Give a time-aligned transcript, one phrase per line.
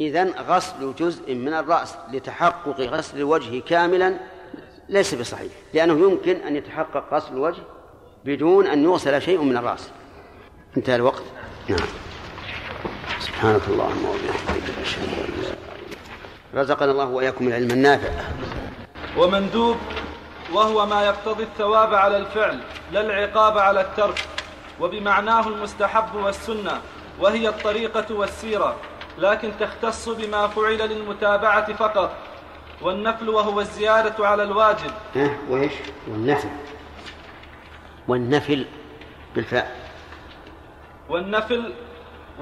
[0.00, 4.16] إذن غسل جزء من الرأس لتحقق غسل الوجه كاملا
[4.88, 7.62] ليس بصحيح لأنه يمكن أن يتحقق غسل الوجه
[8.24, 9.90] بدون أن يغسل شيء من الرأس.
[10.76, 11.22] انتهى الوقت.
[11.68, 11.78] نعم.
[13.20, 15.58] سبحانك اللهم وبحمدك
[16.54, 18.10] رزقنا الله وإياكم العلم النافع.
[19.18, 19.76] ومندوب
[20.52, 22.60] وهو ما يقتضي الثواب على الفعل
[22.92, 24.28] لا العقاب على الترك
[24.80, 26.80] وبمعناه المستحب والسنة
[27.20, 28.76] وهي الطريقة والسيرة.
[29.18, 32.12] لكن تختص بما فعل للمتابعة فقط.
[32.82, 34.90] والنفل وهو الزيادة على الواجب.
[35.16, 35.72] ها وإيش؟
[36.08, 36.48] والنفل.
[38.08, 38.66] والنفل
[39.34, 39.90] بالفاء.
[41.08, 41.72] والنفل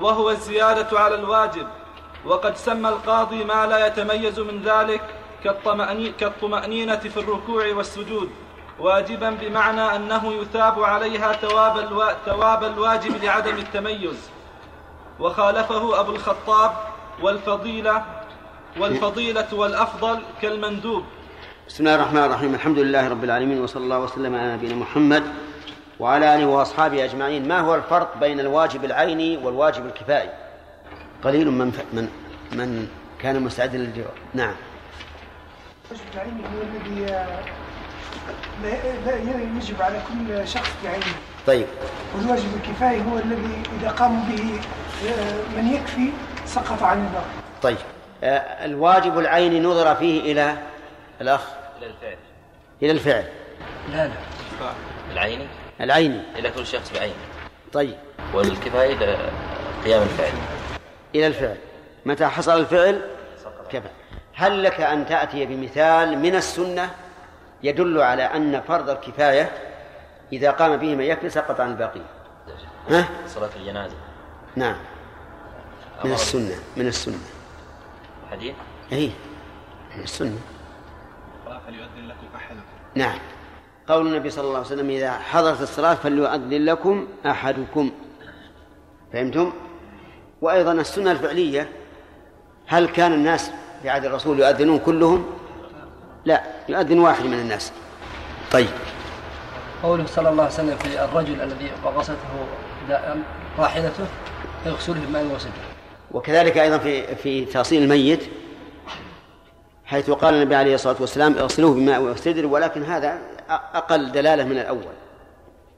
[0.00, 1.66] وهو الزيادة على الواجب.
[2.24, 5.02] وقد سمى القاضي ما لا يتميز من ذلك
[6.18, 8.30] كالطمأنينة في الركوع والسجود.
[8.78, 12.12] واجبا بمعنى أنه يثاب عليها ثواب, الوا...
[12.26, 14.30] ثواب الواجب لعدم التميز.
[15.22, 16.72] وخالفه أبو الخطاب
[17.22, 18.04] والفضيلة
[18.78, 21.04] والفضيلة والأفضل كالمندوب.
[21.68, 22.54] بسم الله الرحمن الرحيم.
[22.54, 25.22] الحمد لله رب العالمين وصلى الله وسلم على نبينا محمد
[26.00, 27.48] وعلى آله وأصحابه أجمعين.
[27.48, 30.30] ما هو الفرق بين الواجب العيني والواجب الكفائي
[31.24, 31.80] قليل من ف...
[31.92, 32.08] من
[32.52, 34.14] من كان مستعدا للجواب.
[34.34, 34.54] نعم.
[35.90, 37.06] الواجب العيني هو الذي
[38.62, 41.14] لا يجب على كل شخص بعينه.
[41.46, 41.66] طيب.
[42.16, 44.60] والواجب الكفائي هو الذي إذا قاموا به
[45.56, 46.10] من يكفي
[46.46, 47.24] سقط عن الباقي.
[47.62, 47.76] طيب.
[48.24, 50.56] آه، الواجب العيني نظر فيه إلى
[51.20, 51.42] الأخ؟
[51.78, 52.16] إلى الفعل.
[52.82, 53.24] إلى الفعل.
[53.92, 54.14] لا لا.
[55.12, 55.46] العيني
[55.80, 57.14] العيني إلى كل شخص بعينه
[57.72, 57.94] طيب.
[58.34, 59.16] والكفاية إلى
[59.84, 60.32] قيام الفعل.
[61.14, 61.56] إلى الفعل.
[62.06, 63.00] متى حصل الفعل؟
[63.70, 63.88] كفى.
[64.34, 66.90] هل لك أن تأتي بمثال من السنة
[67.62, 69.71] يدل على أن فرض الكفاية؟
[70.32, 72.04] إذا قام به من يكفي سقط عن الباقين
[72.90, 73.94] ها؟ صلاة الجنازة.
[74.56, 74.76] نعم.
[76.04, 77.18] من السنة من السنة.
[78.30, 78.54] حديث؟
[78.92, 79.12] أي
[79.96, 80.38] من السنة.
[81.66, 82.62] فليؤذن لكم أحدكم.
[82.94, 83.18] نعم.
[83.88, 87.90] قول النبي صلى الله عليه وسلم إذا حضرت الصلاة فليؤذن لكم أحدكم.
[89.12, 89.52] فهمتم؟
[90.40, 91.68] وأيضا السنة الفعلية
[92.66, 93.50] هل كان الناس
[93.82, 95.26] في عهد الرسول يؤذنون كلهم؟
[96.24, 97.72] لا يؤذن واحد من الناس.
[98.52, 98.70] طيب.
[99.82, 101.70] قوله صلى الله عليه وسلم في الرجل الذي
[102.88, 103.18] داء
[103.58, 104.04] راحلته
[104.66, 105.52] يغسله بماء وسدر
[106.10, 108.22] وكذلك أيضا في في تغسيل الميت
[109.84, 113.18] حيث قال النبي عليه الصلاة والسلام اغسلوه بماء وسدر ولكن هذا
[113.50, 114.92] أقل دلالة من الأول.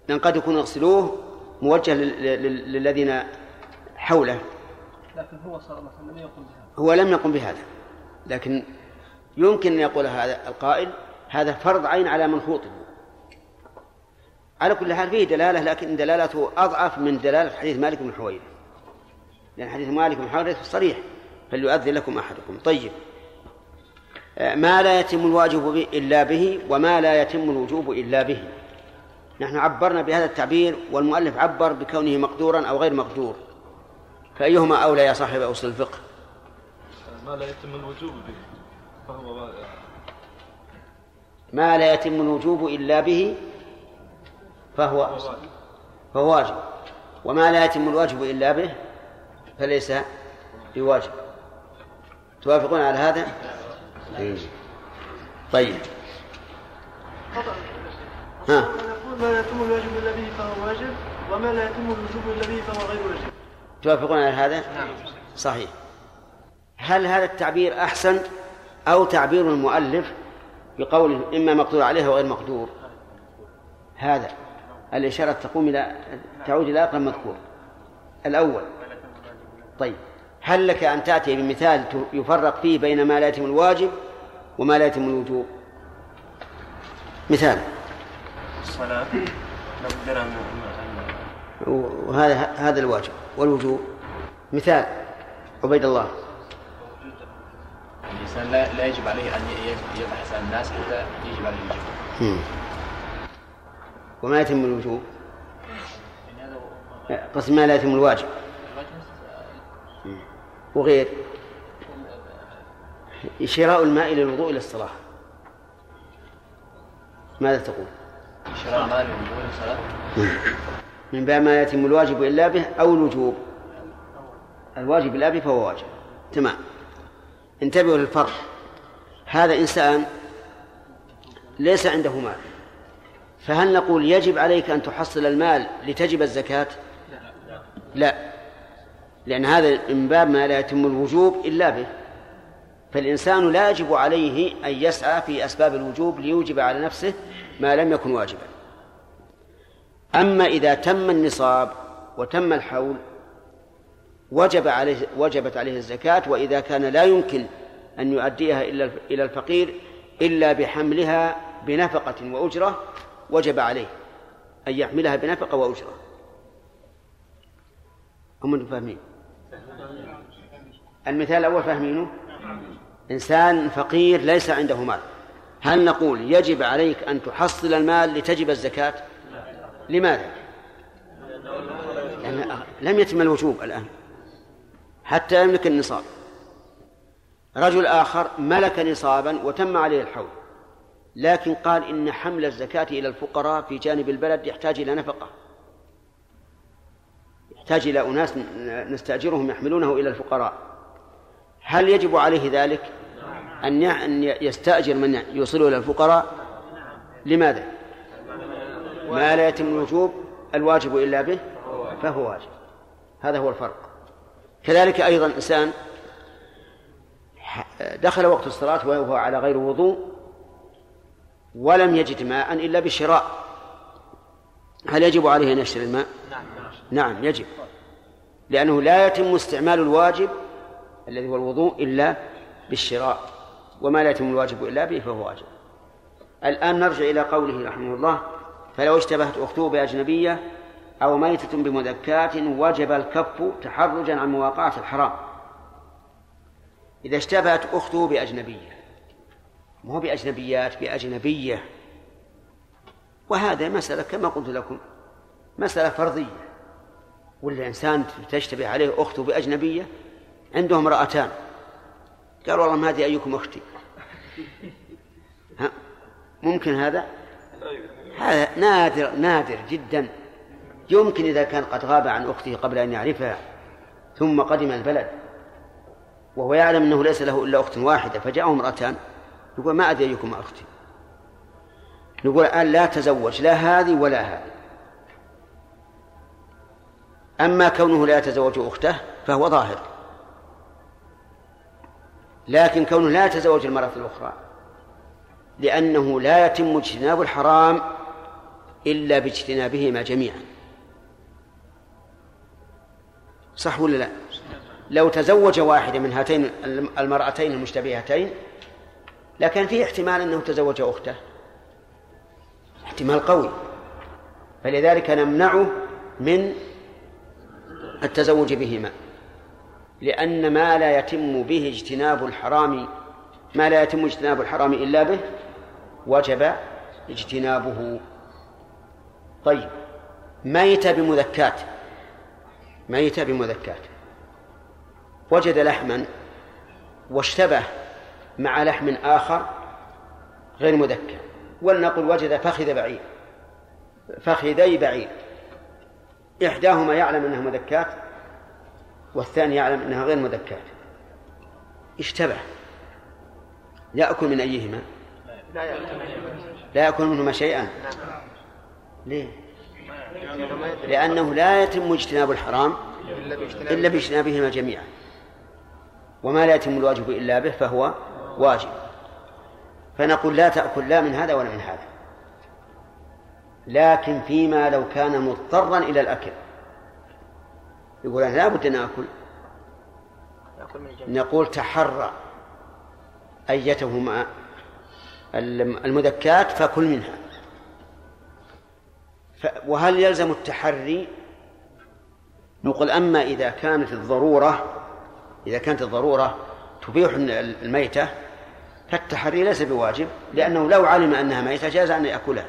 [0.08, 1.18] لأن قد يكون اغسلوه
[1.62, 3.22] موجه لل- لل- للذين
[3.96, 4.38] حوله.
[5.16, 6.78] لكن هو صلى الله عليه وسلم يقول بهذا.
[6.78, 7.58] هو لم يقم بهذا.
[8.26, 8.62] لكن
[9.36, 10.88] يمكن أن يقول هذا القائل
[11.28, 12.70] هذا فرض عين على من خوطب
[14.60, 18.42] على كل حال فيه دلالة لكن دلالته أضعف من دلالة حديث مالك بن حويرث.
[19.56, 20.98] لأن حديث مالك بن حويرث صريح
[21.50, 22.58] فليؤذن لكم أحدكم.
[22.64, 22.92] طيب.
[24.38, 28.44] آه، ما لا يتم الواجب به إلا به وما لا يتم الوجوب إلا به.
[29.40, 33.34] نحن عبرنا بهذا التعبير والمؤلف عبر بكونه مقدورا أو غير مقدور.
[34.38, 35.98] فأيهما أولى يا صاحب أصل الفقه؟
[37.26, 38.34] ما لا يتم الوجوب به
[39.08, 39.50] فهو
[41.52, 43.34] ما لا يتم الوجوب إلا به
[44.76, 45.18] فهو
[46.14, 46.54] فهو واجب
[47.24, 48.74] وما لا يتم الواجب إلا به
[49.58, 49.92] فليس
[50.74, 51.10] بواجب.
[52.42, 53.26] توافقون على هذا؟
[54.18, 54.36] إيه.
[55.52, 55.76] طيب.
[58.48, 58.68] ها.
[59.20, 60.94] ما لا يتم الواجب إلا به فهو واجب
[61.32, 63.32] وما لا يتم الوجوب إلا به فهو غير واجب.
[63.82, 64.62] توافقون على هذا؟
[65.36, 65.70] صحيح.
[66.76, 68.20] هل هذا التعبير أحسن
[68.88, 70.12] أو تعبير المؤلف
[70.78, 72.68] بقوله إما مقدور عليه وغير مقدور؟
[73.96, 74.43] هذا.
[74.94, 75.92] الإشارة تقوم إلى
[76.46, 77.34] تعود إلى أقرب مذكور.
[78.26, 78.62] الأول.
[79.78, 79.94] طيب.
[80.42, 83.90] هل لك أن تأتي بمثال يفرق فيه بين ما لا يتم الواجب
[84.58, 85.46] وما لا يتم الوجوب؟
[87.30, 87.58] مثال.
[88.62, 89.06] الصلاة.
[91.66, 93.12] وهذا هذا الواجب.
[93.36, 93.80] والوجوب.
[94.52, 94.86] مثال.
[95.64, 96.08] عبيد الله.
[98.14, 99.42] الإنسان لا, يجب عليه أن
[99.96, 101.56] يبحث عن الناس حتى يجب عليه
[102.20, 102.38] الوجوب.
[104.24, 105.00] وما يتم الوجوب.
[107.34, 108.26] قسم ما لا يتم الواجب.
[110.74, 111.08] وغير.
[113.44, 114.88] شراء الماء للوضوء إلى الصلاة.
[117.40, 117.86] ماذا تقول؟
[118.64, 119.78] شراء المال والوضوء للصلاة
[121.12, 123.34] من باب ما يتم الواجب إلا به أو الوجوب.
[124.76, 125.86] الواجب إلا به فهو واجب.
[126.32, 126.56] تمام.
[127.62, 128.32] انتبهوا للفرق.
[129.26, 130.04] هذا إنسان
[131.58, 132.53] ليس عنده مال.
[133.46, 136.66] فهل نقول يجب عليك أن تحصل المال لتجب الزكاة؟
[137.94, 138.14] لا.
[139.26, 141.86] لأن هذا من باب ما لا يتم الوجوب إلا به.
[142.92, 147.12] فالإنسان لا يجب عليه أن يسعى في أسباب الوجوب ليوجب على نفسه
[147.60, 148.40] ما لم يكن واجبا.
[150.14, 151.70] أما إذا تم النصاب
[152.18, 152.96] وتم الحول
[154.32, 157.44] وجب عليه وجبت عليه الزكاة وإذا كان لا يمكن
[157.98, 159.74] أن يؤديها إلا إلى الفقير
[160.22, 161.36] إلا بحملها
[161.66, 162.82] بنفقة وأجرة
[163.30, 163.86] وجب عليه
[164.68, 165.92] أن يحملها بنفقة وأجرة.
[168.44, 168.98] هم فاهمين
[171.06, 172.10] المثال الأول فاهمينه؟
[173.10, 175.00] إنسان فقير ليس عنده مال.
[175.60, 178.94] هل نقول يجب عليك أن تحصل المال لتجب الزكاة؟
[179.88, 180.30] لماذا؟
[182.22, 183.84] لأن لم يتم الوجوب الآن.
[185.04, 186.04] حتى يملك النصاب.
[187.56, 190.28] رجل آخر ملك نصابا وتم عليه الحول.
[191.16, 195.28] لكن قال إن حمل الزكاة إلى الفقراء في جانب البلد يحتاج إلى نفقة.
[197.56, 198.36] يحتاج إلى أناس
[198.92, 200.52] نستأجرهم يحملونه إلى الفقراء.
[201.62, 202.92] هل يجب عليه ذلك؟
[203.64, 206.34] أن يستأجر من يوصله إلى الفقراء؟
[207.26, 207.64] لماذا؟
[209.10, 210.12] ما لا يتم الوجوب
[210.54, 211.38] الواجب إلا به
[212.02, 212.48] فهو واجب.
[213.20, 213.90] هذا هو الفرق.
[214.62, 215.70] كذلك أيضا إنسان
[218.02, 220.13] دخل وقت الصلاة وهو على غير وضوء
[221.54, 223.24] ولم يجد ماء إلا بالشراء
[224.88, 226.06] هل يجب عليه أن يشتري الماء؟
[226.90, 227.46] نعم يجب.
[228.50, 230.28] لأنه لا يتم استعمال الواجب
[231.08, 232.16] الذي هو الوضوء إلا
[232.70, 233.18] بالشراء
[233.80, 235.46] وما لا يتم الواجب إلا به فهو واجب.
[236.44, 238.20] الآن نرجع إلى قوله رحمه الله
[238.76, 240.40] فلو اشتبهت أخته بأجنبية
[241.02, 245.12] أو ميتة بمذكاة وجب الكف تحرجا عن مواقعة الحرام.
[247.04, 248.73] إذا اشتبهت أخته بأجنبية
[249.84, 251.64] مو بأجنبيات بأجنبية.
[253.28, 254.78] وهذا مسألة كما قلت لكم
[255.58, 256.36] مسألة فرضية.
[257.42, 259.86] ولا إنسان تشتبه عليه أخته بأجنبية؟
[260.54, 261.28] عنده امرأتان.
[262.48, 263.60] قال والله ما هذه أيكم أختي.
[265.58, 265.70] ها؟
[266.42, 267.04] ممكن هذا؟
[268.18, 270.08] هذا نادر نادر جدا.
[270.90, 273.38] يمكن إذا كان قد غاب عن أخته قبل أن يعرفها
[274.16, 275.10] ثم قدم البلد.
[276.36, 278.96] وهو يعلم أنه ليس له إلا أخت واحدة فجاءه امرأتان.
[279.58, 280.64] يقول ما أدري أيكم أختي.
[282.24, 284.50] نقول الآن لا تزوج لا هذه ولا هذه.
[287.40, 288.96] أما كونه لا يتزوج أخته
[289.26, 289.78] فهو ظاهر.
[292.48, 294.32] لكن كونه لا يتزوج المرأة الأخرى
[295.58, 297.80] لأنه لا يتم اجتناب الحرام
[298.86, 300.40] إلا باجتنابهما جميعا.
[303.56, 304.08] صح ولا لا؟
[304.90, 306.50] لو تزوج واحدة من هاتين
[306.98, 308.30] المرأتين المشتبهتين
[309.40, 311.14] لكن في احتمال أنه تزوج أخته.
[312.84, 313.50] احتمال قوي.
[314.64, 315.66] فلذلك نمنعه
[316.20, 316.54] من
[318.02, 318.90] التزوج بهما.
[320.02, 322.88] لأن ما لا يتم به اجتناب الحرام
[323.54, 325.18] ما لا يتم اجتناب الحرام إلا به
[326.06, 326.52] وجب
[327.10, 328.00] اجتنابه.
[329.44, 329.68] طيب
[330.44, 331.60] ميت بمذكات.
[332.88, 333.80] ميت بمذكات.
[335.30, 336.04] وجد لحما
[337.10, 337.62] واشتبه
[338.38, 339.46] مع لحم آخر
[340.60, 341.18] غير مذكى
[341.62, 343.00] ولنقل وجد فخذ بعير
[344.20, 345.08] فخذي بعير.
[346.46, 347.86] إحداهما يعلم أنها مذكات
[349.14, 350.62] والثاني يعلم أنها غير مذكات
[351.98, 352.36] اشتبه.
[353.94, 354.78] يأكل من أيهما؟
[356.74, 357.68] لا يأكل منهما شيئا.
[359.06, 359.28] ليه؟
[360.88, 362.74] لأنه لا يتم اجتناب الحرام
[363.70, 364.84] إلا باجتنابهما جميعا.
[366.22, 367.94] وما لا يتم الواجب إلا به فهو
[368.38, 368.68] واجب.
[369.98, 371.86] فنقول لا تأكل لا من هذا ولا من هذا.
[373.66, 376.30] لكن فيما لو كان مضطرا إلى الأكل.
[378.04, 379.04] يقول أنا لا بد أن آكل.
[381.08, 382.12] نقول تحرى
[383.50, 384.26] أيتهما
[385.84, 387.14] المذكات فكل منها.
[389.66, 391.08] وهل يلزم التحري؟
[392.64, 394.64] نقول أما إذا كانت الضرورة
[395.46, 396.36] إذا كانت الضرورة
[396.86, 398.08] تبيح الميتة
[398.94, 402.46] فالتحري ليس بواجب لأنه لو علم أنها ميتة جاز أن يأكلها.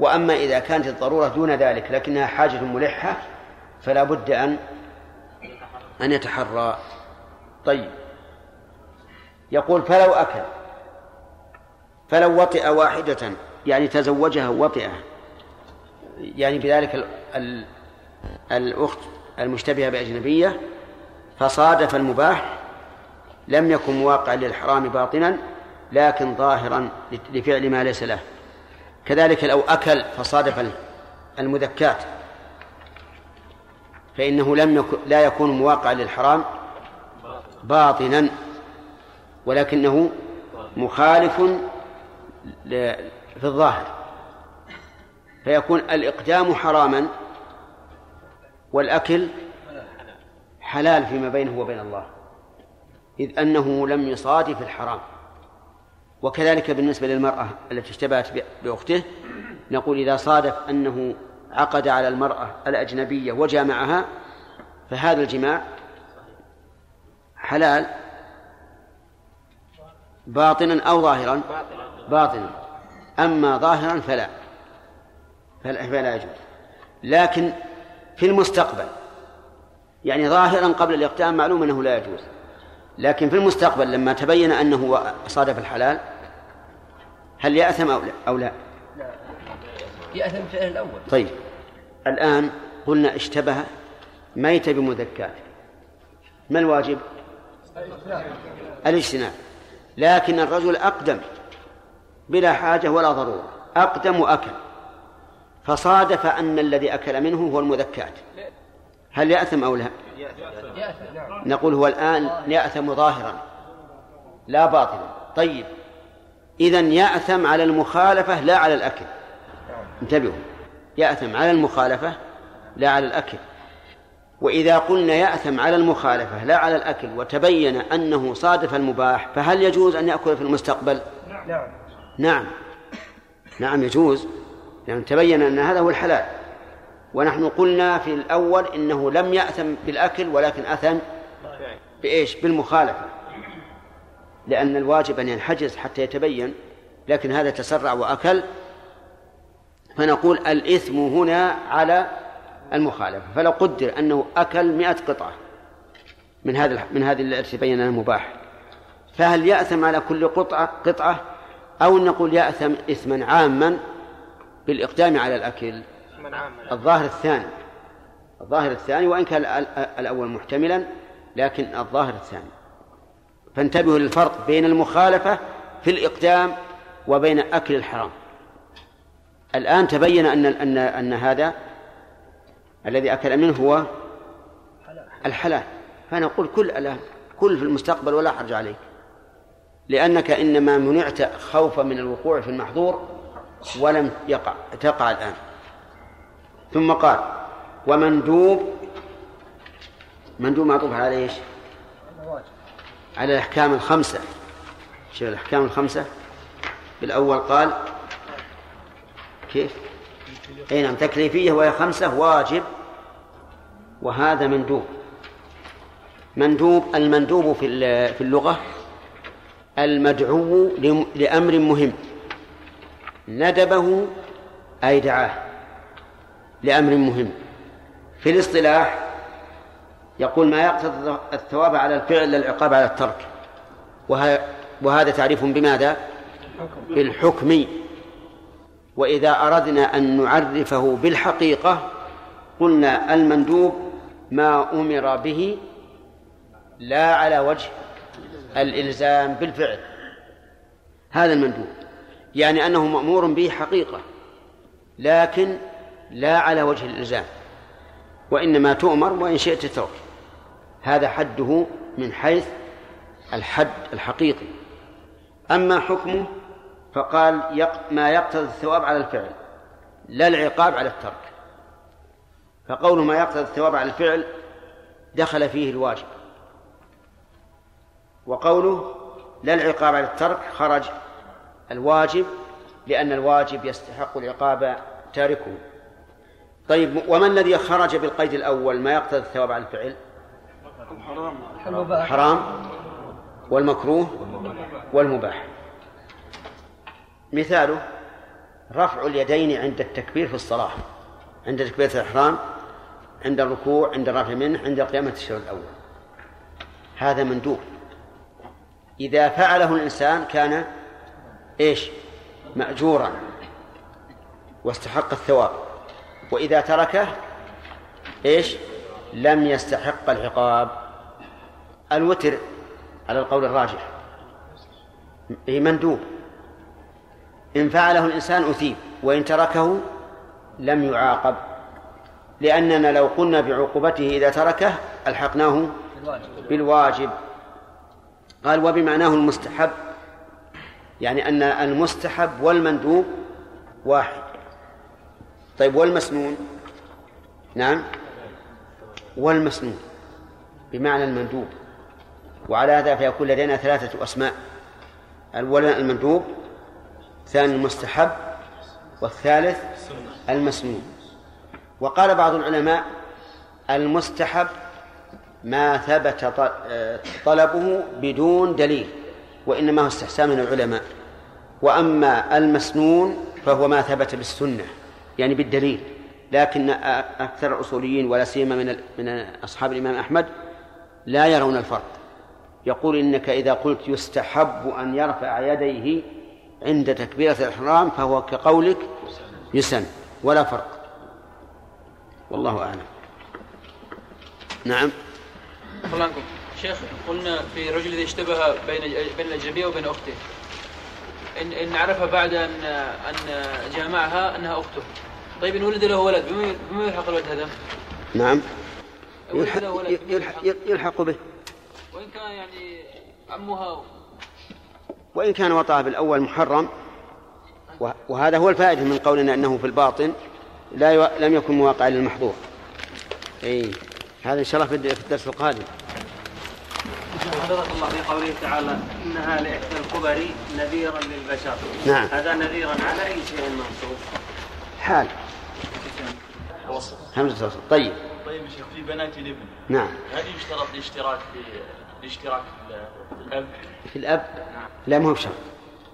[0.00, 3.16] وأما إذا كانت الضرورة دون ذلك لكنها حاجة ملحة
[3.82, 4.56] فلا بد أن
[6.00, 6.78] أن يتحرى.
[7.64, 7.90] طيب.
[9.52, 10.40] يقول فلو أكل
[12.08, 13.32] فلو وطئ واحدة
[13.66, 14.92] يعني تزوجها وطئة
[16.18, 17.06] يعني بذلك
[18.52, 18.98] الأخت
[19.38, 20.60] المشتبهة بأجنبية
[21.38, 22.59] فصادف المباح
[23.48, 25.36] لم يكن مواقعا للحرام باطنا
[25.92, 26.88] لكن ظاهرا
[27.32, 28.18] لفعل ما ليس له.
[29.04, 30.72] كذلك لو أكل فصادف
[31.38, 32.02] المذكات.
[34.16, 36.44] فإنه لم يكن لا يكون مواقعا للحرام
[37.64, 38.28] باطنا
[39.46, 40.10] ولكنه
[40.76, 41.40] مخالف
[43.40, 43.86] في الظاهر.
[45.44, 47.06] فيكون الإقدام حراما
[48.72, 49.28] والأكل
[50.60, 52.06] حلال فيما بينه وبين الله.
[53.20, 55.00] إذ أنه لم يصادف الحرام.
[56.22, 59.02] وكذلك بالنسبة للمرأة التي اشتبهت بأخته
[59.70, 61.14] نقول إذا صادف أنه
[61.52, 64.04] عقد على المرأة الأجنبية وجامعها
[64.90, 65.62] فهذا الجماع
[67.36, 67.86] حلال
[70.26, 71.40] باطنا أو ظاهرا؟
[72.08, 72.50] باطنا.
[73.18, 74.28] أما ظاهرا فلا,
[75.62, 76.30] فلا يجوز.
[77.02, 77.52] لكن
[78.16, 78.86] في المستقبل
[80.04, 82.20] يعني ظاهرا قبل الإقدام معلوم أنه لا يجوز.
[83.00, 86.00] لكن في المستقبل لما تبين أنه صادف الحلال
[87.38, 88.52] هل يأثم أو لا, أو لا؟
[90.14, 91.00] يأثم فعل الأول.
[91.10, 91.28] طيب.
[92.06, 92.50] الآن
[92.86, 93.56] قلنا اشتبه
[94.36, 95.34] ميت بمذكات
[96.50, 96.98] ما الواجب؟
[98.86, 99.32] الاجتناب.
[99.96, 101.18] لكن الرجل أقدم
[102.28, 103.48] بلا حاجة ولا ضرورة.
[103.76, 104.50] أقدم وأكل.
[105.64, 108.12] فصادف أن الذي أكل منه هو المذكات
[109.12, 109.86] هل يأثم أو لا؟
[111.46, 113.34] نقول هو الآن يأثم ظاهرا
[114.48, 115.06] لا باطلا.
[115.36, 115.66] طيب
[116.60, 119.04] إذا يأثم على المخالفة لا على الأكل.
[120.02, 120.32] انتبهوا
[120.98, 122.12] يأثم على المخالفة
[122.76, 123.38] لا على الأكل.
[124.40, 130.08] وإذا قلنا يأثم على المخالفة لا على الأكل وتبين أنه صادف المباح فهل يجوز أن
[130.08, 131.00] يأكل في المستقبل؟
[131.46, 131.62] نعم.
[132.18, 132.46] نعم.
[133.58, 134.26] نعم يجوز.
[134.88, 136.39] لأن تبين أن هذا هو الحلال.
[137.14, 140.96] ونحن قلنا في الأول إنه لم يأثم بالأكل ولكن أثم
[142.02, 143.04] بإيش؟ بالمخالفة.
[144.46, 146.54] لأن الواجب أن ينحجز حتى يتبين
[147.08, 148.42] لكن هذا تسرع وأكل.
[149.96, 152.06] فنقول الإثم هنا على
[152.72, 153.26] المخالفة.
[153.36, 155.32] فلو قدر أنه أكل مئة قطعة
[156.44, 158.32] من هذا من هذه التي تبين المباح
[159.14, 161.20] فهل يأثم على كل قطعة قطعة؟
[161.82, 163.78] أو نقول يأثم إثما عاما
[164.66, 165.82] بالإقدام على الأكل؟
[166.72, 167.46] الظاهر الثاني.
[168.40, 170.84] الظاهر الثاني وإن كان ال- ال- الأول محتملا
[171.36, 172.50] لكن الظاهر الثاني.
[173.56, 175.38] فانتبهوا للفرق بين المخالفة
[175.82, 176.54] في الإقدام
[177.08, 178.10] وبين أكل الحرام.
[179.54, 181.54] الآن تبين أن أن أن هذا
[182.86, 183.82] الذي أكل منه هو
[185.26, 185.62] الحلال.
[186.10, 186.98] فنقول كل الآن
[187.40, 188.76] كل في المستقبل ولا حرج عليك.
[189.88, 193.08] لأنك إنما منعت خوفا من الوقوع في المحظور
[193.80, 195.32] ولم يقع تقع الآن.
[196.74, 197.18] ثم قال
[197.86, 198.74] ومندوب
[200.40, 201.32] مندوب معطوف على إيش؟
[203.16, 204.18] على الأحكام الخمسة.
[205.12, 206.04] شوف الأحكام الخمسة.
[207.00, 207.72] بالأول قال
[209.52, 209.72] كيف؟
[210.72, 212.62] أي نعم تكليفية وهي خمسة واجب.
[214.02, 214.84] وهذا مندوب.
[216.36, 217.68] مندوب المندوب في
[218.14, 218.60] في اللغة
[219.78, 221.92] المدعو لم- لأمر مهم.
[223.28, 224.06] ندبه
[224.84, 225.49] أي دعاه.
[226.62, 227.30] لأمر مهم.
[228.20, 229.06] في الاصطلاح
[230.18, 233.26] يقول ما يقتضي الثواب على الفعل العقاب على الترك.
[234.08, 234.38] وه-
[234.82, 235.96] وهذا تعريف بماذا؟
[236.88, 237.64] بالحكم.
[238.96, 241.90] وإذا أردنا أن نعرفه بالحقيقة
[242.60, 243.74] قلنا المندوب
[244.30, 245.58] ما أمر به
[246.78, 247.68] لا على وجه
[248.56, 249.78] الإلزام بالفعل.
[251.10, 251.66] هذا المندوب.
[252.34, 254.00] يعني أنه مأمور به حقيقة.
[254.98, 255.56] لكن
[256.10, 257.24] لا على وجه الإلزام
[258.30, 259.88] وإنما تؤمر وإن شئت تترك.
[260.82, 261.66] هذا حده
[261.98, 262.48] من حيث
[263.32, 264.46] الحد الحقيقي.
[265.50, 266.24] أما حكمه
[266.94, 267.66] فقال.
[267.90, 269.30] ما يقتضي الثواب على الفعل
[270.08, 271.32] لا العقاب على الترك.
[272.68, 274.26] فقول ما يقتضي الثواب على الفعل
[275.14, 276.06] دخل فيه الواجب.
[278.26, 278.94] وقوله
[279.42, 280.84] لا العقاب على الترك خرج
[281.70, 282.26] الواجب
[282.86, 284.76] لأن الواجب يستحق العقاب
[285.12, 285.69] تاركه.
[286.70, 289.94] طيب وما الذي خرج بالقيد الأول؟ ما يقتضي الثواب على الفعل؟
[291.66, 292.40] المباح حرام.
[293.50, 294.08] والمكروه؟
[294.92, 295.44] والمباح.
[297.32, 297.82] مثاله
[298.74, 300.70] رفع اليدين عند التكبير في الصلاة.
[301.46, 302.38] عند تكبيرة الإحرام
[303.24, 305.62] عند الركوع عند الرفع منه عند قيامة التشهد الأول.
[306.96, 307.60] هذا مندوب.
[309.00, 310.64] إذا فعله الإنسان كان
[311.60, 311.90] إيش؟
[312.56, 313.10] مأجورا.
[314.64, 315.69] واستحق الثواب.
[316.30, 317.06] وإذا تركه
[318.26, 318.56] إيش؟
[319.12, 320.68] لم يستحق العقاب.
[321.92, 322.34] الوتر
[323.08, 323.88] على القول الراجح.
[325.48, 325.98] هي مندوب.
[327.56, 329.78] إن فعله الإنسان أثيب وإن تركه
[330.58, 331.34] لم يعاقب.
[332.40, 334.74] لأننا لو قلنا بعقوبته إذا تركه
[335.06, 335.66] ألحقناه
[336.48, 337.10] بالواجب.
[338.44, 339.70] قال وبمعناه المستحب.
[341.00, 343.04] يعني أن المستحب والمندوب
[343.84, 344.29] واحد.
[345.60, 346.36] طيب والمسنون؟
[347.54, 347.82] نعم.
[349.16, 349.78] والمسنون
[350.72, 351.46] بمعنى المندوب
[352.48, 354.32] وعلى هذا فيكون لدينا ثلاثة أسماء.
[355.34, 356.22] الأول المندوب
[357.26, 358.10] الثاني المستحب
[359.02, 359.58] والثالث
[360.28, 360.82] المسنون.
[361.80, 362.84] وقال بعض العلماء
[363.70, 364.46] المستحب
[365.44, 366.50] ما ثبت
[367.24, 368.88] طلبه بدون دليل
[369.46, 370.82] وإنما هو استحسان من العلماء.
[371.62, 374.64] وأما المسنون فهو ما ثبت بالسنة.
[375.20, 375.80] يعني بالدليل
[376.32, 376.70] لكن
[377.20, 379.08] أكثر الأصوليين ولا سيما من من
[379.44, 380.26] أصحاب الإمام أحمد
[381.06, 381.82] لا يرون الفرق.
[382.66, 386.02] يقول إنك إذا قلت يستحب أن يرفع يديه
[386.62, 388.76] عند تكبيرة الإحرام فهو كقولك
[389.54, 389.84] يسن
[390.22, 390.80] ولا فرق.
[392.30, 392.86] والله أعلم.
[394.64, 394.90] نعم.
[396.62, 396.76] شيخ
[397.08, 398.80] قلنا في رجل إذا اشتبه بين
[399.16, 400.12] بين الأجنبية وبين أخته
[401.40, 402.64] إن إن عرف بعد أن
[403.08, 403.44] أن
[403.76, 404.82] جامعها أنها أخته.
[405.42, 406.24] طيب إن ولد له ولد
[406.70, 407.48] بما يلحق الولد هذا؟
[408.14, 408.40] نعم.
[409.34, 409.62] يلحق,
[410.08, 411.02] يلحق, يلحق.
[411.02, 411.14] به.
[411.94, 412.82] وإن كان يعني
[413.30, 413.82] عمها
[415.14, 416.68] وإن كان وطأها بالأول محرم
[418.08, 420.12] وهذا هو الفائدة من قولنا أنه في الباطن
[420.76, 421.08] لا يو...
[421.20, 422.34] لم يكن مواقع للمحظور.
[423.44, 423.70] أي
[424.22, 425.62] هذا إن شاء الله في الدرس القادم.
[427.20, 431.56] حفظك الله في قوله تعالى إنها لإحدى الكبر نذيرا للبشر.
[431.86, 432.08] نعم.
[432.12, 433.96] هذا نذيرا على أي شيء منصوب
[434.80, 435.06] حال.
[437.16, 437.92] همزة وصل طيب.
[438.26, 439.88] طيب شيخ في بنات الابن نعم.
[440.12, 441.40] هل يشترط الاشتراك في
[442.02, 442.42] الاشتراك
[443.22, 443.46] في الأب؟
[443.92, 444.46] في الأب؟
[444.86, 445.32] لا ما هو بشرط.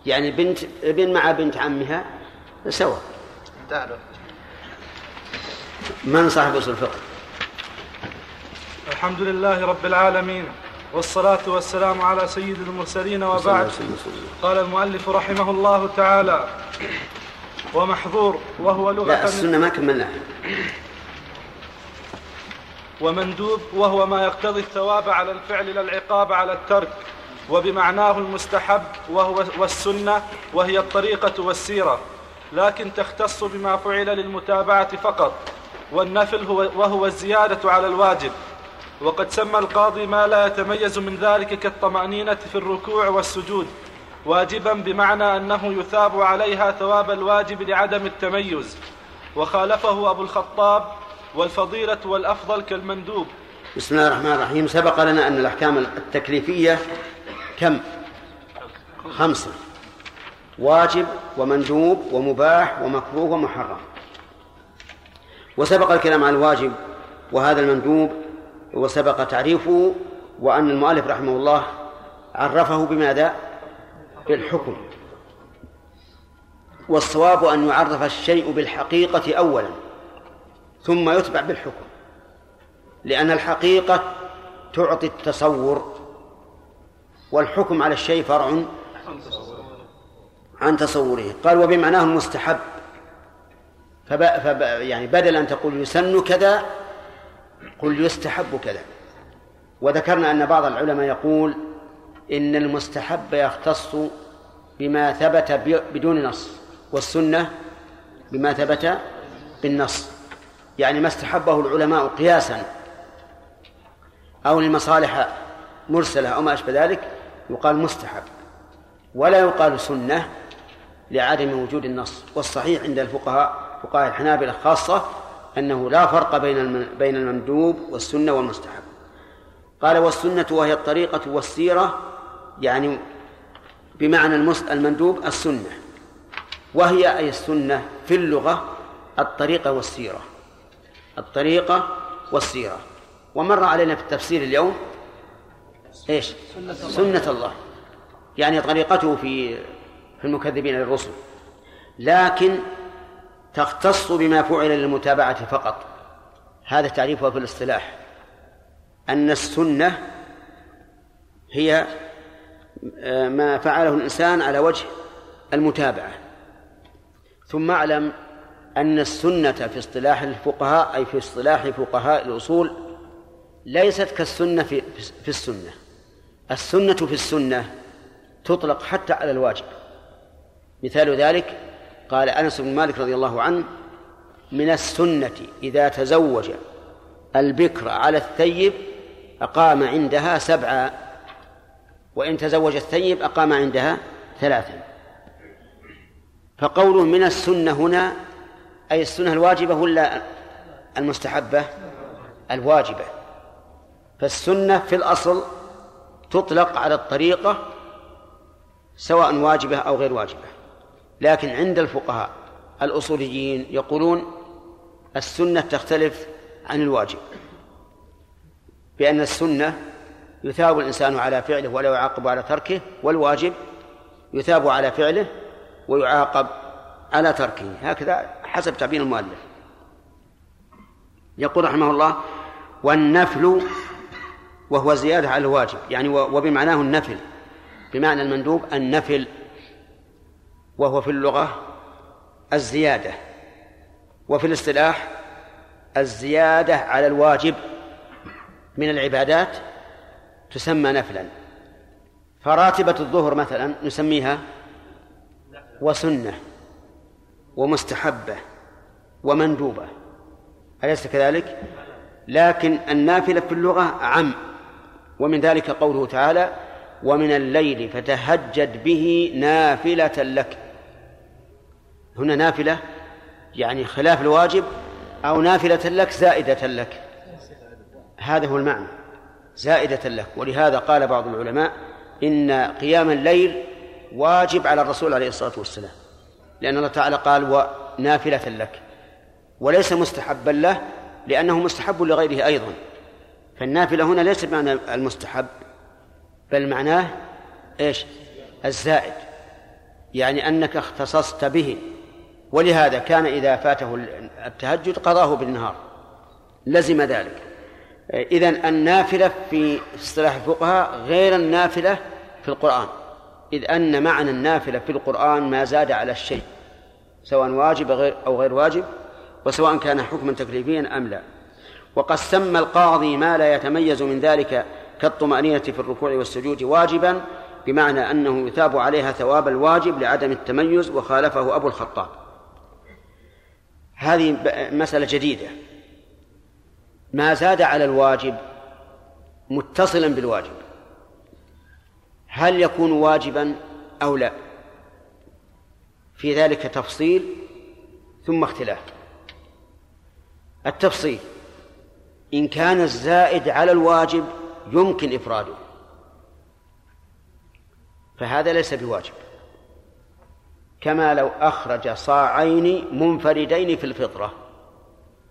[0.06, 2.04] يعني بنت ابن مع بنت عمها
[2.68, 2.96] سوا
[3.70, 3.98] تعرف
[6.04, 6.98] من صاحب أصول الفقه؟
[8.92, 10.44] الحمد لله رب العالمين
[10.92, 13.70] والصلاة والسلام على سيد المرسلين وبعد.
[14.42, 16.48] قال المؤلف رحمه الله تعالى
[17.74, 20.10] ومحظور وهو لغة لا السنة ما كملناها.
[23.00, 26.88] ومندوب وهو ما يقتضي الثواب على الفعل لا العقاب على الترك.
[27.50, 30.22] وبمعناه المستحب وهو والسنة
[30.54, 31.98] وهي الطريقة والسيرة.
[32.52, 35.32] لكن تختص بما فعل للمتابعة فقط.
[35.92, 38.32] والنفل هو وهو الزيادة على الواجب.
[39.00, 43.66] وقد سمى القاضي ما لا يتميز من ذلك كالطمأنينة في الركوع والسجود.
[44.26, 48.76] واجبا بمعنى أنه يثاب عليها ثواب الواجب لعدم التميز.
[49.36, 50.84] وخالفه أبو الخطاب
[51.36, 53.26] والفضيلة والأفضل كالمندوب.
[53.76, 54.66] بسم الله الرحمن الرحيم.
[54.66, 56.78] سبق لنا أن الأحكام التكليفية
[57.58, 57.78] كم؟
[59.10, 59.50] خمسة.
[60.58, 61.06] واجب
[61.38, 63.78] ومندوب ومباح ومكروه ومحرم.
[65.56, 66.72] وسبق الكلام عن الواجب
[67.32, 68.12] وهذا المندوب
[68.74, 69.94] وسبق تعريفه
[70.40, 71.66] وأن المؤلف رحمه الله
[72.34, 73.34] عرفه بماذا؟
[74.28, 74.76] بالحكم.
[76.88, 79.85] والصواب أن يعرف الشيء بالحقيقة أولا.
[80.86, 81.84] ثم يتبع بالحكم.
[83.04, 84.14] لأن الحقيقة
[84.74, 85.96] تعطي التصور
[87.32, 88.44] والحكم على الشيء فرع
[90.60, 91.34] عن تصوره.
[91.44, 92.58] قال وبمعناه المستحب
[94.08, 94.24] فب...
[94.24, 94.60] فب...
[94.60, 96.64] يعني بدل أن تقول يسن كذا
[97.78, 98.80] قل يستحب كذا.
[99.80, 101.54] وذكرنا أن بعض العلماء يقول
[102.32, 103.96] إن المستحب يختص
[104.78, 105.52] بما ثبت
[105.94, 106.50] بدون نص
[106.92, 107.50] والسنة
[108.32, 108.98] بما ثبت
[109.62, 110.15] بالنص.
[110.78, 112.62] يعني ما استحبه العلماء قياسا
[114.46, 115.28] أو لمصالح
[115.88, 117.00] مرسلة أو ما أشبه ذلك
[117.50, 118.22] يقال مستحب.
[119.14, 120.28] ولا يقال سنة
[121.10, 122.24] لعدم وجود النص.
[122.34, 125.04] والصحيح عند الفقهاء فقهاء الحنابلة خاصة
[125.58, 128.82] أنه لا فرق بين بين المندوب والسنة والمستحب.
[129.82, 131.98] قال والسنة وهي الطريقة والسيرة
[132.60, 132.98] يعني
[133.94, 134.34] بمعنى
[134.70, 135.70] المندوب السنة.
[136.74, 138.64] وهي أي السنة في اللغة
[139.18, 140.20] الطريقة والسيرة.
[141.18, 141.88] الطريقة
[142.32, 142.78] والسيرة.
[143.34, 144.76] ومر علينا في التفسير اليوم
[146.10, 147.52] إيش؟ سنة الله, سنة الله.
[148.38, 149.56] يعني طريقته في
[150.18, 151.10] في المكذبين للرسل.
[151.98, 152.58] لكن
[153.54, 155.84] تختص بما فعل للمتابعة فقط.
[156.66, 157.98] هذا تعريفها في الاصطلاح.
[159.08, 159.98] أن السنة
[161.52, 161.86] هي
[162.98, 164.84] آه، ما فعله الإنسان على وجه
[165.52, 166.12] المتابعة.
[167.46, 168.12] ثم اعلم
[168.76, 172.72] أن السنة في اصطلاح الفقهاء أي في اصطلاح فقهاء الأصول
[173.66, 174.82] ليست كالسنة في
[175.22, 175.70] في السنة.
[176.50, 177.70] السنة في السنة
[178.44, 179.64] تطلق حتى على الواجب.
[180.82, 181.58] مثال ذلك
[182.08, 183.64] قال أنس بن مالك رضي الله عنه
[184.52, 185.30] من السنة
[185.62, 186.50] إذا تزوج
[187.36, 188.72] البكر على الثيب
[189.42, 190.90] أقام عندها سبعا
[192.16, 193.98] وإن تزوج الثيب أقام عندها
[194.40, 194.82] ثلاثا
[196.58, 198.25] فقوله من السنة هنا
[198.92, 200.22] أي السنة الواجبة ولا
[200.98, 201.64] المستحبة؟
[202.50, 203.04] الواجبة.
[204.20, 205.42] فالسنة في الأصل
[206.30, 207.58] تطلق على الطريقة
[208.96, 210.40] سواء واجبة أو غير واجبة.
[211.20, 212.30] لكن عند الفقهاء
[212.82, 214.32] الأصوليين يقولون
[215.16, 216.26] السنة تختلف
[216.66, 217.18] عن الواجب
[218.98, 219.78] بأن السنة
[220.44, 223.52] يثاب الإنسان على فعله ولا يعاقب على تركه والواجب
[224.32, 225.26] يثاب على فعله
[225.88, 226.46] ويعاقب
[227.12, 227.72] على تركه.
[227.82, 229.38] هكذا حسب تعبير المؤلف.
[231.38, 232.16] يقول رحمه الله
[232.82, 233.62] والنفل
[234.70, 237.18] وهو زيادة على الواجب يعني وبمعناه النفل
[237.92, 239.26] بمعنى المندوب النفل
[240.78, 241.62] وهو في اللغة
[242.52, 243.14] الزيادة
[244.28, 245.08] وفي الاصطلاح
[245.96, 247.54] الزيادة على الواجب
[248.76, 249.56] من العبادات
[250.50, 251.24] تسمى نفلا.
[252.44, 254.38] فراتبة الظهر مثلا نسميها
[255.80, 256.34] وسنة.
[257.56, 258.36] ومستحبة
[259.22, 259.86] ومندوبة.
[260.84, 261.58] أليس كذلك؟
[262.28, 264.32] لكن النافلة في اللغة عم
[265.18, 266.52] ومن ذلك قوله تعالى
[267.02, 270.58] ومن الليل فتهجد به نافلة لك.
[272.18, 272.78] هنا نافلة
[273.54, 274.64] يعني خلاف الواجب
[275.24, 277.00] أو نافلة لك زائدة لك.
[278.18, 278.86] هذا هو المعنى
[279.56, 280.26] زائدة لك.
[280.36, 281.72] ولهذا قال بعض العلماء
[282.22, 283.64] إن قيام الليل
[284.14, 286.05] واجب على الرسول عليه الصلاة والسلام.
[286.60, 288.80] لأن الله تعالى قال ونافلة لك
[289.60, 290.80] وليس مستحبا له
[291.26, 292.72] لأنه مستحب لغيره أيضا.
[293.60, 295.46] فالنافلة هنا ليس بمعنى المستحب
[296.52, 297.06] بل معناه
[297.80, 298.06] إيش؟
[298.64, 299.12] الزائد
[300.14, 301.76] يعني أنك اختصصت به.
[302.52, 303.94] ولهذا كان إذا فاته
[304.46, 305.74] التهجد قضاه بالنهار.
[306.66, 307.42] لزم ذلك.
[308.14, 311.98] إذن النافلة في اصطلاح الفقهاء غير النافلة
[312.42, 312.86] في القرآن.
[313.52, 316.42] إذ أن معنى النافلة في القرآن ما زاد على الشيء
[317.24, 317.90] سواء واجب
[318.26, 318.84] أو غير واجب
[319.44, 321.22] وسواء كان حكما تكليفيا أم لا.
[321.96, 324.66] وقد سمى القاضي ما لا يتميز من ذلك
[325.00, 327.20] كالطمأنينة في الركوع والسجود واجبا
[327.66, 332.08] بمعنى أنه يثاب عليها ثواب الواجب لعدم التميز وخالفه أبو الخطاب.
[333.96, 334.36] هذه
[334.72, 335.46] مسألة جديدة.
[337.12, 338.34] ما زاد على الواجب
[339.50, 340.65] متصلا بالواجب.
[342.36, 343.56] هل يكون واجبا
[344.02, 344.32] أو لا؟
[346.14, 347.36] في ذلك تفصيل
[348.26, 348.78] ثم اختلاف.
[350.66, 351.18] التفصيل
[352.34, 354.24] إن كان الزائد على الواجب
[354.72, 355.54] يمكن إفراده.
[358.18, 359.12] فهذا ليس بواجب.
[360.80, 364.32] كما لو أخرج صاعين منفردين في الفطرة.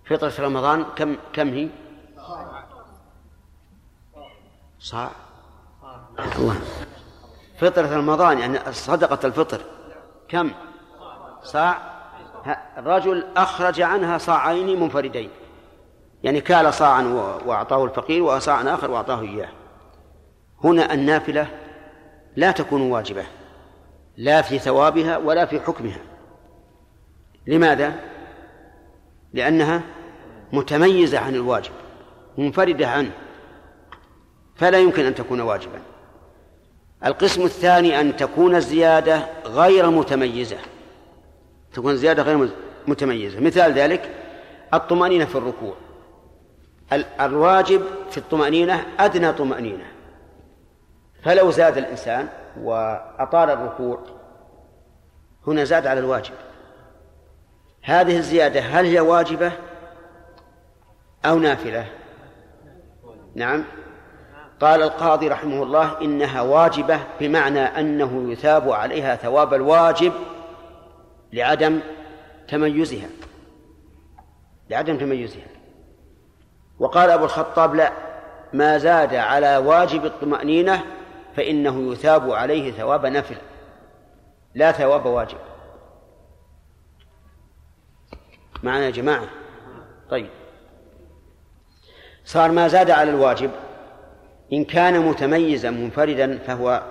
[0.05, 1.69] فطرة رمضان كم كم هي؟
[4.79, 5.11] صاع.
[6.19, 6.61] الله.
[7.57, 9.61] فطرة رمضان يعني صدقة الفطر.
[10.29, 10.51] كم؟
[11.43, 11.95] صاع؟
[12.77, 15.29] الرجل أخرج عنها صاعين منفردين.
[16.23, 17.03] يعني كال صاعا
[17.45, 19.49] وأعطاه الفقير وصاعا آخر وأعطاه إياه.
[20.63, 21.47] هنا النافلة
[22.35, 23.25] لا تكون واجبة
[24.17, 25.99] لا في ثوابها ولا في حكمها.
[27.47, 27.93] لماذا؟
[29.33, 29.81] لأنها
[30.53, 31.71] متميزة عن الواجب
[32.37, 33.11] منفردة عنه.
[34.55, 35.79] فلا يمكن أن تكون واجبا.
[37.05, 40.57] القسم الثاني أن تكون الزيادة غير متميزة.
[41.73, 42.49] تكون الزيادة غير
[42.87, 43.39] متميزة.
[43.39, 44.09] مثال ذلك
[44.73, 45.75] الطمأنينة في الركوع.
[47.21, 47.81] الواجب
[48.11, 49.85] في الطمأنينة أدنى طمأنينة.
[51.23, 52.27] فلو زاد الإنسان
[52.61, 53.99] وأطال الركوع
[55.47, 56.33] هنا زاد على الواجب.
[57.81, 59.51] هذه الزيادة هل هي واجبة
[61.25, 61.87] أو نافلة؟
[63.35, 63.63] نعم.
[64.61, 70.13] قال القاضي رحمه الله إنها واجبة بمعنى أنه يثاب عليها ثواب الواجب
[71.33, 71.79] لعدم
[72.47, 73.07] تميزها.
[74.69, 75.47] لعدم تميزها.
[76.79, 77.91] وقال أبو الخطاب لا
[78.53, 80.83] ما زاد على واجب الطمأنينة
[81.35, 83.37] فإنه يثاب عليه ثواب نفل
[84.55, 85.37] لا ثواب واجب.
[88.63, 89.27] معنا يا جماعة؟
[90.09, 90.29] طيب.
[92.25, 93.51] صار ما زاد على الواجب
[94.53, 96.83] إن كان متميزا منفردا فهو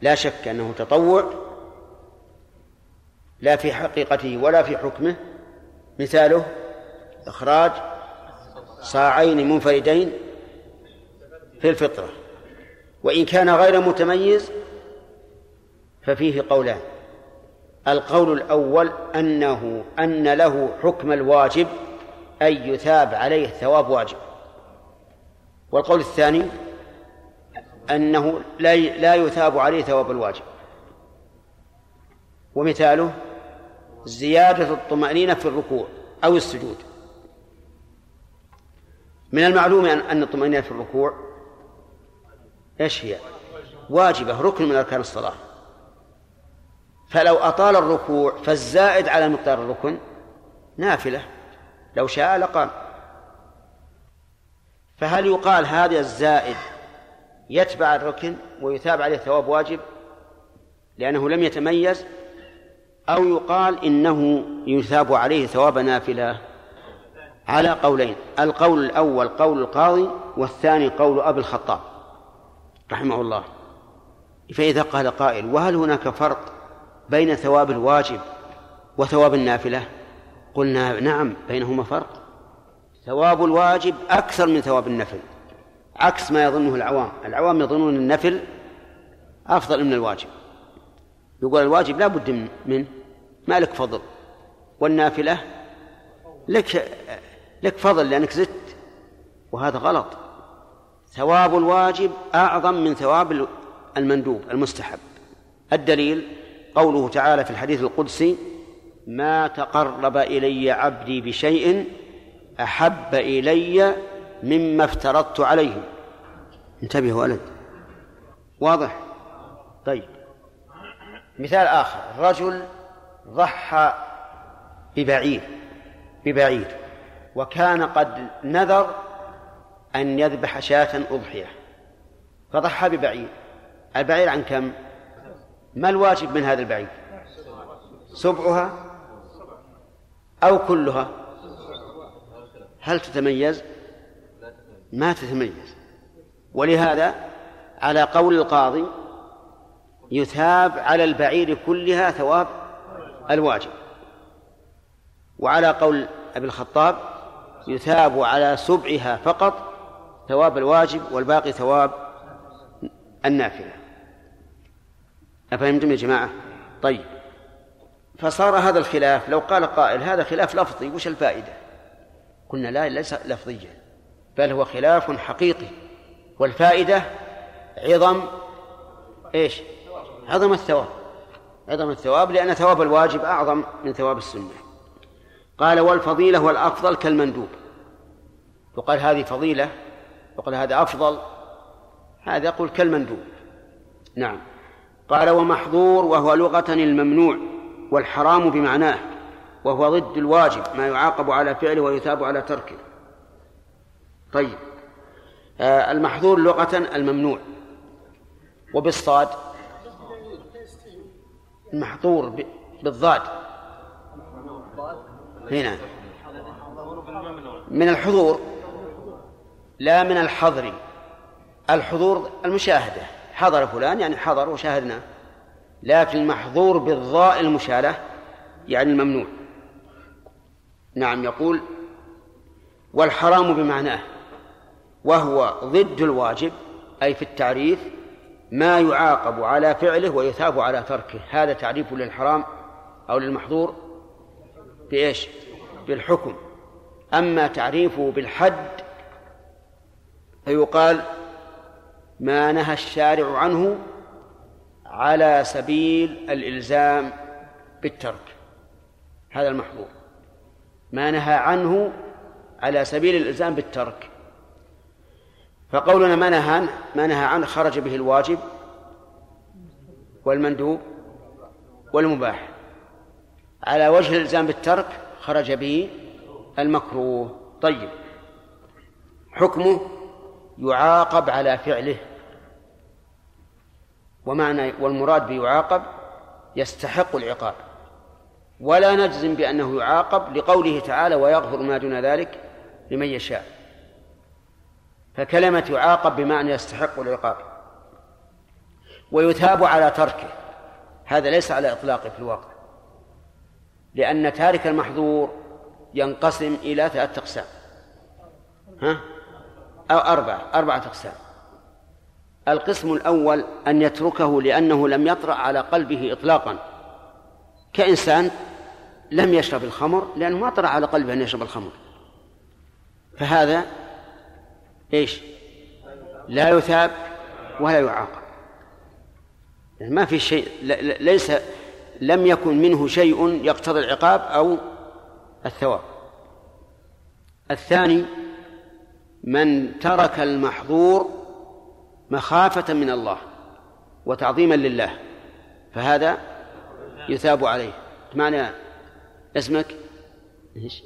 [0.00, 1.30] لا شك أنه تطوع
[3.40, 5.16] لا في حقيقته ولا في حكمه.
[5.98, 6.44] مثاله
[7.26, 7.72] إخراج
[8.80, 10.12] صاعين منفردين
[11.60, 12.08] في الفطرة
[13.02, 14.52] وإن كان غير متميز
[16.02, 16.80] ففيه قولان.
[17.88, 21.66] القول الأول أنه أن له حكم الواجب
[22.42, 24.16] أن يثاب عليه ثواب واجب.
[25.72, 26.46] والقول الثاني
[27.90, 30.42] أنه لا لا يثاب عليه ثواب الواجب.
[32.54, 33.14] ومثاله
[34.04, 35.86] زيادة الطمأنينة في الركوع
[36.24, 36.76] أو السجود.
[39.32, 41.14] من المعلوم أن الطمأنينة في الركوع
[42.80, 43.16] إيش هي؟
[43.90, 45.34] واجبة ركن من أركان الصلاة.
[47.10, 49.98] فلو أطال الركوع فالزائد على مقدار الركن
[50.76, 51.24] نافلة
[51.96, 52.81] لو شاء لقام.
[55.02, 56.56] فهل يقال هذا الزائد
[57.50, 59.80] يتبع الركن ويثاب عليه ثواب واجب
[60.98, 62.04] لأنه لم يتميز؟
[63.08, 66.38] أو يقال إنه يثاب عليه ثواب نافلة؟
[67.48, 71.80] على قولين القول الأول قول القاضي والثاني قول أبي الخطاب
[72.92, 73.44] رحمه الله.
[74.54, 76.52] فإذا قال قائل وهل هناك فرق
[77.08, 78.20] بين ثواب الواجب
[78.98, 79.88] وثواب النافلة؟
[80.54, 82.21] قلنا نعم بينهما فرق.
[83.06, 85.18] ثواب الواجب أكثر من ثواب النفل
[85.96, 87.12] عكس ما يظنه العوام.
[87.24, 88.40] العوام يظنون النفل
[89.46, 90.28] أفضل من الواجب.
[91.42, 92.86] يقول الواجب لا بد منه
[93.48, 94.00] ما لك فضل
[94.80, 95.38] والنافلة
[96.48, 96.98] لك
[97.62, 98.76] لك فضل لأنك زدت
[99.52, 100.06] وهذا غلط.
[101.08, 103.48] ثواب الواجب أعظم من ثواب
[103.96, 104.98] المندوب المستحب.
[105.72, 106.28] الدليل
[106.74, 108.36] قوله تعالى في الحديث القدسي
[109.06, 111.84] ما تقرب إلي عبدي بشيء
[112.62, 113.94] أحب إلي
[114.42, 115.82] مما افترضت عليه.
[116.82, 117.40] انتبه ولد
[118.60, 118.96] واضح؟
[119.86, 120.08] طيب.
[121.38, 122.00] مثال آخر.
[122.18, 122.62] رجل
[123.28, 123.94] ضحى
[124.96, 125.40] ببعير
[126.24, 126.76] ببعير
[127.34, 128.94] وكان قد نذر
[129.96, 131.46] أن يذبح شاة أضحية
[132.52, 133.28] فضحى ببعير.
[133.96, 134.72] البعير عن كم؟
[135.74, 136.88] ما الواجب من هذا البعير؟
[138.14, 138.70] سبعها
[140.42, 141.21] أو كلها؟
[142.82, 143.62] هل تتميز؟
[144.92, 145.76] ما تتميز
[146.54, 147.14] ولهذا
[147.80, 148.84] على قول القاضي
[150.10, 152.46] يثاب على البعير كلها ثواب
[153.30, 153.70] الواجب
[155.38, 156.98] وعلى قول أبي الخطاب
[157.68, 159.72] يثاب على سبعها فقط
[160.28, 161.90] ثواب الواجب والباقي ثواب
[163.24, 163.72] النافلة
[165.52, 166.30] أفهمتم يا جماعة؟
[166.82, 167.04] طيب
[168.18, 171.61] فصار هذا الخلاف لو قال قائل هذا خلاف لفظي وش الفائدة؟
[172.52, 173.82] قلنا لا ليس لفظيا
[174.38, 175.66] بل هو خلاف حقيقي.
[176.38, 177.02] والفائدة
[177.78, 178.22] عظم
[179.34, 179.62] إيش؟
[180.28, 180.88] عظم الثواب.
[181.68, 184.50] عظم الثواب لأن ثواب الواجب أعظم من ثواب السنة.
[185.58, 187.48] قال والفضيلة والأفضل كالمندوب.
[188.78, 189.68] يقال هذه فضيلة.
[190.38, 191.18] يقول هذا أفضل.
[192.22, 193.18] هذا يقول كالمندوب.
[194.16, 194.40] نعم.
[195.08, 197.36] قال ومحظور وهو لغة الممنوع
[197.90, 199.11] والحرام بمعناه.
[199.64, 202.76] وهو ضد الواجب ما يعاقب على فعله ويثاب على تركه.
[204.32, 204.58] طيب.
[205.60, 207.38] آه المحظور لغة الممنوع.
[208.74, 209.28] وبالصاد؟
[211.72, 212.44] المحظور
[212.82, 213.22] بالضاد.
[215.50, 215.76] هنا.
[217.70, 218.40] من الحضور.
[219.78, 220.72] لا من الحظر.
[221.70, 223.02] الحضور المشاهدة.
[223.32, 225.00] حضر فلان يعني حضر وشاهدناه
[225.82, 227.94] لكن المحظور بالضاء المشالة
[228.68, 229.26] يعني الممنوع.
[230.94, 231.60] نعم يقول
[232.94, 234.00] والحرام بمعناه
[235.04, 236.52] وهو ضد الواجب
[237.02, 237.78] أي في التعريف
[238.50, 241.20] ما يعاقب على فعله ويثاب على تركه.
[241.30, 242.44] هذا تعريف للحرام
[243.10, 243.74] أو للمحظور؟
[244.90, 245.28] بإيش؟
[245.86, 246.34] بالحكم.
[247.14, 248.70] أما تعريفه بالحد
[250.44, 251.00] فيقال
[252.20, 253.78] ما نهى الشارع عنه
[254.86, 257.12] على سبيل الإلزام
[257.82, 258.36] بالترك.
[259.30, 260.01] هذا المحظور.
[260.92, 261.92] ما نهى عنه
[262.60, 264.10] على سبيل الإلزام بالترك.
[265.70, 268.38] فقولنا ما نهى ما نهى عنه خرج به الواجب
[270.24, 270.80] والمندوب
[271.92, 272.48] والمباح.
[273.64, 274.86] على وجه الإلزام بالترك
[275.20, 275.90] خرج به
[276.58, 277.40] المكروه.
[277.62, 277.90] طيب.
[279.32, 279.80] حكمه
[280.58, 281.96] يعاقب على فعله.
[284.26, 285.82] ومعنى والمراد بيعاقب
[286.56, 287.54] يستحق العقاب.
[288.62, 292.40] ولا نجزم بأنه يعاقب لقوله تعالى ويغفر ما دون ذلك
[292.90, 293.44] لمن يشاء.
[295.14, 297.36] فكلمة يعاقب بمعنى يستحق العقاب
[299.12, 300.28] ويثاب على تركه.
[301.04, 302.48] هذا ليس على إطلاقه في الواقع
[303.94, 305.30] لأن تارك المحظور
[305.94, 307.44] ينقسم إلى ثلاثة أقسام.
[308.82, 309.00] ها؟
[309.90, 311.12] أو أربعة أربعة أقسام.
[312.48, 316.58] القسم الأول أن يتركه لأنه لم يطرأ على قلبه إطلاقا.
[317.72, 318.30] كإنسان
[319.12, 321.70] لم يشرب الخمر لأنه ما طرأ على قلبه أن يشرب الخمر.
[323.18, 323.64] فهذا
[324.94, 325.20] إيش؟
[326.28, 326.90] لا يثاب
[327.60, 328.22] ولا يعاقب.
[329.80, 330.48] يعني ما في شيء
[331.00, 331.32] ليس
[332.00, 334.58] لم يكن منه شيء يقتضي العقاب أو
[335.46, 335.80] الثواب.
[337.50, 338.04] الثاني
[339.24, 341.10] من ترك المحظور
[342.10, 343.16] مخافة من الله
[344.06, 344.98] وتعظيما لله
[345.74, 346.18] فهذا
[347.08, 347.72] يثاب عليه.
[348.14, 348.61] معنى
[349.36, 349.66] اسمك؟
[350.56, 350.82] إيش؟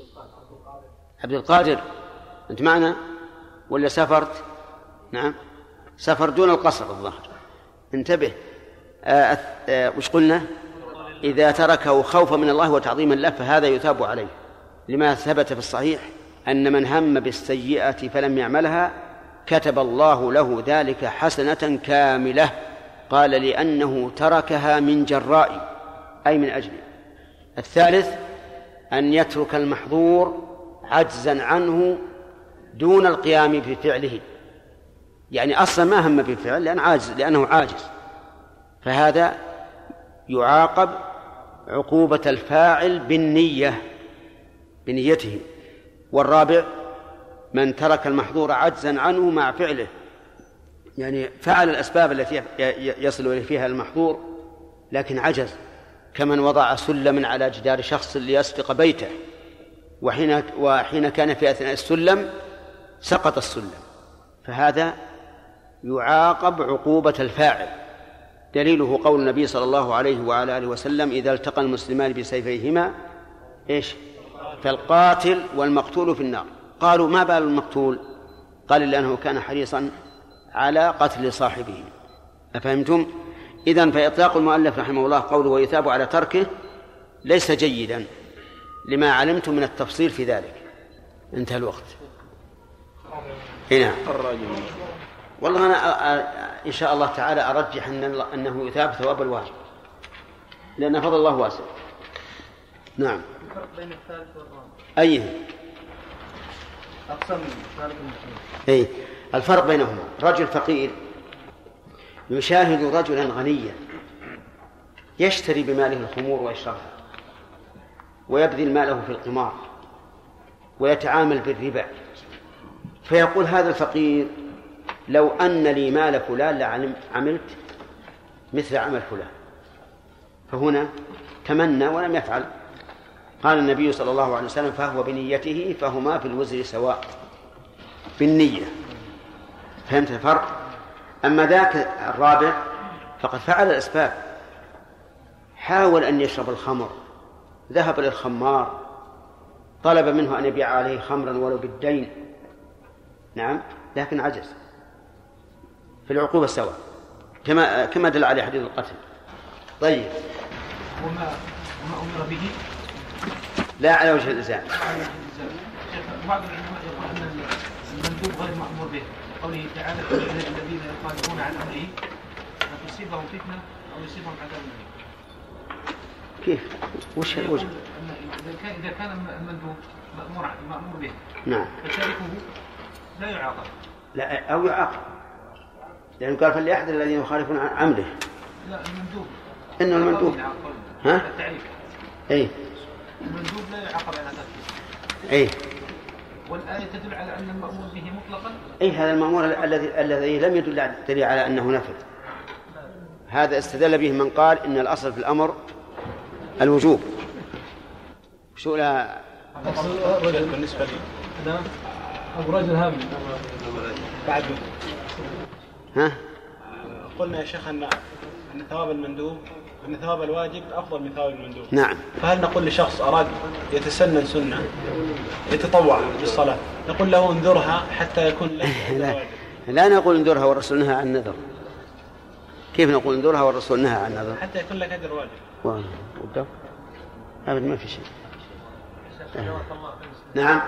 [1.25, 1.81] عبد القادر.
[2.51, 2.97] أنت معنا؟
[3.71, 4.45] ولا سافرت
[5.13, 5.35] نعم.
[5.97, 7.29] سفر دون القصر الظهر
[7.95, 8.33] انتبه.
[9.05, 10.43] آه آه وش قلنا؟
[11.25, 14.29] إذا تركه خوفا من الله وتعظيما له فهذا يثاب عليه.
[14.89, 16.01] لما ثبت في الصحيح
[16.49, 18.93] أن من هم بالسيئة فلم يعملها
[19.47, 22.51] كتب الله له ذلك حسنة كاملة.
[23.11, 25.77] قال لأنه تركها من جراء
[26.27, 26.79] أي من أجله
[27.59, 28.26] الثالث
[28.93, 30.43] أن يترك المحظور
[30.85, 31.99] عجزا عنه
[32.75, 34.21] دون القيام بفعله.
[35.31, 37.87] يعني أصلا ما هم بالفعل لأن عاجز لأنه عاجز.
[38.83, 39.35] فهذا
[40.29, 40.89] يعاقب
[41.69, 43.83] عقوبة الفاعل بالنية
[44.87, 45.41] بنيته.
[46.13, 46.65] والرابع
[47.55, 49.87] من ترك المحظور عجزا عنه مع فعله.
[50.99, 52.43] يعني فعل الأسباب التي
[52.99, 54.21] يصل إليه فيها المحظور
[54.93, 55.55] لكن عجز.
[56.17, 59.09] كمن وضع سلما على جدار شخص ليسبق بيته.
[60.03, 62.31] وحين وحين كان في أثناء السلم
[63.01, 63.71] سقط السلم.
[64.45, 64.95] فهذا
[65.85, 67.69] يعاقب عقوبة الفاعل.
[68.55, 72.95] دليله قول النبي صلى الله عليه وعلى آله وسلم إذا التقى المسلمان بسيفيهما
[73.71, 73.95] إيش؟
[74.63, 76.47] فالقاتل والمقتول في النار.
[76.81, 77.99] قالوا ما بال المقتول؟
[78.69, 79.91] قال لأنه كان حريصا
[80.53, 81.85] على قتل صاحبه.
[82.55, 83.07] أفهمتم؟
[83.67, 86.47] إذن فإطلاق المؤلف رحمه الله قوله ويثاب على تركه
[87.25, 88.07] ليس جيدا
[88.89, 90.55] لما علمتم من التفصيل في ذلك.
[91.35, 91.85] انتهى الوقت.
[93.71, 93.95] هنا.
[95.41, 95.77] والله أنا
[96.67, 99.55] إن شاء الله تعالى أرجح أن أنه يثاب ثواب الواجب.
[100.79, 101.65] لأن فضل الله واسع.
[102.99, 103.21] نعم.
[103.51, 104.67] الفرق بين الثالث والرابع.
[104.99, 105.47] أيه
[107.11, 107.39] أقسم
[108.69, 108.87] أي.
[109.35, 110.03] الفرق بينهما.
[110.23, 110.91] رجل فقير
[112.31, 113.75] يشاهد رجلا غنيا
[115.19, 116.93] يشتري بماله الخمور ويشربها
[118.29, 119.53] ويبذل ماله في القمار
[120.81, 121.85] ويتعامل بالربا.
[123.05, 124.27] فيقول هذا الفقير
[125.09, 127.57] لو أن لي مال فلان لعملت
[128.53, 129.29] مثل عمل فلان.
[130.53, 130.89] فهنا
[131.45, 132.45] تمنى ولم يفعل.
[133.43, 137.05] قال النبي صلى الله عليه وسلم فهو بنيته فهما في الوزر سواء.
[138.21, 138.65] بالنية.
[139.91, 140.66] فهمت الفرق؟
[141.25, 141.77] أما ذاك
[142.15, 142.53] الرابع
[143.21, 144.13] فقد فعل الأسباب.
[145.57, 146.91] حاول أن يشرب الخمر.
[147.73, 148.81] ذهب للخمار
[149.85, 152.35] طلب منه أن يبيع عليه خمرا ولو بالدين.
[153.35, 153.61] نعم
[153.97, 154.55] لكن عجز.
[156.07, 156.79] في العقوبة سواء.
[157.45, 158.95] كما كما دل عليه حديث القتل.
[159.81, 160.07] طيب.
[161.05, 161.33] وما
[161.85, 162.51] وما أمر به؟
[163.81, 164.63] لا على وجه الإلزام.
[166.29, 166.96] بعض العلماء
[168.27, 169.03] أن المندوب غير مأمور به
[169.43, 171.87] قوله تعالى الذين يخالفون عن أمره
[172.61, 173.59] فتصيبهم فتنة
[173.97, 174.61] أو يصيبهم عذاب
[176.45, 176.61] كيف؟
[177.17, 177.61] وش وش؟
[178.65, 179.77] إذا كان المندوب
[180.19, 181.11] مأمور مأمور به
[181.47, 182.25] نعم فتاركه
[183.21, 183.67] لا يعاقب
[184.15, 185.01] لا أو يعاقب
[186.21, 188.05] لأنه قال فليحذر الذين يخالفون عن أمره
[188.71, 189.27] لا المندوب
[189.81, 190.39] إنه المندوب
[191.05, 191.63] ها؟ التعريف
[192.31, 192.49] أي
[193.21, 195.49] المندوب لا يعاقب على تركه أي
[196.51, 198.51] والآية تدل على أن المأمور به مطلقا؟
[198.83, 201.95] أي هذا المأمور الذي الذي لم يدل دليل على أنه نفذ
[203.29, 205.55] هذا استدل به من قال إن الأصل في الأمر
[206.61, 207.01] الوجوب.
[208.57, 209.21] شو لا؟
[210.25, 210.93] بالنسبة لي.
[211.47, 211.63] نعم.
[212.39, 212.95] أبو رجل هم
[214.29, 214.45] بعد.
[215.97, 216.13] ها؟
[217.19, 217.83] قلنا يا شيخ أن
[218.55, 219.39] أن ثواب المندوب
[219.89, 221.65] أن ثواب الواجب أفضل من ثواب المندوب.
[221.71, 221.97] نعم.
[222.23, 223.27] فهل نقول لشخص أراد
[223.73, 224.63] يتسنن سنة
[225.53, 226.57] يتطوع بالصلاة
[226.89, 228.69] نقول له انذرها حتى يكون له
[228.99, 229.23] لا,
[229.69, 231.35] لا نقول انذرها والرسول نهى عن النذر
[232.77, 235.27] كيف نقول انذرها والرسول نهى عن النذر حتى يكون لك أجر
[235.65, 236.47] واجب.
[237.49, 238.05] أبدا ما في شيء.
[240.35, 240.61] نعم.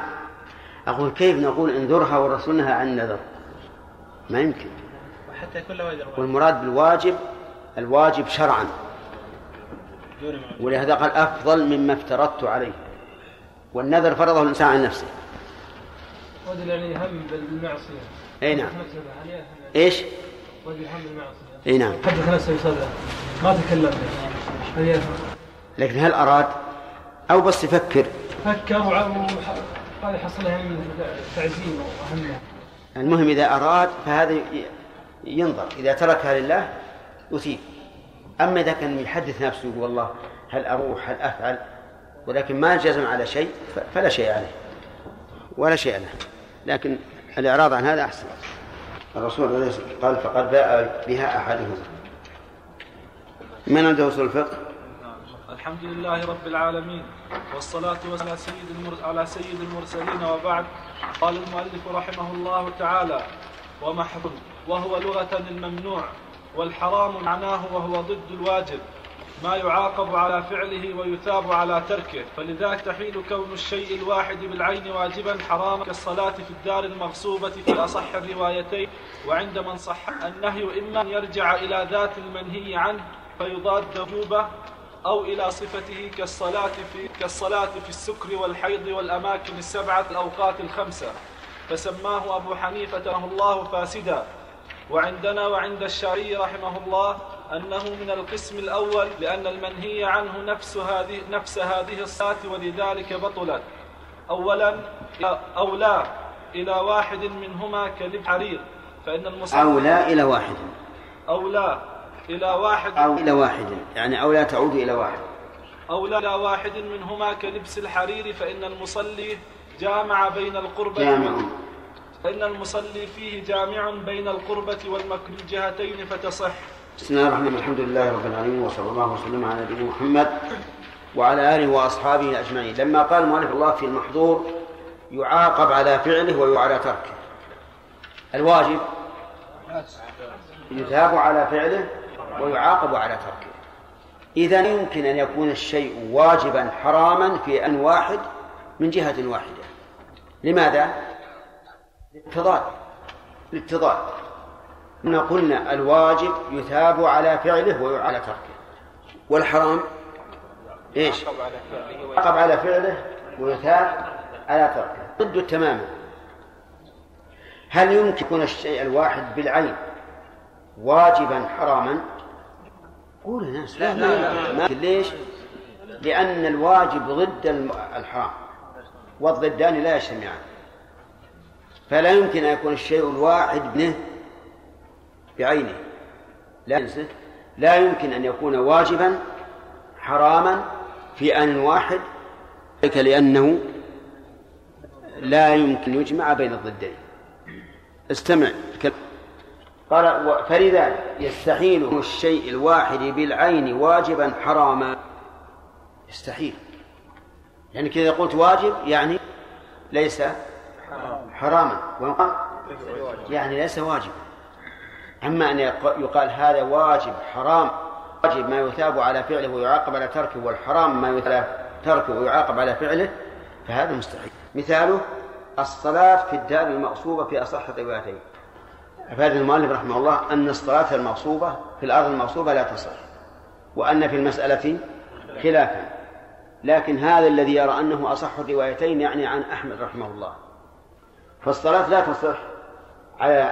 [0.86, 3.18] أقول كيف نقول انذرها والرسول نهى عن النذر
[4.30, 4.68] ما يمكن.
[5.40, 7.14] حتى يكون له أجر والمراد بالواجب
[7.78, 8.66] الواجب شرعا.
[10.60, 12.72] ولهذا قال أفضل مما افترضت عليه.
[13.74, 15.06] والنذر فرضه الإنسان عن نفسه.
[16.50, 18.00] رجل يعني هم بالمعصية.
[18.42, 18.68] أي نعم.
[19.76, 20.02] إيش؟
[20.66, 21.48] رجل هم بالمعصية.
[21.66, 21.92] أي نعم.
[22.04, 22.86] حدث نفسه يصلي
[23.42, 23.90] ما تكلم؟
[25.78, 26.46] لكن هل أراد؟
[27.30, 28.06] أو بس يفكر.
[28.44, 31.04] فكر وقال يحصلها من
[31.36, 32.40] تعزيم وأهمها
[32.96, 34.36] المهم إذا أراد فهذا
[35.24, 35.66] ينظر.
[35.78, 36.68] إذا تركها لله
[37.32, 37.58] يثيب.
[38.40, 40.14] أما إذا كان يحدث نفسه يقول والله
[40.50, 41.58] هل أروح؟ هل أفعل؟
[42.26, 43.50] ولكن ما جزم على شيء
[43.94, 44.50] فلا شيء عليه.
[45.56, 46.08] ولا شيء له
[46.66, 46.96] لكن
[47.38, 48.26] الإعراض عن هذا أحسن.
[49.16, 51.76] الرسول عليه الصلاة والسلام قال فقد باء بها أحدهما
[53.66, 54.58] من عنده أصول الفقه؟
[55.52, 57.02] الحمد لله رب العالمين
[57.54, 58.94] والصلاة والسلام على سيد المر...
[59.04, 60.64] على سيد المرسلين وبعد.
[61.20, 63.22] قال المؤلف رحمه الله تعالى
[63.82, 64.30] ومحظ
[64.68, 66.04] وهو لغة الممنوع
[66.58, 68.80] والحرام معناه وهو ضد الواجب
[69.44, 72.24] ما يعاقب على فعله ويثاب على تركه.
[72.36, 78.88] فلذلك تحيل كون الشيء الواحد بالعين واجبا حراما كالصلاة في الدار المغصوبة في أصح الروايتين.
[79.26, 83.04] وعند من صح النهي إما أن يرجع إلى ذات المنهي عنه
[83.38, 84.46] فيضاد وجوبه
[85.06, 91.12] أو إلى صفته كالصلاة في كالصلاة في السكر والحيض والأماكن السبعة الأوقات الخمسة.
[91.68, 94.26] فسماه أبو حنيفة الله فاسدا.
[94.90, 97.18] وعندنا وعند الشافعي رحمه الله
[97.52, 103.62] أنه من القسم الأول لأن المنهي عنه نفس هذه نفس هذه الصلاة ولذلك بطلت.
[104.30, 104.76] أولا
[105.56, 106.02] أو لا
[106.54, 108.60] إلى واحد منهما كلب حرير
[109.06, 110.56] فإن المصلي أو لا إلى واحد.
[111.28, 111.78] أو لا
[112.30, 113.66] إلى واحد أو إلى واحد.
[113.96, 115.18] يعني أو لا تعود إلى واحد.
[115.90, 119.38] أو لا إلى واحد منهما كلبس الحرير فإن المصلي
[119.80, 121.42] جامع بين القربة جامع.
[122.24, 126.50] فإن المصلي فيه جامع بين القربة والمكر الجهتين فتصح.
[126.98, 127.58] بسم الله الرحمن الرحيم.
[127.58, 130.28] الحمد لله رب العالمين وصلى الله وسلم على نبينا محمد
[131.16, 132.74] وعلى آله وأصحابه أجمعين.
[132.74, 134.46] لما قال المؤلف الله في المحظور
[135.10, 137.12] يعاقب على فعله وعلى تركه.
[138.34, 138.80] الواجب
[140.70, 141.88] يثاب على فعله
[142.40, 143.48] ويعاقب على تركه.
[144.36, 148.18] إذا يمكن أن يكون الشيء واجبا حراما في أن واحد
[148.80, 149.62] من جهة واحدة.
[150.44, 150.94] لماذا؟
[152.28, 152.62] للتضاد
[153.52, 153.98] للتضاد
[155.04, 158.54] إن قلنا الواجب يثاب على فعله وعلى تركه.
[159.30, 159.80] والحرام؟
[160.96, 163.04] إيش؟ يعاقب على فعله
[163.40, 164.06] ويثاب.
[164.48, 165.28] على تركه.
[165.28, 165.84] ضد تماما.
[167.70, 169.76] هل يمكن يكون الشيء الواحد بالعين
[170.80, 172.00] واجبا حراما؟
[173.24, 173.80] قول الناس.
[173.80, 174.52] لا لا لا.
[174.52, 175.12] ما ليش؟
[176.02, 177.46] لأن الواجب ضد
[177.96, 178.30] الحرام.
[179.20, 180.38] والضدان لا يجتمعان.
[181.90, 183.94] فلا يمكن أن يكون الشيء الواحد منه
[185.38, 185.74] بعينه.
[186.66, 186.88] لا
[187.58, 189.18] لا يمكن أن يكون واجبا
[189.98, 190.64] حراما
[191.16, 192.00] في آن واحد
[192.84, 193.58] ذلك لأنه
[195.20, 196.94] لا يمكن يجمع بين الضدين.
[198.10, 198.48] استمع
[199.90, 204.96] قال فلذلك يستحيل الشيء الواحد بالعين واجبا حراما.
[206.08, 206.54] يستحيل.
[207.74, 209.18] يعني كذا قلت واجب يعني
[209.92, 210.22] ليس
[211.34, 212.30] حراما وإن قال؟
[213.30, 214.12] يعني ليس واجبا
[215.24, 217.70] أما أن يق- يقال هذا واجب حرام.
[218.24, 221.44] واجب ما يثاب على فعله ويعاقب على تركه والحرام ما يثاب
[221.84, 223.08] تركه ويعاقب على فعله
[223.68, 224.30] فهذا مستحيل.
[224.54, 225.00] مثاله
[225.58, 228.18] الصلاة في الدار المغصوبة في أصح الروايتين
[229.08, 232.90] أفاد المؤلف رحمه الله أن الصلاة المغصوبة في الأرض المغصوبة لا تصح
[233.76, 234.78] وأن في المسألة
[235.42, 235.88] خلافا.
[236.64, 240.32] لكن هذا الذي يرى أنه أصح الروايتين يعني عن أحمد رحمه الله.
[241.40, 242.38] فالصلاة لا تصح
[243.18, 243.42] على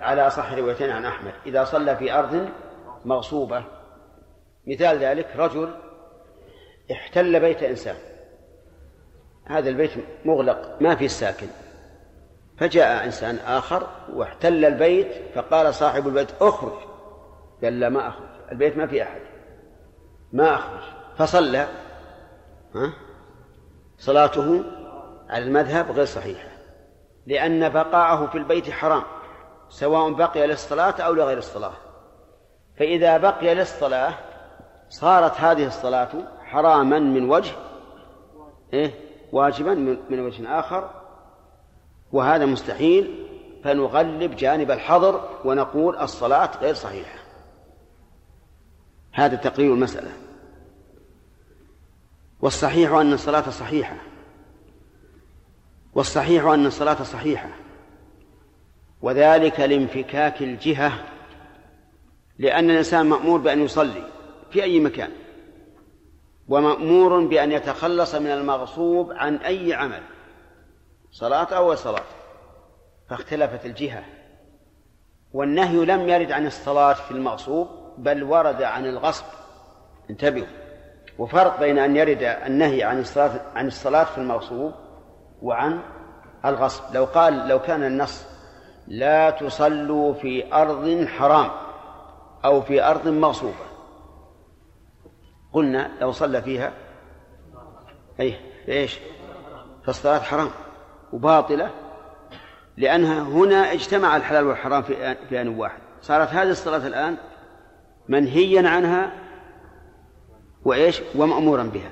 [0.00, 1.32] على أصح الروايتين عن أحمد.
[1.46, 2.48] إذا صلى في أرض
[3.04, 3.64] مغصوبة.
[4.66, 5.74] مثال ذلك رجل
[6.92, 7.96] احتل بيت إنسان.
[9.44, 9.90] هذا البيت
[10.24, 11.46] مغلق ما فيه ساكن.
[12.58, 16.78] فجاء إنسان آخر واحتل البيت فقال صاحب البيت اخرج.
[17.62, 18.28] قال لا ما أخرج.
[18.52, 19.20] البيت ما فيه أحد.
[20.32, 20.82] ما أخرج.
[21.18, 21.66] فصلى
[22.74, 22.92] ها؟
[23.98, 24.64] صلاته
[25.28, 26.51] على المذهب غير صحيحة
[27.26, 29.02] لأن بقاءه في البيت حرام
[29.68, 31.72] سواء بقي للصلاة أو لغير الصلاة.
[32.78, 34.14] فإذا بقي للصلاة
[34.88, 36.08] صارت هذه الصلاة
[36.44, 37.52] حراما من وجه
[38.72, 38.94] إيه؟
[39.32, 39.74] واجبا
[40.10, 40.90] من وجه آخر.
[42.12, 43.28] وهذا مستحيل
[43.64, 47.18] فنغلب جانب الحظر ونقول الصلاة غير صحيحة.
[49.12, 50.10] هذا تقرير المسألة.
[52.40, 53.96] والصحيح أن الصلاة صحيحة.
[55.94, 57.48] والصحيح أن الصلاة صحيحة.
[59.02, 60.92] وذلك لانفكاك الجهة
[62.38, 64.02] لأن الإنسان مأمور بأن يصلي
[64.50, 65.10] في أي مكان
[66.48, 70.02] ومأمور بأن يتخلص من المغصوب عن أي عمل
[71.12, 72.04] صلاة أو صلاة
[73.08, 74.04] فاختلفت الجهة.
[75.32, 77.68] والنهي لم يرد عن الصلاة في المغصوب
[77.98, 79.24] بل ورد عن الغصب.
[80.10, 80.46] انتبهوا.
[81.18, 84.72] وفرق بين أن يرد النهي عن الصلاة عن الصلاة في المغصوب
[85.42, 85.80] وعن
[86.44, 86.94] الغصب.
[86.94, 88.24] لو قال لو كان النص
[88.88, 91.50] لا تصلوا في أرض حرام
[92.44, 93.72] أو في أرض مغصوبة
[95.52, 96.72] قلنا لو صلى فيها
[98.20, 98.36] أي
[98.68, 98.98] إيش؟
[99.84, 100.50] فالصلاة حرام
[101.12, 101.70] وباطلة
[102.76, 105.78] لأنها هنا اجتمع الحلال والحرام في في آن واحد.
[106.02, 107.16] صارت هذه الصلاة الآن
[108.08, 109.12] منهيا عنها
[110.64, 111.90] وإيش؟ ومأمورا بها.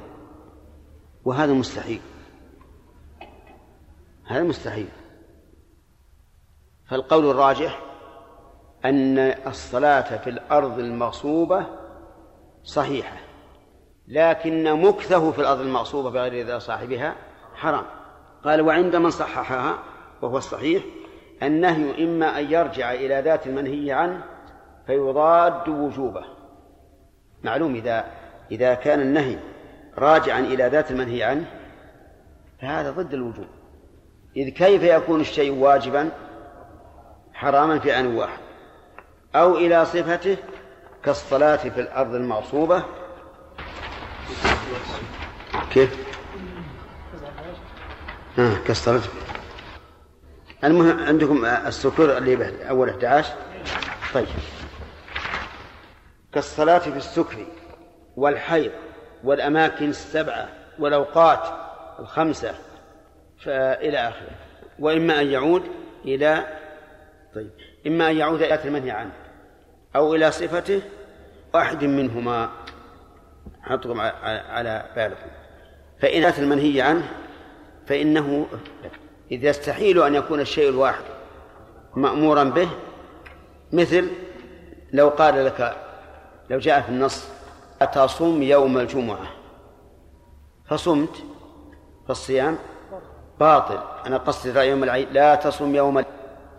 [1.24, 2.00] وهذا مستحيل.
[4.30, 4.88] هذا مستحيل.
[6.86, 7.80] فالقول الراجح
[8.84, 11.66] أن الصلاة في الأرض المغصوبة
[12.64, 13.16] صحيحة
[14.08, 17.14] لكن مكثه في الأرض المغصوبة بغير رضا صاحبها
[17.54, 17.84] حرام.
[18.44, 19.78] قال وعند من صححها
[20.22, 20.82] وهو الصحيح
[21.42, 24.24] النهي إما أن يرجع إلى ذات المنهي عنه
[24.86, 26.24] فيضاد وجوبه.
[27.42, 28.04] معلوم إذا
[28.50, 29.38] إذا كان النهي
[29.98, 31.44] راجعا إلى ذات المنهي عنه
[32.60, 33.59] فهذا ضد الوجوب.
[34.36, 36.10] إذ كيف يكون الشيء واجبا
[37.34, 38.38] حراما في آن واحد؟
[39.34, 40.36] أو إلى صفته
[41.04, 42.82] كالصلاة في الأرض المغصوبة
[45.70, 45.96] كيف؟
[48.38, 49.00] آه كالصلاة.
[50.64, 53.34] المهم عندكم السكور اللي أول 11
[54.14, 54.26] طيب.
[56.32, 57.46] كالصلاة في السكر
[58.16, 58.72] والحيض
[59.24, 61.40] والأماكن السبعة والأوقات
[61.98, 62.54] الخمسة
[63.44, 64.30] فإلى آخره.
[64.78, 65.62] وإما أن يعود
[66.04, 66.46] إلى
[67.34, 67.50] طيب
[67.86, 69.12] إما أن يعود إلى المنهي عنه
[69.96, 70.82] أو إلى صفته
[71.54, 72.50] واحد منهما.
[73.62, 75.30] حطكم على بالكم.
[76.00, 77.08] فإن أتى المنهي عنه
[77.86, 78.46] فإنه
[79.32, 81.04] إذ يستحيل أن يكون الشيء الواحد
[81.96, 82.68] مأمورا به
[83.72, 84.08] مثل
[84.92, 85.76] لو قال لك
[86.50, 87.28] لو جاء في النص
[87.82, 89.26] أتصوم يوم الجمعة؟
[90.66, 91.24] فصمت
[92.08, 92.58] فالصيام
[93.40, 93.78] باطل.
[94.06, 96.04] أنا قصدي يوم العيد لا تصوم يوم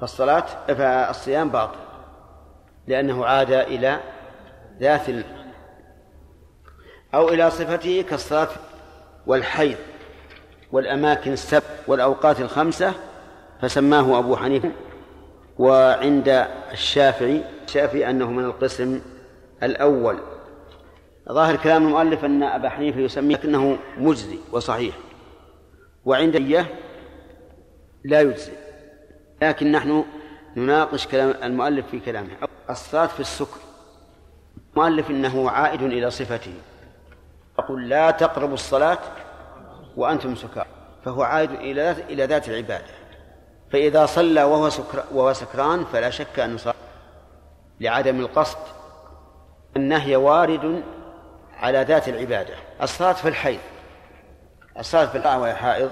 [0.02, 1.78] فالصلاة فالصيام باطل.
[2.88, 4.00] لأنه عاد إلى
[4.80, 5.02] ذات
[7.14, 8.48] أو إلى صفته كالصلاة
[9.28, 9.78] والحيض
[10.72, 12.94] والأماكن السبع والأوقات الخمسة
[13.62, 14.72] فسماه أبو حنيفة.
[15.60, 19.02] وعند الشافعي الشافعي أنه من القسم
[19.64, 20.18] الأول.
[21.32, 24.96] ظاهر كلام المؤلف أن أبا حنيفة يسميه لكنه مجزي وصحيح.
[26.06, 26.66] وعند إياه
[28.04, 28.52] لا يجزي
[29.42, 30.06] لكن نحن
[30.56, 32.30] نناقش كلام المؤلف في كلامه.
[32.70, 33.60] الصلاة في السكر.
[34.74, 36.54] المؤلف إنه عائد إلى صفته.
[37.60, 39.00] يقول لا تقربوا الصلاة
[39.98, 40.68] وأنتم سكارى.
[41.06, 42.94] فهو عائد إلى إلى ذات العبادة.
[43.72, 46.74] فإذا صلى وهو سكر وهو سكران فلا شك أن صلى
[47.80, 48.58] لعدم القصد.
[49.76, 50.84] النهي وارد
[51.54, 52.54] على ذات العبادة.
[52.82, 53.60] الصلاة في الحيض.
[54.82, 55.92] الصلاة في القاعة وهي حائض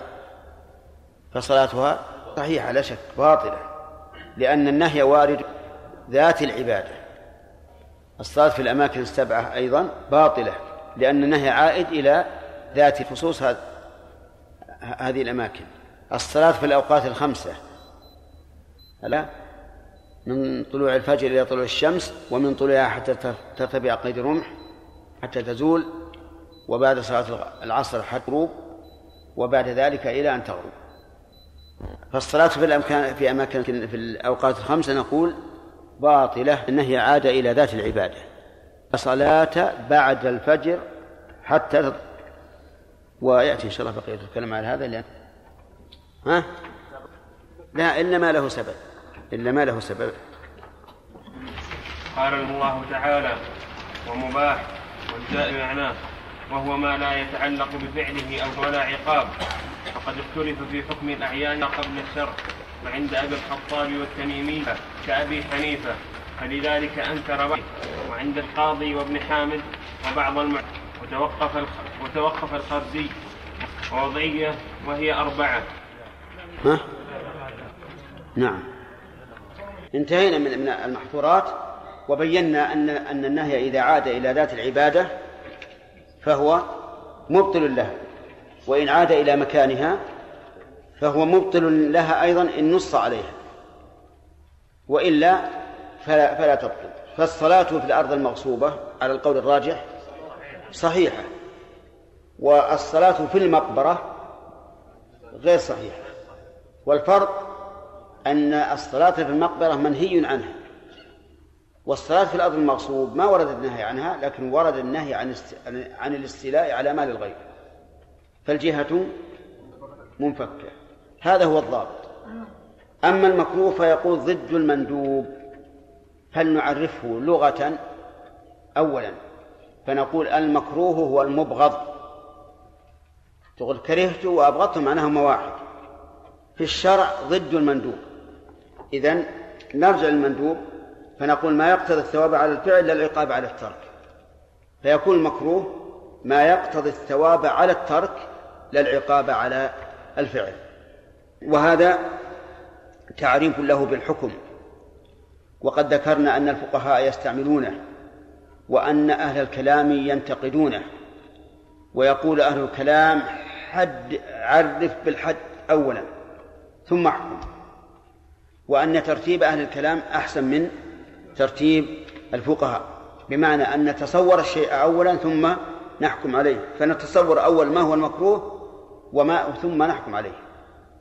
[1.33, 1.99] فصلاتها
[2.37, 3.59] صحيحة لا شك باطلة
[4.37, 5.41] لأن النهي وارد
[6.09, 6.91] ذات العبادة.
[8.19, 10.53] الصلاة في الأماكن السبعة أيضا باطلة
[10.97, 12.25] لأن النهي عائد إلى
[12.75, 13.43] ذات خصوص
[14.81, 15.65] هذه الأماكن.
[16.13, 17.53] الصلاة في الأوقات الخمسة
[19.03, 19.25] لا
[20.25, 23.15] من طلوع الفجر إلى طلوع الشمس ومن طلوعها حتى
[23.57, 24.51] ترتفع قيد الرمح
[25.23, 25.85] حتى تزول
[26.67, 28.68] وبعد صلاة العصر حتى تغرب.
[29.39, 30.71] وبعد ذلك إلى أن تغرب.
[32.13, 35.35] فالصلاة في الأمكان في أماكن في الأوقات الخمسة نقول
[35.99, 38.17] باطلة النهي عاد إلى ذات العبادة.
[38.95, 40.79] صلاة بعد الفجر
[41.43, 41.93] حتى
[43.21, 45.03] ويأتي إن شاء الله بقية الكلام على هذا لأن
[46.25, 46.43] ها؟
[47.73, 48.75] لا إلا ما له سبب.
[49.33, 50.11] إلا ما له سبب.
[52.15, 53.37] قال الله تعالى
[54.09, 54.65] ومباح
[55.13, 55.93] والجاء معناه
[56.51, 59.27] وهو ما لا يتعلق بفعله أو ولا عقاب.
[59.95, 62.29] فقد اختلف في حكم الأعيان قبل الشر
[62.85, 64.63] وعند أبي الخطاب والتميمي
[65.07, 65.95] كأبي حنيفة
[66.39, 67.59] فلذلك أنكر
[68.09, 69.61] وعند القاضي وابن حامد
[70.11, 70.61] وبعض المع
[71.03, 71.67] وتوقف
[72.03, 73.05] وتوقف الخرزي
[73.93, 74.55] ووضعية
[74.87, 75.63] وهي أربعة.
[76.65, 76.79] ها؟
[78.35, 78.63] نعم.
[79.95, 81.49] انتهينا من من المحظورات
[82.09, 85.07] وبينا أن أن النهي إذا عاد إلى ذات العبادة
[86.21, 86.61] فهو
[87.29, 87.93] مبطل لها
[88.67, 89.99] وإن عاد إلى مكانها
[91.01, 93.31] فهو مبطل لها أيضا إن نص عليها.
[94.87, 95.41] وإلا
[96.05, 96.89] فلا, فلا تبطل.
[97.17, 99.85] فالصلاة في الأرض المغصوبة على القول الراجح
[100.71, 101.23] صحيحة
[102.39, 104.15] والصلاة في المقبرة
[105.33, 106.03] غير صحيحة.
[106.85, 107.47] والفرق
[108.27, 110.58] أن الصلاة في المقبرة منهي عنها.
[111.85, 115.35] والصلاة في الأرض المغصوب ما ورد النهي عنها لكن ورد النهي عن
[115.99, 117.35] عن الاستيلاء على مال الغير
[118.45, 119.05] فالجهة
[120.19, 120.69] منفكة.
[121.21, 122.09] هذا هو الضابط.
[123.03, 125.25] أما المكروه فيقول ضد المندوب.
[126.31, 127.79] فلنعرفه لغة
[128.77, 129.11] أولا.
[129.87, 131.73] فنقول المكروه هو المبغض.
[133.57, 135.51] تقول كرهت وأبغضت معناهما واحد
[136.55, 137.97] في الشرع ضد المندوب.
[138.93, 139.25] إذن
[139.75, 140.57] نرجع للمندوب.
[141.19, 143.89] فنقول ما يقتضي الثواب على الفعل لا العقاب على الترك.
[144.81, 145.75] فيكون المكروه
[146.25, 148.11] ما يقتضي الثواب على الترك
[148.71, 149.69] لا العقاب على
[150.17, 150.53] الفعل.
[151.41, 151.99] وهذا
[153.17, 154.31] تعريف له بالحكم.
[155.61, 157.79] وقد ذكرنا أن الفقهاء يستعملونه
[158.69, 160.83] وأن أهل الكلام ينتقدونه.
[161.93, 163.21] ويقول أهل الكلام
[163.71, 165.35] حد عرف بالحد
[165.71, 166.01] أولا
[166.85, 167.39] ثم احكم.
[168.67, 170.69] وأن ترتيب أهل الكلام أحسن من
[171.39, 171.85] ترتيب
[172.33, 172.81] الفقهاء
[173.29, 175.53] بمعنى أن نتصور الشيء أولا ثم
[176.01, 178.59] نحكم عليه فنتصور أول ما هو المكروه
[179.13, 180.31] وما ثم نحكم عليه.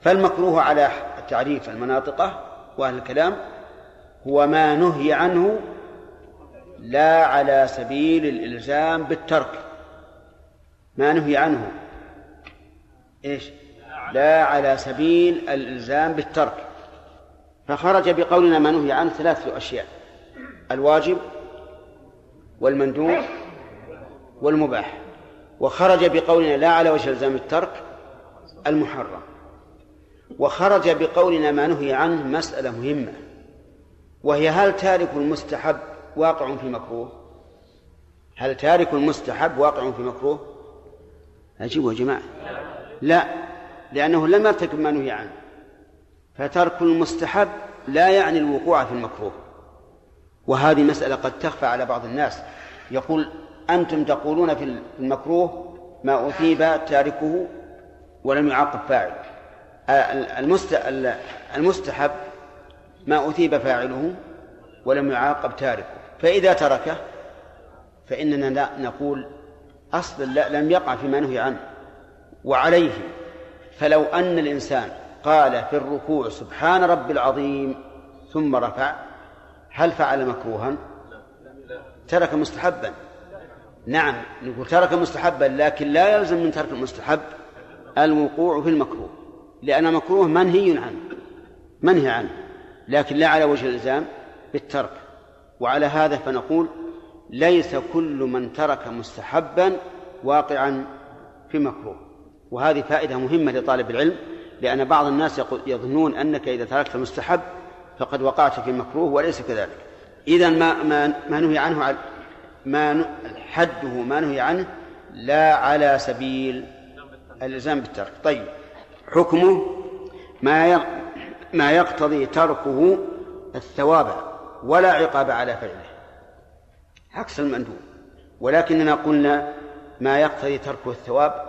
[0.00, 0.88] فالمكروه على
[1.28, 2.44] تعريف المناطقة
[2.78, 3.36] وأهل الكلام
[4.26, 5.60] هو ما نهي عنه
[6.78, 9.58] لا على سبيل الإلزام بالترك.
[10.96, 11.70] ما نهي عنه
[13.24, 13.50] إيش؟
[14.12, 16.66] لا على سبيل الإلزام بالترك.
[17.68, 19.97] فخرج بقولنا ما نهي عنه ثلاثة أشياء.
[20.70, 21.18] الواجب
[22.60, 23.18] والمندوب
[24.42, 24.98] والمباح.
[25.60, 27.82] وخرج بقولنا لا على وجه الزام الترك
[28.66, 29.20] المحرم.
[30.38, 33.12] وخرج بقولنا ما نهي عنه مسألة مهمة
[34.22, 35.76] وهي هل تارك المستحب
[36.16, 37.12] واقع في مكروه؟
[38.36, 40.40] هل تارك المستحب واقع في مكروه؟
[41.60, 42.22] أجيبوا يا جماعة.
[43.02, 43.24] لا
[43.92, 45.32] لأنه لم يرتكب ما نهي عنه.
[46.38, 47.48] فترك المستحب
[47.88, 49.32] لا يعني الوقوع في المكروه.
[50.48, 52.42] وهذه مسألة قد تخفى على بعض الناس.
[52.90, 53.28] يقول
[53.70, 55.74] أنتم تقولون في المكروه
[56.04, 57.46] ما أثيب تاركه
[58.24, 59.12] ولم يعاقب فاعل.
[61.56, 62.10] المستحب
[63.06, 64.14] ما أثيب فاعله
[64.84, 65.94] ولم يعاقب تاركه.
[66.18, 66.96] فإذا تركه
[68.06, 69.26] فإننا لا نقول
[69.92, 71.60] أصلا لا لم يقع فيما نهي عنه.
[72.44, 72.92] وعليه
[73.78, 74.88] فلو أن الإنسان
[75.24, 77.74] قال في الركوع سبحان رب العظيم
[78.32, 79.07] ثم رفع
[79.70, 80.76] هل فعل مكروها؟
[82.08, 82.90] ترك مستحبا.
[83.86, 87.20] نعم نقول ترك مستحبا لكن لا يلزم من ترك المستحب
[87.98, 89.08] الوقوع في المكروه
[89.62, 91.00] لأن المكروه منهي عنه
[91.82, 92.30] منهي عنه
[92.88, 94.04] لكن لا على وجه الإلزام
[94.52, 94.90] بالترك.
[95.60, 96.68] وعلى هذا فنقول
[97.30, 99.76] ليس كل من ترك مستحبا
[100.24, 100.84] واقعا
[101.48, 101.96] في مكروه.
[102.50, 104.16] وهذه فائدة مهمة لطالب العلم
[104.60, 107.40] لأن بعض الناس يظنون أنك إذا تركت المستحب
[107.98, 109.76] فقد وقعت في مكروه وليس كذلك.
[110.28, 111.96] إذا ما ما ما نهي عنه
[112.66, 113.04] ما
[113.36, 114.66] حده ما نهي عنه
[115.12, 116.66] لا على سبيل
[117.42, 118.12] الإلزام بالترك.
[118.24, 118.46] طيب
[119.12, 119.76] حكمه
[120.42, 120.86] ما
[121.52, 122.98] ما يقتضي تركه
[123.54, 124.06] الثواب
[124.64, 125.88] ولا عقاب على فعله.
[127.14, 127.76] عكس المندوب.
[128.40, 129.54] ولكننا قلنا
[130.00, 131.48] ما يقتضي تركه الثواب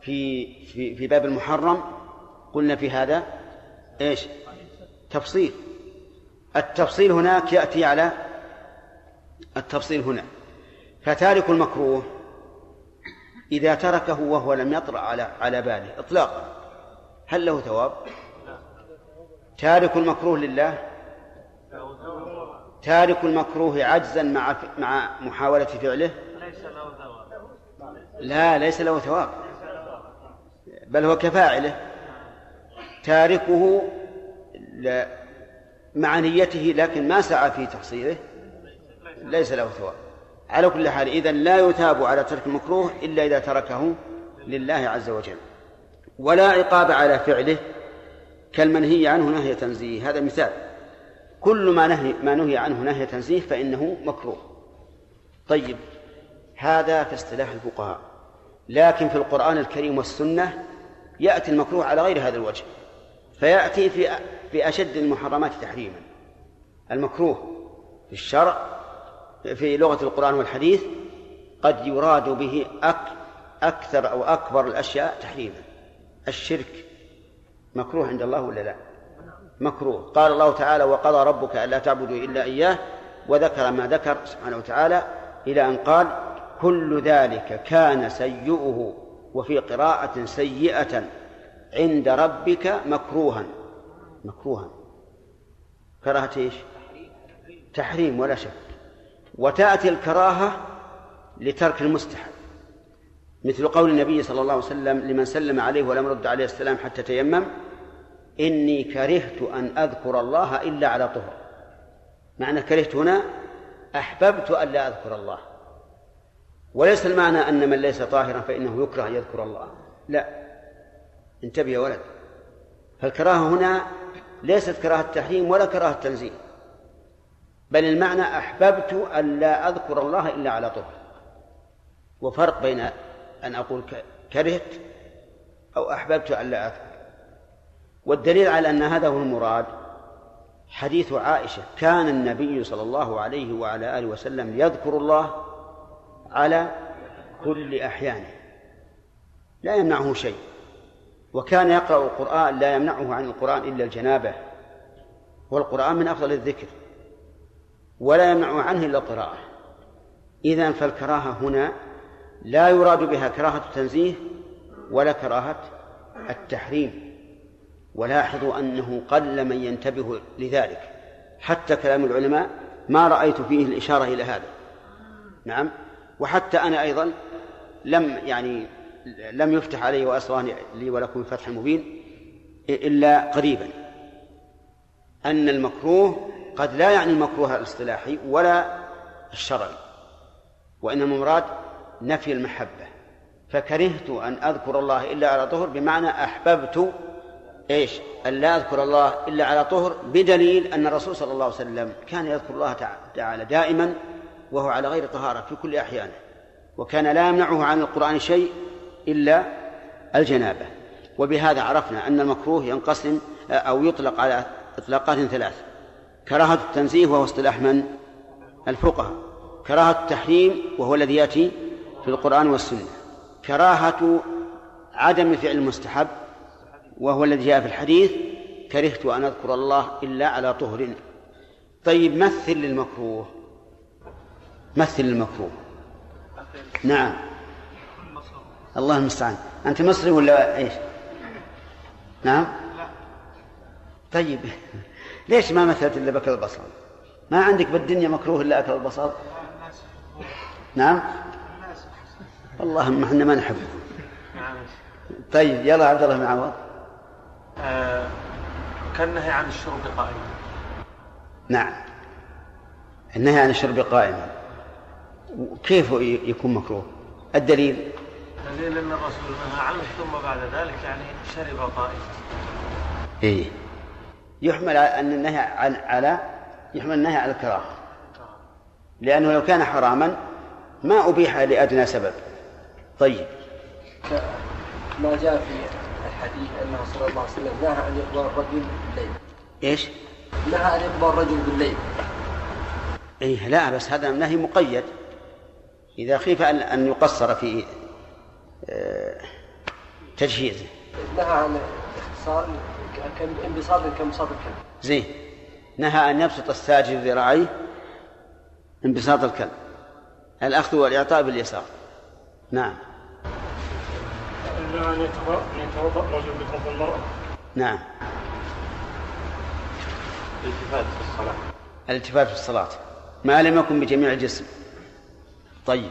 [0.00, 1.82] في في في باب المحرم
[2.52, 3.22] قلنا في هذا
[4.00, 4.26] إيش؟
[5.10, 5.52] تفصيل.
[6.56, 8.12] التفصيل هناك يأتي على
[9.56, 10.24] التفصيل هنا.
[11.02, 12.02] فتارك المكروه
[13.52, 16.44] إذا تركه وهو لم يطرأ على على باله إطلاقا.
[17.26, 17.92] هل له ثواب؟
[19.58, 20.78] تارك المكروه لله؟
[22.82, 26.10] تارك المكروه عجزا مع مع محاولة فعله؟
[28.20, 29.28] لا ليس له ثواب.
[30.86, 31.80] بل هو كفاعله.
[33.04, 33.82] تاركه
[35.94, 38.16] مع نيته لكن ما سعى في تحصيله
[39.22, 39.94] ليس له ثواب.
[40.50, 43.94] على كل حال إذا لا يثاب على ترك المكروه إلا إذا تركه
[44.46, 45.36] لله عز وجل.
[46.18, 47.56] ولا عقاب على فعله
[48.52, 50.10] كالمنهي عنه نهي تنزيه.
[50.10, 50.50] هذا مثال.
[51.40, 54.36] كل ما نهي ما نهي عنه نهي تنزيه فإنه مكروه.
[55.48, 55.76] طيب
[56.56, 58.00] هذا في اصطلاح الفقهاء.
[58.68, 60.64] لكن في القرآن الكريم والسنة
[61.20, 62.64] يأتي المكروه على غير هذا الوجه.
[63.40, 64.08] فيأتي في
[64.54, 66.00] في أشد المحرمات تحريما.
[66.90, 67.34] المكروه
[68.06, 68.58] في الشرع
[69.42, 70.82] في لغة القرآن والحديث
[71.62, 73.06] قد يراد به أك
[73.62, 75.62] أكثر أو أكبر الأشياء تحريما.
[76.28, 76.84] الشرك
[77.74, 78.74] مكروه عند الله ولا لا؟
[79.60, 80.12] مكروه.
[80.12, 82.78] قال الله تعالى وقضى ربك ألا تعبدوا إلا إياه
[83.28, 85.02] وذكر ما ذكر سبحانه وتعالى
[85.46, 86.06] إلى أن قال
[86.60, 88.94] كل ذلك كان سيئه
[89.34, 91.04] وفي قراءة سيئة
[91.76, 93.44] عند ربك مكروها.
[94.24, 94.70] مكروها.
[96.04, 96.54] كراهة إيش؟
[97.74, 98.50] تحريم ولا شك.
[99.34, 100.66] وتأتي الكراهة
[101.40, 102.32] لترك المستحب.
[103.44, 107.02] مثل قول النبي صلى الله عليه وسلم لمن سلم عليه ولم يرد عليه السلام حتى
[107.02, 107.44] تيمم
[108.40, 111.32] إني كرهت أن أذكر الله إلا على طهر.
[112.38, 113.22] معنى كرهت هنا
[113.96, 115.38] أحببت أن لا أذكر الله.
[116.74, 119.68] وليس المعنى أن من ليس طاهرا فإنه يكره أن يذكر الله.
[120.08, 120.44] لا.
[121.44, 122.00] انتبه يا ولد.
[123.00, 123.86] فالكراهة هنا
[124.44, 126.32] ليست كراهة تحريم ولا كراهة تنزيل.
[127.70, 130.92] بل المعنى أحببت أن لا أذكر الله إلا على طهر
[132.20, 132.80] وفرق بين
[133.44, 133.82] أن أقول
[134.32, 134.74] كرهت
[135.76, 136.94] أو أحببت أن لا أذكر.
[138.06, 139.66] والدليل على أن هذا هو المراد
[140.68, 145.44] حديث عائشة كان النبي صلى الله عليه وعلى آله وسلم يذكر الله
[146.30, 146.68] على
[147.44, 148.30] كل أحيانه.
[149.62, 150.36] لا يمنعه شيء.
[151.34, 154.34] وكان يقرأ القرآن لا يمنعه عن القرآن إلا الجنابة.
[155.50, 156.66] والقرآن من أفضل الذكر
[158.00, 159.38] ولا يمنع عنه إلا القراءة.
[160.44, 161.72] إذا فالكراهة هنا
[162.44, 164.14] لا يراد بها كراهة التنزيه
[164.90, 165.60] ولا كراهة
[166.30, 167.14] التحريم.
[167.94, 170.80] ولاحظوا أنه قل من ينتبه لذلك.
[171.40, 172.50] حتى كلام العلماء
[172.88, 174.46] ما رأيت فيه الإشارة إلى هذا.
[175.44, 175.70] نعم.
[176.20, 177.12] وحتى أنا أيضا
[177.84, 178.66] لم يعني
[179.32, 182.02] لم يفتح علي وأسراني لي ولكم فتح مبين
[182.70, 183.68] إلا قريبا.
[185.26, 188.78] أن المكروه قد لا يعني المكروه الاصطلاحي ولا
[189.32, 189.74] الشرعي
[190.82, 191.44] وإنما المراد
[192.02, 192.86] نفي المحبة.
[193.48, 196.92] فكرهت أن أذكر الله إلا على طهر بمعنى أحببت
[197.70, 201.92] إيش؟ أن لا أذكر الله إلا على طهر بدليل أن الرسول صلى الله عليه وسلم
[202.06, 202.72] كان يذكر الله
[203.14, 203.94] تعالى دائما
[204.52, 206.12] وهو على غير طهارة في كل أحيانه
[206.76, 208.52] وكان لا يمنعه عن القرآن شيء
[209.08, 209.44] إلا
[210.14, 210.66] الجنابة.
[211.18, 213.18] وبهذا عرفنا أن المكروه ينقسم
[213.50, 214.44] أو يطلق على
[214.78, 215.62] إطلاقات ثلاث.
[216.28, 217.84] كراهة التنزيه وهو اصطلاح من؟
[218.68, 219.12] الفقهاء.
[219.66, 221.50] كراهة التحريم وهو الذي يأتي
[222.04, 222.88] في القرآن والسنة.
[223.44, 224.20] كراهة
[224.94, 226.06] عدم فعل المستحب
[227.00, 228.12] وهو الذي جاء في الحديث
[228.72, 230.88] كرهت أن أذكر الله إلا على طهر.
[231.84, 233.26] طيب مثل للمكروه.
[234.76, 235.50] مثل المكروه
[236.84, 237.33] نعم.
[238.76, 239.36] الله المستعان.
[239.66, 240.72] أنت مصري ولا إيش؟
[242.24, 242.46] نعم؟
[244.12, 244.40] طيب.
[245.28, 246.60] ليش ما مثلت إلا بكر البصل؟
[247.30, 249.12] ما عندك بالدنيا مكروه إلا أكل البصل؟
[250.74, 251.00] نعم؟
[252.60, 253.66] اللهم إحنا ما نحبه
[255.32, 256.52] طيب يلا عبد الله بن عوض.
[257.58, 258.06] آه
[258.98, 260.34] كالنهي عن الشرب قائما
[261.48, 261.72] نعم.
[263.16, 264.28] النهي عن الشرب قائما
[265.64, 266.86] كيف يكون مكروه؟
[267.34, 267.92] الدليل؟
[268.50, 271.02] دليل أن الرسول نهى عنه ثم بعد ذلك يعني
[271.34, 272.04] شرب قائما
[273.22, 273.44] إيه.
[274.42, 276.18] يحمل أن النهي عن على
[276.74, 277.70] يحمل النهي على الكراهة.
[279.00, 280.16] لأنه لو كان حراما
[280.82, 282.12] ما أبيح لأدنى سبب.
[282.98, 283.26] طيب.
[285.02, 285.54] ما جاء في
[286.08, 289.12] الحديث أنه صلى الله عليه وسلم نهى ان يقبل الرجل بالليل.
[289.62, 289.88] إيش؟
[290.52, 291.76] نهى ان يقبل الرجل بالليل.
[293.22, 294.84] إيه لا بس هذا نهي مقيد.
[295.98, 297.64] إذا خيف ان أن يقصر في
[300.16, 300.66] تجهيزه
[301.16, 301.60] نهى عن
[301.98, 302.48] اختصار
[303.44, 304.54] انبساط كانبساط الكلب.
[304.82, 305.04] زين.
[305.78, 307.46] نهى أن يبسط الساجد ذراعيه
[308.84, 309.50] انبساط الكلب.
[310.42, 311.62] الأخذ والإعطاء باليسار.
[312.50, 312.74] نعم.
[314.74, 315.00] أن
[315.56, 316.98] يتوضأ الرجل بفضل المرأة.
[317.54, 317.78] نعم.
[320.44, 321.34] الالتفات في الصلاة.
[321.90, 322.68] الالتفات في الصلاة.
[323.24, 324.44] ما لم يكن بجميع الجسم.
[325.66, 325.90] طيب.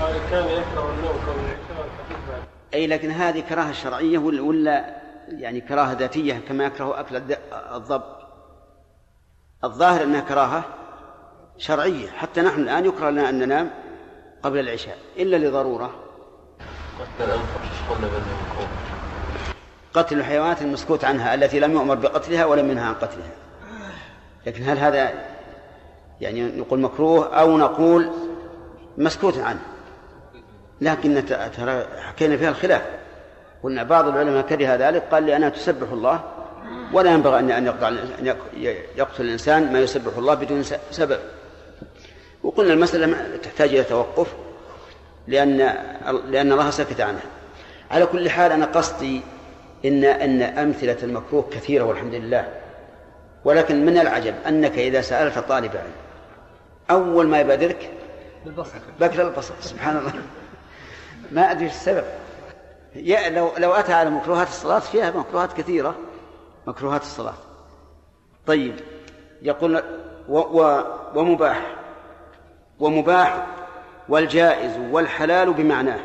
[0.00, 4.96] قال كان يكره النوم قبل العشاء أي لكن هذه كراهة شرعية ولا-
[5.28, 7.38] يعني كراهة ذاتية كما يكره الد-
[7.74, 8.02] الضب؟
[9.64, 10.64] الظاهر أنها كراهة
[11.58, 12.08] شرعية.
[12.08, 13.70] حتى نحن الآن يكره لنا أن ننام
[14.42, 15.90] قبل العشاء إلا لضرورة.
[19.94, 23.30] قتل الحيوانات المسكوت عنها التي لم يؤمر بقتلها ولم ينهى عن قتلها.
[24.46, 25.12] لكن هل هذا
[26.20, 28.10] يعني نقول مكروه أو نقول
[28.98, 29.60] مسكوت عنه.
[30.80, 31.24] لكن
[31.56, 32.82] ترى حكينا فيها الخلاف.
[33.62, 36.20] قلنا بعض العلماء كره ذلك قال لأنها تسبح الله.
[36.92, 38.34] ولا ينبغي أن أن
[38.96, 41.18] يقتل الإنسان ما يسبح الله بدون سبب.
[42.42, 44.34] وقلنا المسألة تحتاج إلى توقف
[45.26, 45.56] لأن
[46.30, 47.26] لأن الله سكت عنها.
[47.90, 49.20] على كل حال أنا قصدي
[49.84, 52.48] إن أن أمثلة المكروه كثيرة والحمد لله.
[53.44, 55.92] ولكن من العجب أنك إذا سألت طالب علم
[56.90, 57.90] أول ما يبادرك
[58.46, 60.12] بالبصر بكر البصر سبحان الله.
[61.32, 62.04] ما أدري السبب.
[62.94, 65.94] يا لو لو أتى على مكروهات الصلاة فيها مكروهات كثيرة.
[66.66, 67.34] مكروهات الصلاة.
[68.46, 68.80] طيب
[69.42, 69.82] يقول
[70.28, 70.84] و و
[71.14, 71.76] ومباح.
[72.80, 73.46] ومباح
[74.08, 76.00] والجائز والحلال بمعناه.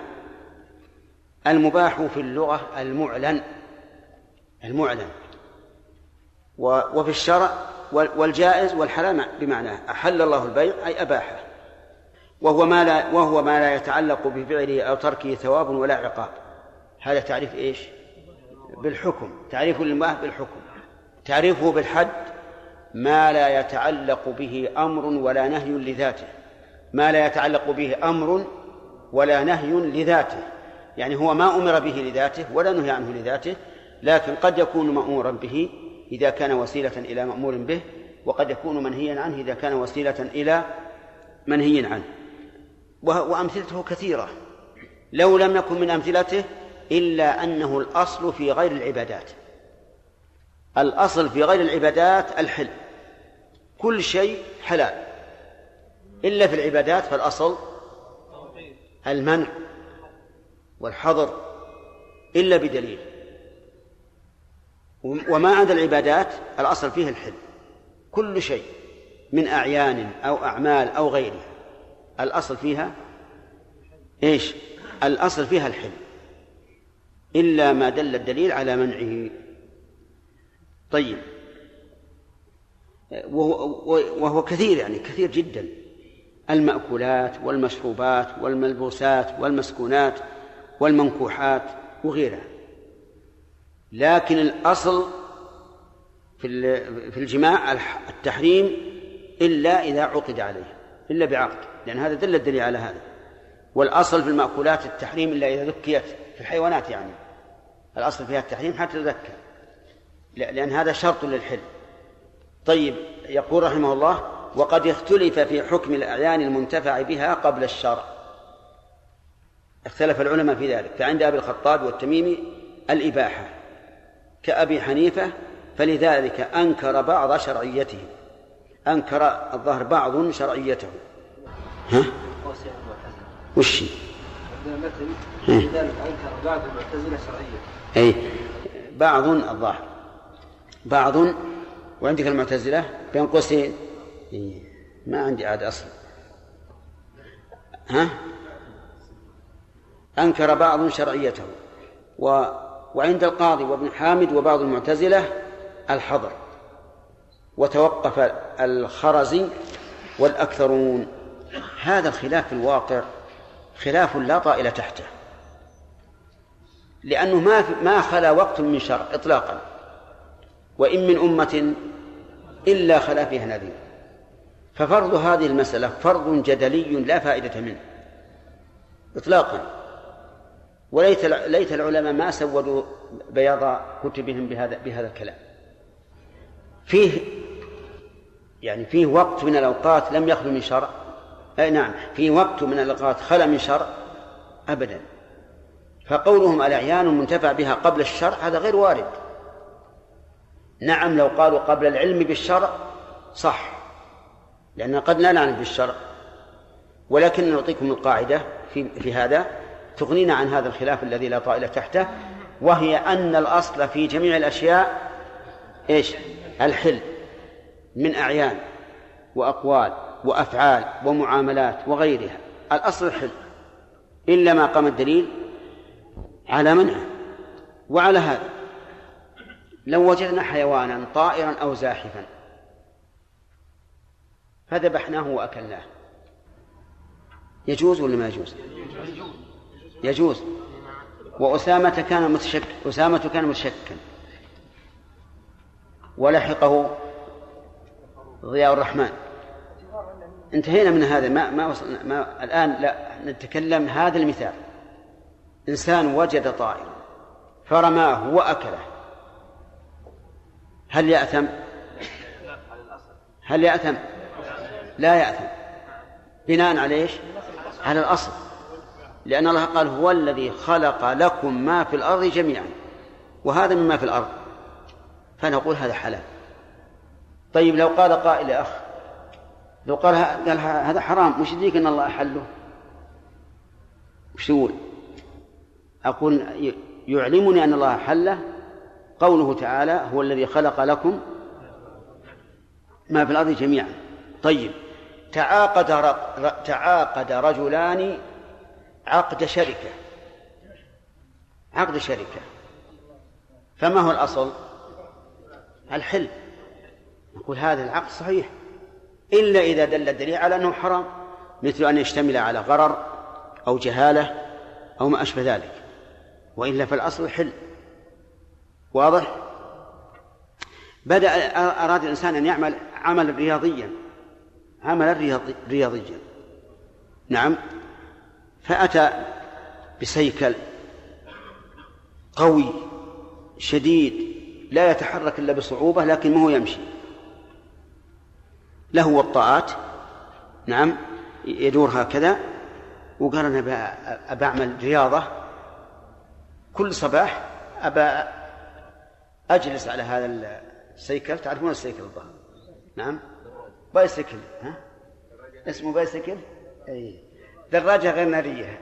[1.48, 3.42] المباح في اللغة المعلن.
[4.64, 5.10] المعلن.
[6.58, 7.52] وفي الشرع
[7.92, 9.80] والجائز والحلال بمعناه.
[9.90, 11.41] أحل الله البيع أي أباحه.
[12.42, 16.30] وهو ما لا وهو ما لا يتعلق بفعله أو تركه ثواب ولا عقاب.
[17.02, 17.88] هذا تعريف إيش؟
[18.78, 19.32] بالحكم.
[19.52, 20.60] تعريف للمباح بالحكم.
[21.26, 22.08] تعريفه بالحد
[22.94, 26.28] ما لا يتعلق به أمر ولا نهي لذاته.
[26.94, 28.46] ما لا يتعلق به أمر
[29.14, 30.44] ولا نهي لذاته.
[30.98, 33.56] يعني هو ما أمر به لذاته ولا نهي عنه لذاته
[34.04, 35.70] لكن قد يكون مأمورا به
[36.12, 37.80] إذا كان وسيلة إلى مأمور به
[38.26, 40.64] وقد يكون منهيا عنه إذا كان وسيلة إلى
[41.48, 42.04] منهي عنه.
[43.04, 44.30] وأمثلته كثيرة.
[45.14, 46.44] لو لم يكن من أمثلته
[46.92, 49.32] إلا أنه الأصل في غير العبادات.
[50.78, 52.70] الأصل في غير العبادات الحل.
[53.78, 55.08] كل شيء حلال.
[56.26, 57.58] إلا في العبادات فالأصل
[59.08, 59.48] المنع
[60.80, 61.42] والحظر.
[62.36, 63.00] إلا بدليل.
[65.04, 66.28] وما عدا العبادات
[66.60, 67.34] الأصل فيه الحل.
[68.12, 68.64] كل شيء
[69.32, 71.51] من أعيان أو أعمال أو غيرها.
[72.24, 72.92] الأصل فيها
[74.24, 74.56] إيش؟
[75.04, 75.92] الأصل فيها الحل.
[77.36, 79.30] إلا ما دل الدليل على منعه.
[80.92, 81.18] طيب.
[83.32, 85.68] وهو, كثير يعني كثير جدا.
[86.50, 90.20] المأكولات والمشروبات والملبوسات والمسكونات
[90.80, 91.64] والمنكوحات
[92.04, 92.44] وغيرها.
[93.92, 95.08] لكن الأصل
[96.40, 96.76] في
[97.12, 97.72] في الجماع
[98.10, 98.66] التحريم
[99.42, 100.81] إلا إذا عقد عليه.
[101.12, 103.02] إلا بعقد لأن هذا دل الدليل على هذا.
[103.76, 107.12] والأصل في المأكولات التحريم إلا إذا ذكيت في الحيوانات يعني.
[107.98, 109.34] الأصل فيها التحريم حتى تذكى
[110.36, 111.60] لأن هذا شرط للحل.
[112.66, 112.96] طيب
[113.30, 114.24] يقول رحمه الله
[114.56, 118.04] وقد اختلف في حكم الأعيان المنتفع بها قبل الشرع.
[119.86, 120.92] اختلف العلماء في ذلك.
[121.00, 122.38] فعند أبي الخطاب والتميمي
[122.90, 123.50] الإباحة.
[124.44, 125.32] كأبي حنيفة
[125.78, 128.00] فلذلك أنكر بعض شرعيته.
[128.88, 129.24] أنكر
[129.54, 130.88] الظهر بعض شرعيته.
[131.92, 132.04] ها؟
[133.58, 133.84] وش؟
[135.48, 137.60] لذلك أنكر بعض المعتزلة شرعية
[137.98, 138.16] أي
[138.98, 139.88] بعض الظاهر.
[140.86, 141.16] بعض
[142.02, 143.74] وعندك المعتزلة بين قوسين.
[145.08, 145.90] ما عندي عاد أصلا
[147.90, 148.10] ها؟
[150.20, 151.44] أنكر بعض شرعيته.
[152.20, 152.44] و
[152.96, 155.44] وعند القاضي وابن حامد وبعض المعتزلة
[155.90, 156.32] الحظر.
[157.62, 159.46] وتوقف الخرزي
[160.20, 161.08] والأكثرون.
[161.82, 163.02] هذا الخلاف في الواقع
[163.78, 165.04] خلاف لا طائل تحته
[167.04, 169.62] لأنه ما ما خلا وقت من شرع إطلاقا
[170.78, 171.74] وإن من أمة
[172.68, 173.74] إلا خلا فيها نذير.
[174.74, 177.80] ففرض هذه المسألة فرض جدلي لا فائدة منه
[179.16, 179.62] إطلاقا.
[180.92, 182.84] وليت ليت العلماء ما سودوا
[183.30, 185.36] بياض كتبهم بهذا بهذا الكلام.
[186.86, 187.41] فيه
[188.62, 190.90] يعني فيه وقت من الأوقات لم يخلو من شرع.
[191.60, 193.86] أي نعم في وقت من الأوقات خلا من شرع
[194.70, 195.00] أبدا.
[196.08, 199.08] فقولهم الأعيان منتفع بها قبل الشرع هذا غير وارد.
[200.82, 202.70] نعم لو قالوا قبل العلم بالشرع
[203.36, 203.72] صح
[204.78, 205.94] لأن قد لا نعلم بالشرع.
[207.10, 208.42] ولكن نعطيكم القاعدة
[208.74, 209.46] في, في هذا.
[209.98, 212.08] تغنينا عن هذا الخلاف الذي لا طائل تحته
[212.62, 215.12] وهي أن الأصل في جميع الأشياء
[215.90, 216.16] إيش؟
[216.62, 217.00] الحل.
[217.96, 218.60] من أعيان
[219.36, 222.38] وأقوال وأفعال ومعاملات وغيرها.
[222.72, 223.30] الأصل الحل
[224.30, 225.30] إلا ما قام الدليل
[226.48, 227.06] على منعه
[227.90, 228.50] وعلى هذا
[229.88, 232.26] لو وجدنا حيوانا طائرا أو زاحفا
[234.68, 235.84] فذبحناه وأكلناه.
[237.68, 238.56] يجوز ولا ما يجوز؟
[240.04, 240.44] يجوز.
[241.40, 243.96] وأسامة كان متشك أسامة كان متشكا
[246.18, 246.98] ولحقه
[248.46, 249.10] ضياء الرحمن.
[250.54, 251.30] انتهينا من هذا.
[251.30, 254.54] ما ما وصلنا ما الآن لا نتكلم هذا المثال.
[255.70, 256.96] إنسان وجد طائرا
[257.66, 258.80] فرماه وأكله.
[260.90, 261.46] هل يأثم؟
[263.46, 263.96] هل يأثم؟
[264.98, 265.44] لا يأثم.
[266.48, 267.12] بناء على إيش؟
[267.84, 268.32] على الأصل.
[269.26, 272.66] لأن الله قال هو الذي خلق لكم ما في الأرض جميعا
[273.44, 274.28] وهذا مما في الأرض.
[275.38, 276.22] فنقول هذا حلال.
[277.54, 278.68] طيب لو قال قائل يا أخ
[279.86, 282.44] لو قال قال هذا حرام وش يدريك أن الله أحله
[284.36, 284.72] وش تقول
[286.06, 286.74] أقول
[287.08, 288.40] يعلمني أن الله حله
[289.20, 291.20] قوله تعالى هو الذي خلق لكم
[293.10, 293.94] ما في الأرض جميعا
[294.44, 294.72] طيب
[295.32, 295.86] تعاقد.
[296.66, 298.18] تعاقد رجلان
[299.08, 299.90] عقد شركة
[301.74, 302.42] عقد شركة
[303.78, 304.52] فما هو الأصل؟
[305.92, 306.28] الحل
[307.36, 308.50] نقول هذا العقد صحيح.
[309.34, 311.06] إلا إذا دل الدليل على أنه حرام
[311.64, 313.06] مثل أن يشتمل على غرر
[313.68, 314.42] أو جهالة
[315.02, 315.72] أو ما أشبه ذلك.
[316.58, 317.52] وإلا فالأصل حل.
[318.94, 319.36] واضح؟
[321.06, 321.30] بدأ
[321.86, 323.90] أراد الإنسان أن يعمل عملا رياضيا.
[324.84, 326.20] عملا رياضي رياضيا.
[327.30, 327.58] نعم.
[328.64, 329.26] فأتى
[330.02, 330.54] بسيكل
[332.36, 332.66] قوي
[333.58, 334.32] شديد
[334.72, 336.91] لا يتحرك إلا بصعوبة لكن ما هو يمشي.
[338.94, 339.72] له وطاءات
[340.68, 340.98] نعم
[341.46, 342.38] يدور هكذا.
[343.20, 343.60] وقال أنا
[344.30, 345.24] أبى أعمل رياضة.
[346.74, 347.50] كل صباح
[347.82, 348.30] أبى
[349.52, 350.26] أجلس على هذا
[350.96, 351.40] السيكل.
[351.40, 352.34] تعرفون السيكل الظاهر؟
[352.96, 353.20] نعم.
[353.94, 354.74] بايسكل ها؟
[355.68, 356.38] اسمه بايسكل
[356.90, 357.24] إي.
[357.72, 358.80] دراجة غير نارية.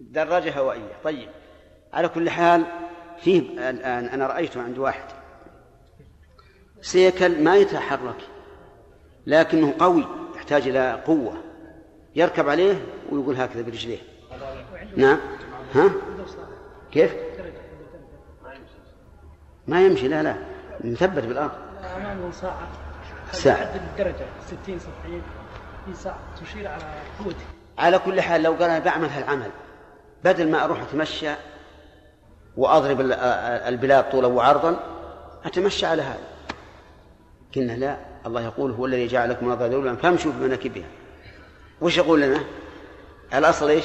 [0.00, 0.92] دراجة هوائية.
[1.04, 1.28] طيب
[1.92, 2.64] على كل حال
[3.18, 5.15] فيه الآن أنا رأيته عند واحد.
[6.82, 8.16] سيكل ما يتحرك
[9.26, 10.06] لكنه قوي
[10.36, 11.34] يحتاج إلى قوة.
[12.16, 13.98] يركب عليه ويقول هكذا برجليه.
[14.96, 15.18] نعم.
[15.74, 15.90] ها؟
[16.92, 17.14] كيف؟
[19.66, 20.36] ما يمشي لا لا.
[20.84, 21.50] مثبت بالأرض.
[22.32, 22.68] ساعة.
[23.32, 25.22] ساعة الدرجة 60 70
[25.86, 26.82] في ساعة تشير على
[27.24, 27.44] قوته
[27.78, 29.50] على كل حال لو قال أنا بعمل هالعمل
[30.24, 31.30] بدل ما أروح أتمشى
[32.56, 34.80] وأضرب البلاد طولا وعرضا
[35.44, 36.35] أتمشى على هذا.
[37.56, 37.96] قلنا لا
[38.26, 40.86] الله يقول هو الذي جعل لكم الأرض ذلولا فامشوا في مناكبها.
[41.80, 42.40] وش يقول لنا؟
[43.34, 43.84] الأصل إيش؟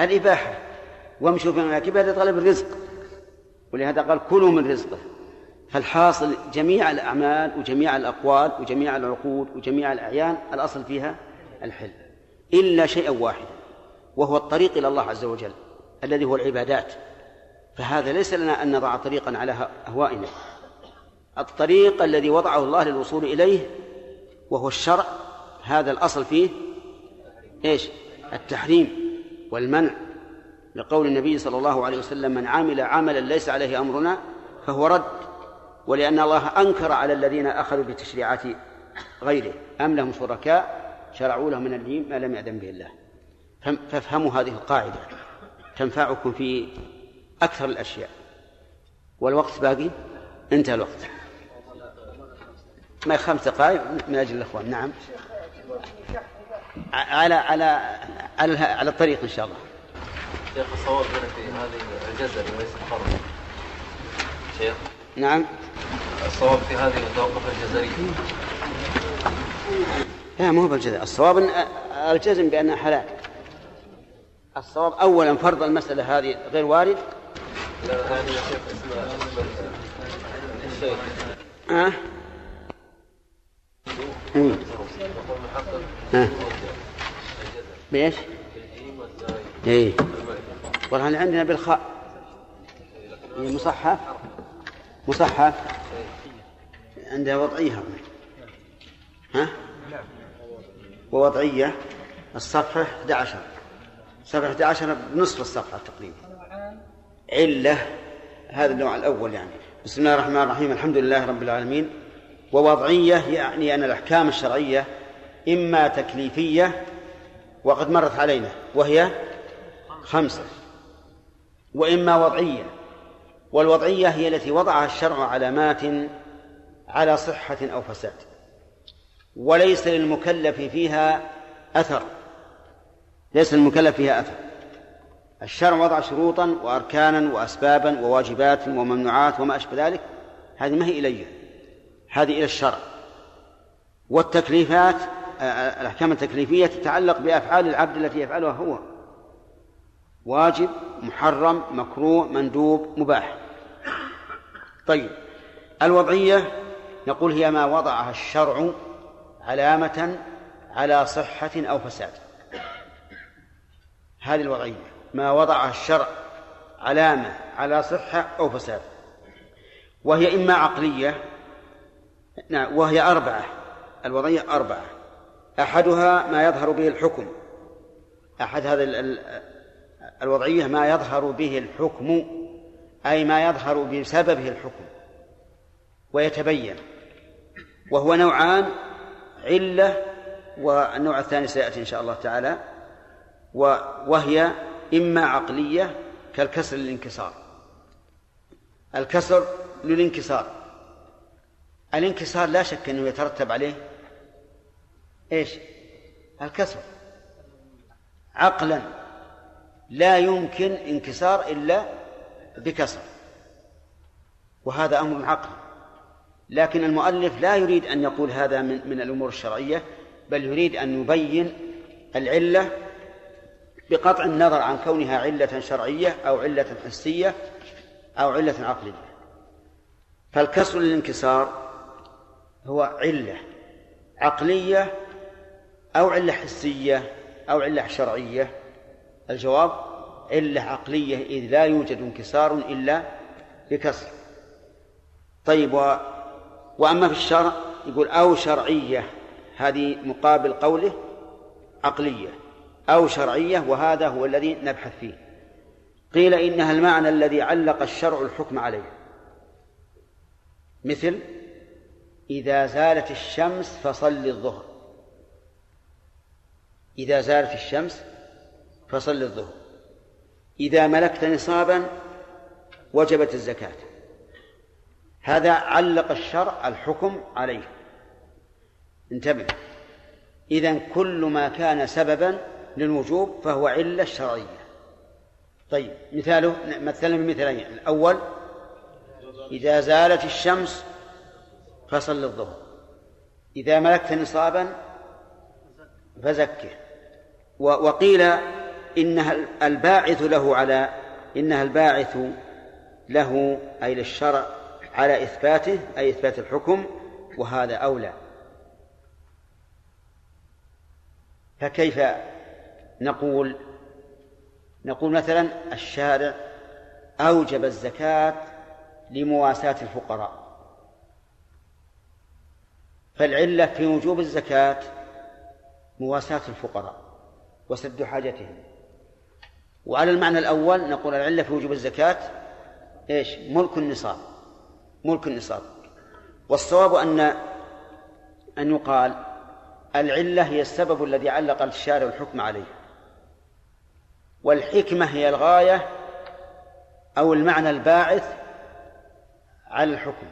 [0.00, 0.58] الإباحة.
[1.20, 2.66] وامشوا في مناكبها لطلب الرزق.
[3.72, 4.98] ولهذا قال كلوا من رزقه.
[5.70, 11.14] فالحاصل جميع الأعمال وجميع الأقوال وجميع العقود وجميع الأعيان الأصل فيها
[11.62, 11.90] الحل.
[12.54, 13.54] إلا شيئا واحدا
[14.16, 15.52] وهو الطريق إلى الله عز وجل
[16.04, 16.92] الذي هو العبادات.
[17.76, 20.26] فهذا ليس لنا أن نضع طريقا على أهوائنا
[21.38, 23.70] الطريق الذي وضعه الله للوصول إليه
[24.50, 25.04] وهو الشرع
[25.62, 26.48] هذا الأصل فيه
[27.64, 27.88] إيش؟
[28.32, 28.88] التحريم
[29.50, 29.90] والمنع.
[30.74, 34.18] لقول النبي صلى الله عليه وسلم من عمل عملا ليس عليه أمرنا
[34.66, 35.04] فهو رد
[35.86, 38.42] ولأن الله أنكر على الذين أخذوا بتشريعات
[39.22, 39.52] غيره.
[39.80, 42.88] أم لهم شركاء شرعوا لهم من الدين ما لم يأذن به الله.
[43.88, 45.00] فافهموا هذه القاعدة.
[45.76, 46.68] تنفعكم في
[47.42, 48.10] أكثر الأشياء.
[49.20, 49.90] والوقت باقي؟
[50.52, 51.10] انتهى الوقت.
[53.06, 54.70] ما خمس دقائق من أجل الإخوان.
[54.70, 54.90] نعم.
[56.92, 57.98] على على
[58.38, 59.56] على على الطريق إن شاء الله.
[60.54, 61.80] شيخ الصواب هنا في هذه
[62.12, 63.18] الجزر وليس الفرض.
[64.58, 64.74] شيخ.
[65.16, 65.44] نعم.
[66.26, 67.90] الصواب في هذه التوقف الجزري
[70.38, 71.48] لا مو بالجزم الصواب ان
[72.10, 73.04] الجزم بانها حلال.
[74.56, 76.96] الصواب اولا فرض المسألة هذه غير وارد.
[77.88, 79.08] لا هذه يا شيخ اسمها
[80.72, 80.98] الشيخ
[81.70, 81.92] ها؟
[86.14, 86.28] ها.
[87.92, 88.14] بإيش؟
[89.66, 89.92] إيه.
[90.90, 91.80] والله عندنا بالخاء.
[93.38, 93.98] مصحف
[95.08, 95.54] مصحف
[97.06, 97.82] عندها وضعية
[99.34, 99.48] ها؟
[101.12, 101.74] ووضعية.
[102.36, 103.38] الصفحة 11
[104.24, 106.14] صفحة 11 بنصف الصفحة تقريبا.
[107.32, 107.86] علة.
[108.48, 109.50] هذا النوع الأول يعني.
[109.84, 110.72] بسم الله الرحمن الرحيم.
[110.72, 111.90] الحمد لله رب العالمين.
[112.54, 114.84] ووضعية يعني أن الأحكام الشرعية
[115.48, 116.84] إما تكليفية
[117.64, 119.10] وقد مرت علينا وهي
[120.02, 120.42] خمسة
[121.74, 122.64] وإما وضعية
[123.52, 125.80] والوضعية هي التي وضعها الشرع علامات
[126.88, 128.12] على صحة أو فساد
[129.36, 131.30] وليس للمكلف فيها
[131.76, 132.02] أثر
[133.34, 134.34] ليس للمكلف فيها أثر.
[135.42, 140.00] الشرع وضع شروطا وأركانا وأسبابا وواجبات وممنوعات وما أشبه ذلك
[140.56, 141.43] هذه ما هي إلي.
[142.14, 142.78] هذه إلى الشرع.
[144.10, 144.96] والتكليفات
[145.80, 148.78] الأحكام التكليفية تتعلق بأفعال العبد التي يفعلها هو.
[150.26, 150.70] واجب
[151.02, 153.36] محرم مكروه مندوب مباح.
[154.86, 155.10] طيب
[155.82, 156.52] الوضعية
[157.06, 158.70] نقول هي ما وضعها الشرع
[159.40, 160.18] علامة
[160.70, 162.12] على صحة أو فساد.
[164.20, 166.08] هذه الوضعية ما وضعها الشرع
[166.78, 168.80] علامة على صحة أو فساد.
[170.04, 171.24] وهي إما عقلية
[172.48, 173.44] نعم وهي أربعة.
[174.04, 174.84] الوضعية أربعة.
[175.60, 177.26] أحدها ما يظهر به الحكم.
[178.40, 179.18] أحد هذه
[180.22, 182.24] الوضعية ما يظهر به الحكم
[183.06, 184.84] أي ما يظهر بسببه الحكم.
[186.12, 186.76] ويتبين.
[187.90, 188.70] وهو نوعان
[189.44, 190.04] علة
[190.58, 192.58] والنوع الثاني سيأتي إن شاء الله تعالى.
[194.06, 194.50] وهي
[194.94, 196.00] إما عقلية
[196.34, 197.32] كالكسر للانكسار.
[198.96, 199.46] الكسر
[199.84, 200.63] للانكسار.
[201.98, 203.74] الانكسار لا شك أنه يترتب عليه
[205.32, 205.58] إيش؟
[206.42, 206.80] الكسر.
[208.34, 208.80] عقلا.
[209.90, 211.84] لا يمكن انكسار إلا
[212.58, 213.00] بكسر.
[214.64, 215.64] وهذا أمر عقلي
[216.50, 219.82] لكن المؤلف لا يريد أن يقول هذا من, من الأمور الشرعية
[220.30, 221.52] بل يريد أن يبين
[222.16, 222.70] العلة
[223.90, 227.34] بقطع النظر عن كونها علة شرعية أو علة حسية
[228.18, 229.04] أو علة عقلية.
[230.32, 231.63] فالكسر للانكسار
[232.66, 233.36] هو علة
[234.18, 234.94] عقلية
[235.96, 237.12] أو علة حسية
[237.50, 238.50] أو علة شرعية.
[239.30, 239.70] الجواب
[240.30, 243.02] علة عقلية إذ لا يوجد انكسار إلا
[243.70, 244.08] بكسر.
[245.44, 245.96] طيب و...
[246.78, 247.52] وأما في الشرع
[247.86, 249.04] يقول أو شرعية
[249.56, 250.92] هذه مقابل قوله
[251.84, 252.28] عقلية.
[252.88, 255.18] أو شرعية وهذا هو الذي نبحث فيه.
[256.14, 258.92] قيل إنها المعنى الذي علق الشرع الحكم عليه.
[260.84, 261.18] مثل
[262.30, 264.64] إذا زالت الشمس فصل الظهر.
[266.98, 268.04] إذا زالت الشمس
[268.88, 269.52] فصل الظهر.
[270.60, 271.86] إذا ملكت نصابا
[272.94, 273.72] وجبت الزكاة.
[275.20, 277.68] هذا علق الشرع الحكم عليه.
[279.12, 279.46] انتبه.
[280.50, 282.38] إذا كل ما كان سببا
[282.76, 284.64] للوجوب فهو علة شرعية.
[285.70, 287.66] طيب مثاله مثلا بمثالين.
[287.66, 288.18] الأول
[289.50, 290.84] إذا زالت الشمس
[291.94, 292.56] فصل الظهر
[293.56, 294.66] إذا ملكت نصابا
[296.22, 296.70] فزكه.
[297.58, 298.20] وقيل
[298.98, 300.88] إنها الباعث له على
[301.36, 302.16] إنها الباعث
[303.08, 304.46] له أي للشرع
[304.94, 306.84] على إثباته أي إثبات الحكم
[307.38, 308.12] وهذا أولى.
[311.60, 312.00] فكيف
[313.00, 313.56] نقول؟
[314.84, 316.34] نقول مثلا الشارع
[317.20, 318.34] أوجب الزكاة
[319.10, 320.43] لمواساة الفقراء.
[323.14, 324.80] فالعلة في وجوب الزكاة
[326.00, 327.04] مواساة الفقراء
[327.68, 328.62] وسد حاجتهم.
[329.86, 332.16] وعلى المعنى الأول نقول العلة في وجوب الزكاة
[333.10, 334.16] إيش؟ ملك النصاب.
[335.04, 335.62] ملك النصاب.
[336.48, 337.20] والصواب أن
[338.58, 339.14] أن يقال
[339.96, 342.64] العلة هي السبب الذي علق الشارع الحكم عليه.
[344.42, 345.88] والحكمة هي الغاية
[347.18, 348.36] أو المعنى الباعث
[349.66, 350.26] على الحكم.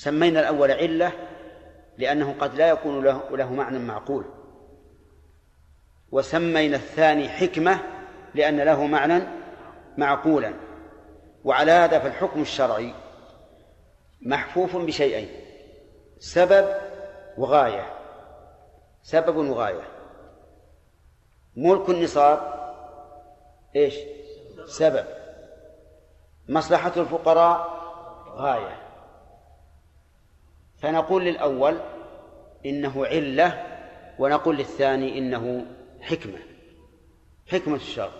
[0.00, 1.12] سمينا الأول علة
[1.98, 4.24] لأنه قد لا يكون له, له معنى معقول.
[6.12, 7.78] وسمينا الثاني حكمة
[8.34, 9.22] لأن له معنى
[9.98, 10.54] معقولا.
[11.44, 12.94] وعلى هذا فالحكم الشرعي
[14.22, 15.28] محفوف بشيئين
[16.18, 16.74] سبب
[17.38, 17.96] وغاية.
[19.02, 19.88] سبب وغاية.
[21.56, 22.40] ملك النصاب
[23.76, 23.94] إيش؟
[24.66, 25.04] سبب.
[26.48, 27.80] مصلحة الفقراء
[28.28, 28.89] غاية.
[30.82, 31.76] فنقول للأول
[32.66, 33.66] إنه علة
[34.18, 35.66] ونقول للثاني إنه
[36.00, 36.38] حكمة
[37.46, 38.10] حكمة الشرع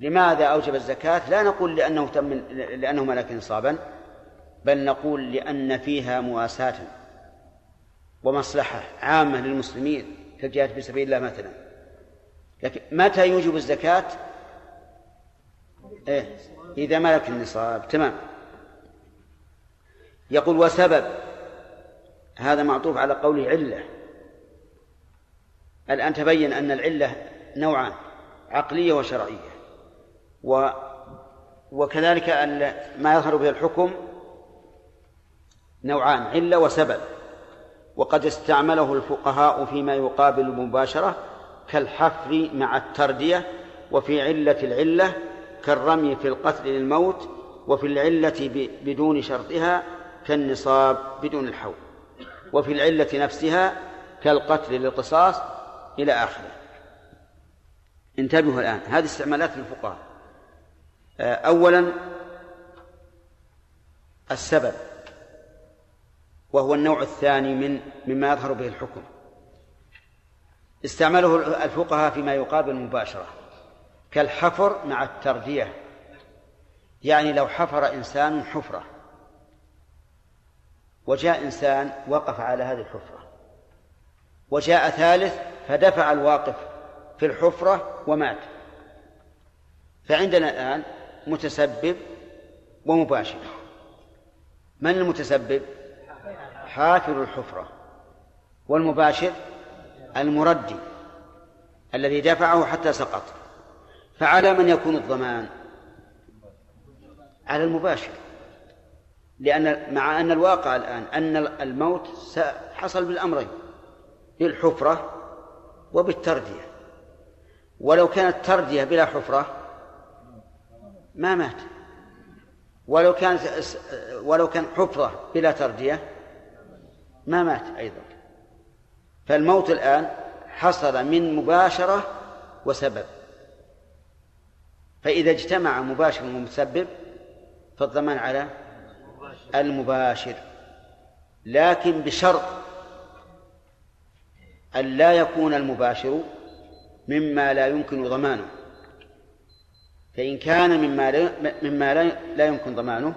[0.00, 3.78] لماذا أوجب الزكاة لا نقول لأنه تم لأنه ملك نصابا
[4.64, 6.74] بل نقول لأن فيها مواساة
[8.22, 11.50] ومصلحة عامة للمسلمين كالجهاد في سبيل الله مثلا
[12.62, 14.04] لكن متى يوجب الزكاة؟
[16.08, 16.36] إيه؟
[16.78, 18.12] إذا ملك النصاب تمام
[20.30, 21.25] يقول وسبب
[22.38, 23.84] هذا معطوف على قوله علة
[25.90, 27.16] الآن تبين أن العلة
[27.56, 27.92] نوعان
[28.50, 29.56] عقلية وشرعية.
[30.42, 30.68] و
[31.72, 32.28] وكذلك
[32.98, 33.90] ما يظهر به الحكم
[35.84, 37.00] نوعان علة وسبب.
[37.96, 41.16] وقد استعمله الفقهاء فيما يقابل المباشرة
[41.68, 43.46] كالحفر مع التردية
[43.92, 45.12] وفي علة العلة
[45.64, 47.28] كالرمي في القتل للموت
[47.66, 49.82] وفي العلة بدون شرطها
[50.26, 51.85] كالنصاب بدون الحول.
[52.52, 53.76] وفي العلة نفسها
[54.22, 55.36] كالقتل للقصاص
[55.98, 56.50] إلى آخره.
[58.18, 59.98] انتبهوا الآن هذه استعمالات الفقهاء.
[61.20, 61.92] أولا
[64.30, 64.74] السبب
[66.52, 69.02] وهو النوع الثاني من مما يظهر به الحكم.
[70.84, 73.26] استعمله الفقهاء فيما يقابل المباشرة
[74.10, 75.74] كالحفر مع التردية
[77.02, 78.84] يعني لو حفر إنسان حفرة
[81.06, 83.26] وجاء إنسان وقف على هذه الحفرة.
[84.50, 85.38] وجاء ثالث
[85.68, 86.54] فدفع الواقف
[87.18, 88.38] في الحفرة ومات.
[90.04, 90.82] فعندنا الآن
[91.26, 91.96] متسبب
[92.86, 93.38] ومباشر.
[94.80, 95.62] من المتسبب؟
[96.66, 97.68] حافر الحفرة.
[98.68, 99.32] والمباشر
[100.16, 100.76] المردي
[101.94, 103.22] الذي دفعه حتى سقط.
[104.18, 105.48] فعلى من يكون الضمان؟
[107.46, 108.10] على المباشر.
[109.40, 112.08] لأن مع أن الواقع الآن أن الموت
[112.74, 113.48] حصل بالأمرين
[114.38, 115.12] بالحفرة
[115.92, 116.66] وبالتردية.
[117.80, 119.46] ولو كانت تردية بلا حفرة
[121.14, 121.56] ما مات.
[122.86, 123.40] ولو كانت
[124.22, 126.10] ولو كان حفرة بلا تردية
[127.26, 128.02] ما مات أيضا.
[129.26, 130.10] فالموت الآن
[130.48, 132.04] حصل من مباشرة
[132.66, 133.04] وسبب.
[135.02, 136.86] فإذا اجتمع مباشر ومسبب
[137.78, 138.48] فالضمان على
[139.60, 140.34] المباشر
[141.46, 142.42] لكن بشرط
[144.76, 146.20] أن لا يكون المباشر
[147.08, 148.46] مما لا يمكن ضمانه.
[150.16, 151.94] فإن كان مما لا مما
[152.36, 153.14] لا يمكن ضمانه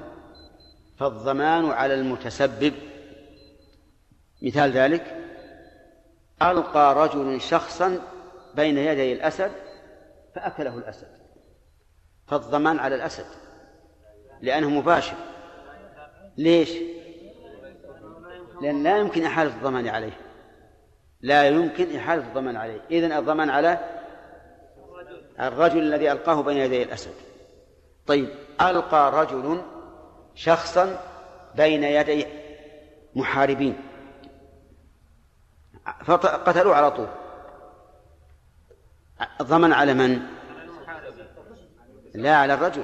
[0.97, 2.73] فالضمان على المتسبب.
[4.41, 5.15] مثال ذلك
[6.41, 7.99] ألقى رجل شخصا
[8.55, 9.51] بين يدي الأسد
[10.35, 11.07] فأكله الأسد.
[12.27, 13.25] فالضمان على الأسد
[14.41, 15.15] لأنه مباشر.
[16.39, 16.69] ليش؟
[18.61, 20.17] لأن لا يمكن إحالة الضمان عليه.
[21.21, 22.81] لا يمكن إحالة الضمان عليه.
[22.91, 23.79] إذن الضمان على
[25.39, 27.13] الرجل الذي ألقاه بين يدي الأسد.
[28.07, 28.29] طيب
[28.61, 29.61] ألقى رجل
[30.35, 31.01] شخصا
[31.55, 32.25] بين يدي
[33.15, 33.77] محاربين.
[36.05, 37.07] فقتلوه على طول.
[39.41, 40.19] الضمن على من؟
[42.15, 42.83] لا على الرجل.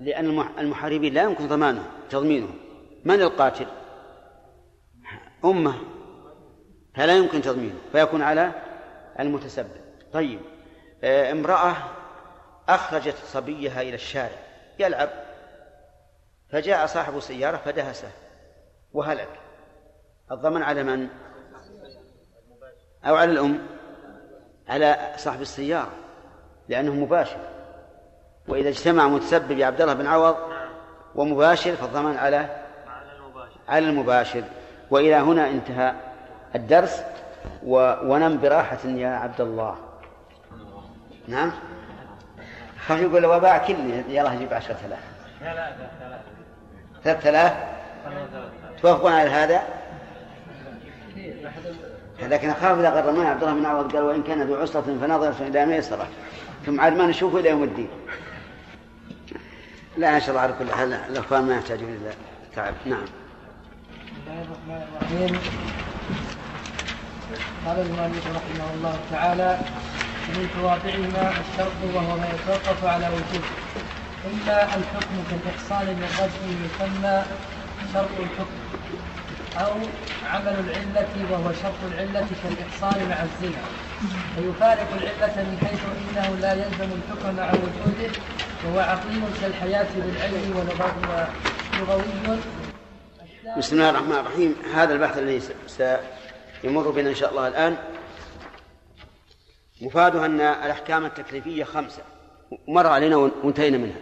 [0.00, 2.48] لأن المحاربين لا يمكن ضمانه تضمينه.
[3.04, 3.66] من القاتل؟
[5.44, 5.74] أمة.
[6.94, 8.52] فلا يمكن تضمينه فيكون على
[9.20, 9.80] المتسبب.
[10.12, 10.40] طيب
[11.04, 11.76] آه، امرأة
[12.68, 14.38] أخرجت صبيها إلى الشارع
[14.78, 15.08] يلعب
[16.50, 18.10] فجاء صاحب سيارة فدهسه
[18.92, 19.40] وهلك.
[20.32, 21.08] الضمن على من؟
[23.04, 23.66] أو على الأم؟
[24.68, 25.92] على صاحب السيارة
[26.68, 27.40] لأنه مباشر.
[28.48, 30.36] وإذا اجتمع متسبب عبد الله بن عوض
[31.14, 32.59] ومباشر فالضمان على
[33.70, 34.42] على المباشر.
[34.90, 35.92] وإلى هنا انتهى
[36.54, 37.02] الدرس.
[37.64, 37.94] و...
[38.02, 39.76] ونم براحة يا عبد الله
[41.28, 41.52] نعم؟
[42.86, 44.98] خاف يقول وباع كلي يلا جيب عشرة آلاف.
[45.42, 45.72] لا لا
[47.04, 47.52] ثلاثة آلاف.
[48.82, 49.62] توافقون على هذا؟
[52.22, 55.66] لكن أخاف إذا غرمنا عبد الله بن عوض قال وإن كان ذو عسرة فنظرة إلى
[55.66, 56.06] ميسرة.
[56.66, 57.88] ثم عاد ما نشوفه إلى يوم الدين.
[59.96, 62.10] لا إن شاء الله على كل حال الأخوان ما يحتاجون إلى
[62.56, 62.74] تعب.
[62.86, 63.04] نعم.
[64.30, 65.34] الله الرحمن الرحيم.
[67.66, 69.50] قال المؤلف رحمه الله تعالى
[70.28, 73.46] من توابعهما الشرط وهو ما يتوقف على وجوه
[74.30, 77.16] إما الحكم كالإحصان للرجل يسمى
[77.94, 78.60] شرط الحكم
[79.64, 79.72] أو
[80.32, 83.62] عمل العلة وهو شرط العلة كالإحصان مع الزنا.
[84.36, 88.12] فيفارق العلة من حيث إنه لا يلزم الحكم مع وجوده
[88.64, 92.38] وهو عقيم كالحياة بالعلم ولغوي
[93.58, 94.56] بسم الله الرحمن الرحيم.
[94.74, 97.76] هذا البحث الذي سيمر بنا إن شاء الله الآن.
[99.82, 102.02] مفاده أن الأحكام التكليفية خمسة.
[102.68, 103.96] مر علينا وانتهينا منها.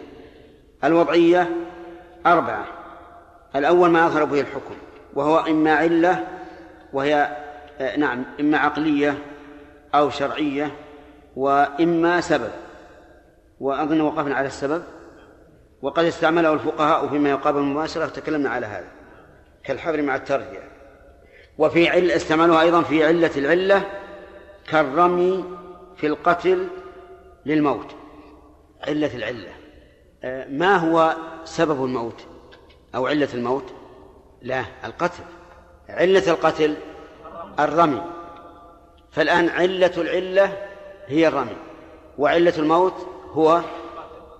[0.84, 1.50] الوضعية
[2.26, 2.64] أربعة.
[3.56, 4.74] الأول ما أظهر به الحكم
[5.14, 6.26] وهو إما علة
[6.92, 7.36] وهي
[7.80, 9.18] آه، نعم إما عقلية
[9.94, 10.76] أو شرعية
[11.36, 12.50] وإما سبب.
[13.60, 14.82] وأظن وقفنا على السبب.
[15.82, 18.97] وقد استعمله الفقهاء فيما يقابل المباشرة تكلمنا على هذا.
[19.64, 20.62] كالحبر مع الترجيع.
[21.58, 23.82] وفي علة استعملوها أيضا في علة العلة
[24.70, 25.44] كالرمي
[25.96, 26.68] في القتل
[27.46, 27.86] للموت.
[28.88, 29.50] علة العلة.
[30.24, 32.26] آه، ما هو سبب الموت؟
[32.94, 33.64] أو علة الموت؟
[34.42, 35.22] لا القتل.
[35.88, 36.76] علة القتل
[37.60, 38.02] الرمي.
[39.10, 40.68] فالآن علة العلة
[41.06, 41.56] هي الرمي
[42.18, 43.60] وعلة الموت هو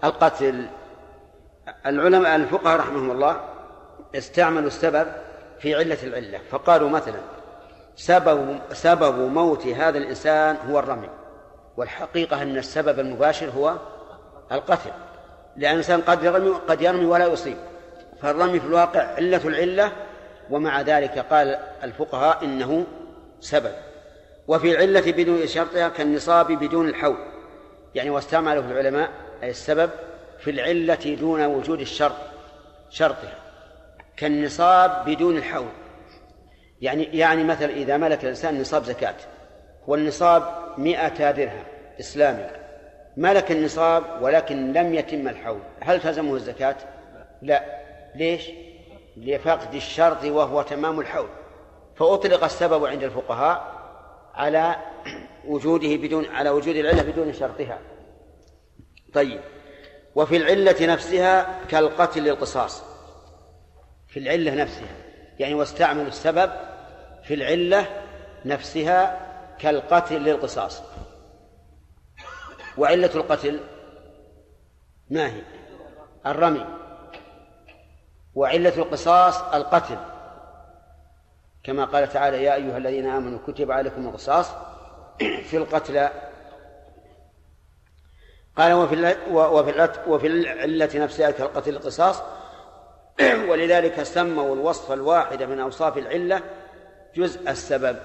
[0.04, 0.66] القتل.
[1.86, 3.57] العلماء الفقهاء رحمهم الله
[4.14, 5.06] استعملوا السبب
[5.60, 6.40] في علة العلة.
[6.50, 7.20] فقالوا مثلا
[7.96, 11.08] سبب سبب موت هذا الإنسان هو الرمي.
[11.76, 13.74] والحقيقة أن السبب المباشر هو
[14.52, 14.90] القتل.
[15.56, 17.56] لأن الإنسان قد يرمي قد يرمي ولا يصيب.
[18.22, 19.92] فالرمي في الواقع علة العلة
[20.50, 22.86] ومع ذلك قال الفقهاء إنه
[23.40, 23.72] سبب.
[24.48, 27.16] وفي العلة بدون شرطها كالنصاب بدون الحول.
[27.94, 29.10] يعني واستعمله العلماء
[29.42, 29.90] أي السبب
[30.38, 32.16] في العلة دون وجود الشرط
[32.90, 33.47] شرطها.
[34.18, 35.68] كالنصاب بدون الحول.
[36.80, 39.14] يعني يعني مثلا إذا ملك الإنسان نصاب زكاة
[39.86, 40.42] والنصاب
[40.78, 41.64] مئة درهم
[42.00, 42.46] إسلامي.
[43.16, 46.76] ملك النصاب ولكن لم يتم الحول هل تلزمه الزكاة؟
[47.42, 47.64] لا.
[48.14, 48.50] ليش؟
[49.16, 51.28] لفقد الشرط وهو تمام الحول.
[51.96, 53.78] فأطلق السبب عند الفقهاء
[54.34, 54.76] على
[55.44, 57.78] وجوده بدون على وجود العلة بدون شرطها.
[59.14, 59.40] طيب.
[60.14, 62.87] وفي العلة نفسها كالقتل للقصاص.
[64.08, 64.96] في العلة نفسها.
[65.38, 66.50] يعني واستعمل السبب
[67.22, 67.86] في العلة
[68.44, 69.20] نفسها
[69.58, 70.82] كالقتل للقصاص.
[72.78, 73.60] وعلة القتل
[75.10, 75.42] ما هي؟
[76.26, 76.66] الرمي.
[78.34, 79.98] وعلة القصاص القتل.
[81.62, 84.50] كما قال تعالى يا أيها الذين آمنوا كتب عليكم القصاص
[85.18, 86.10] في القتلى
[88.56, 92.22] قال وفي وفي وفي العلة نفسها كالقتل القصاص
[93.20, 96.40] ولذلك سموا الوصف الواحد من أوصاف العلة
[97.16, 97.96] جزء السبب.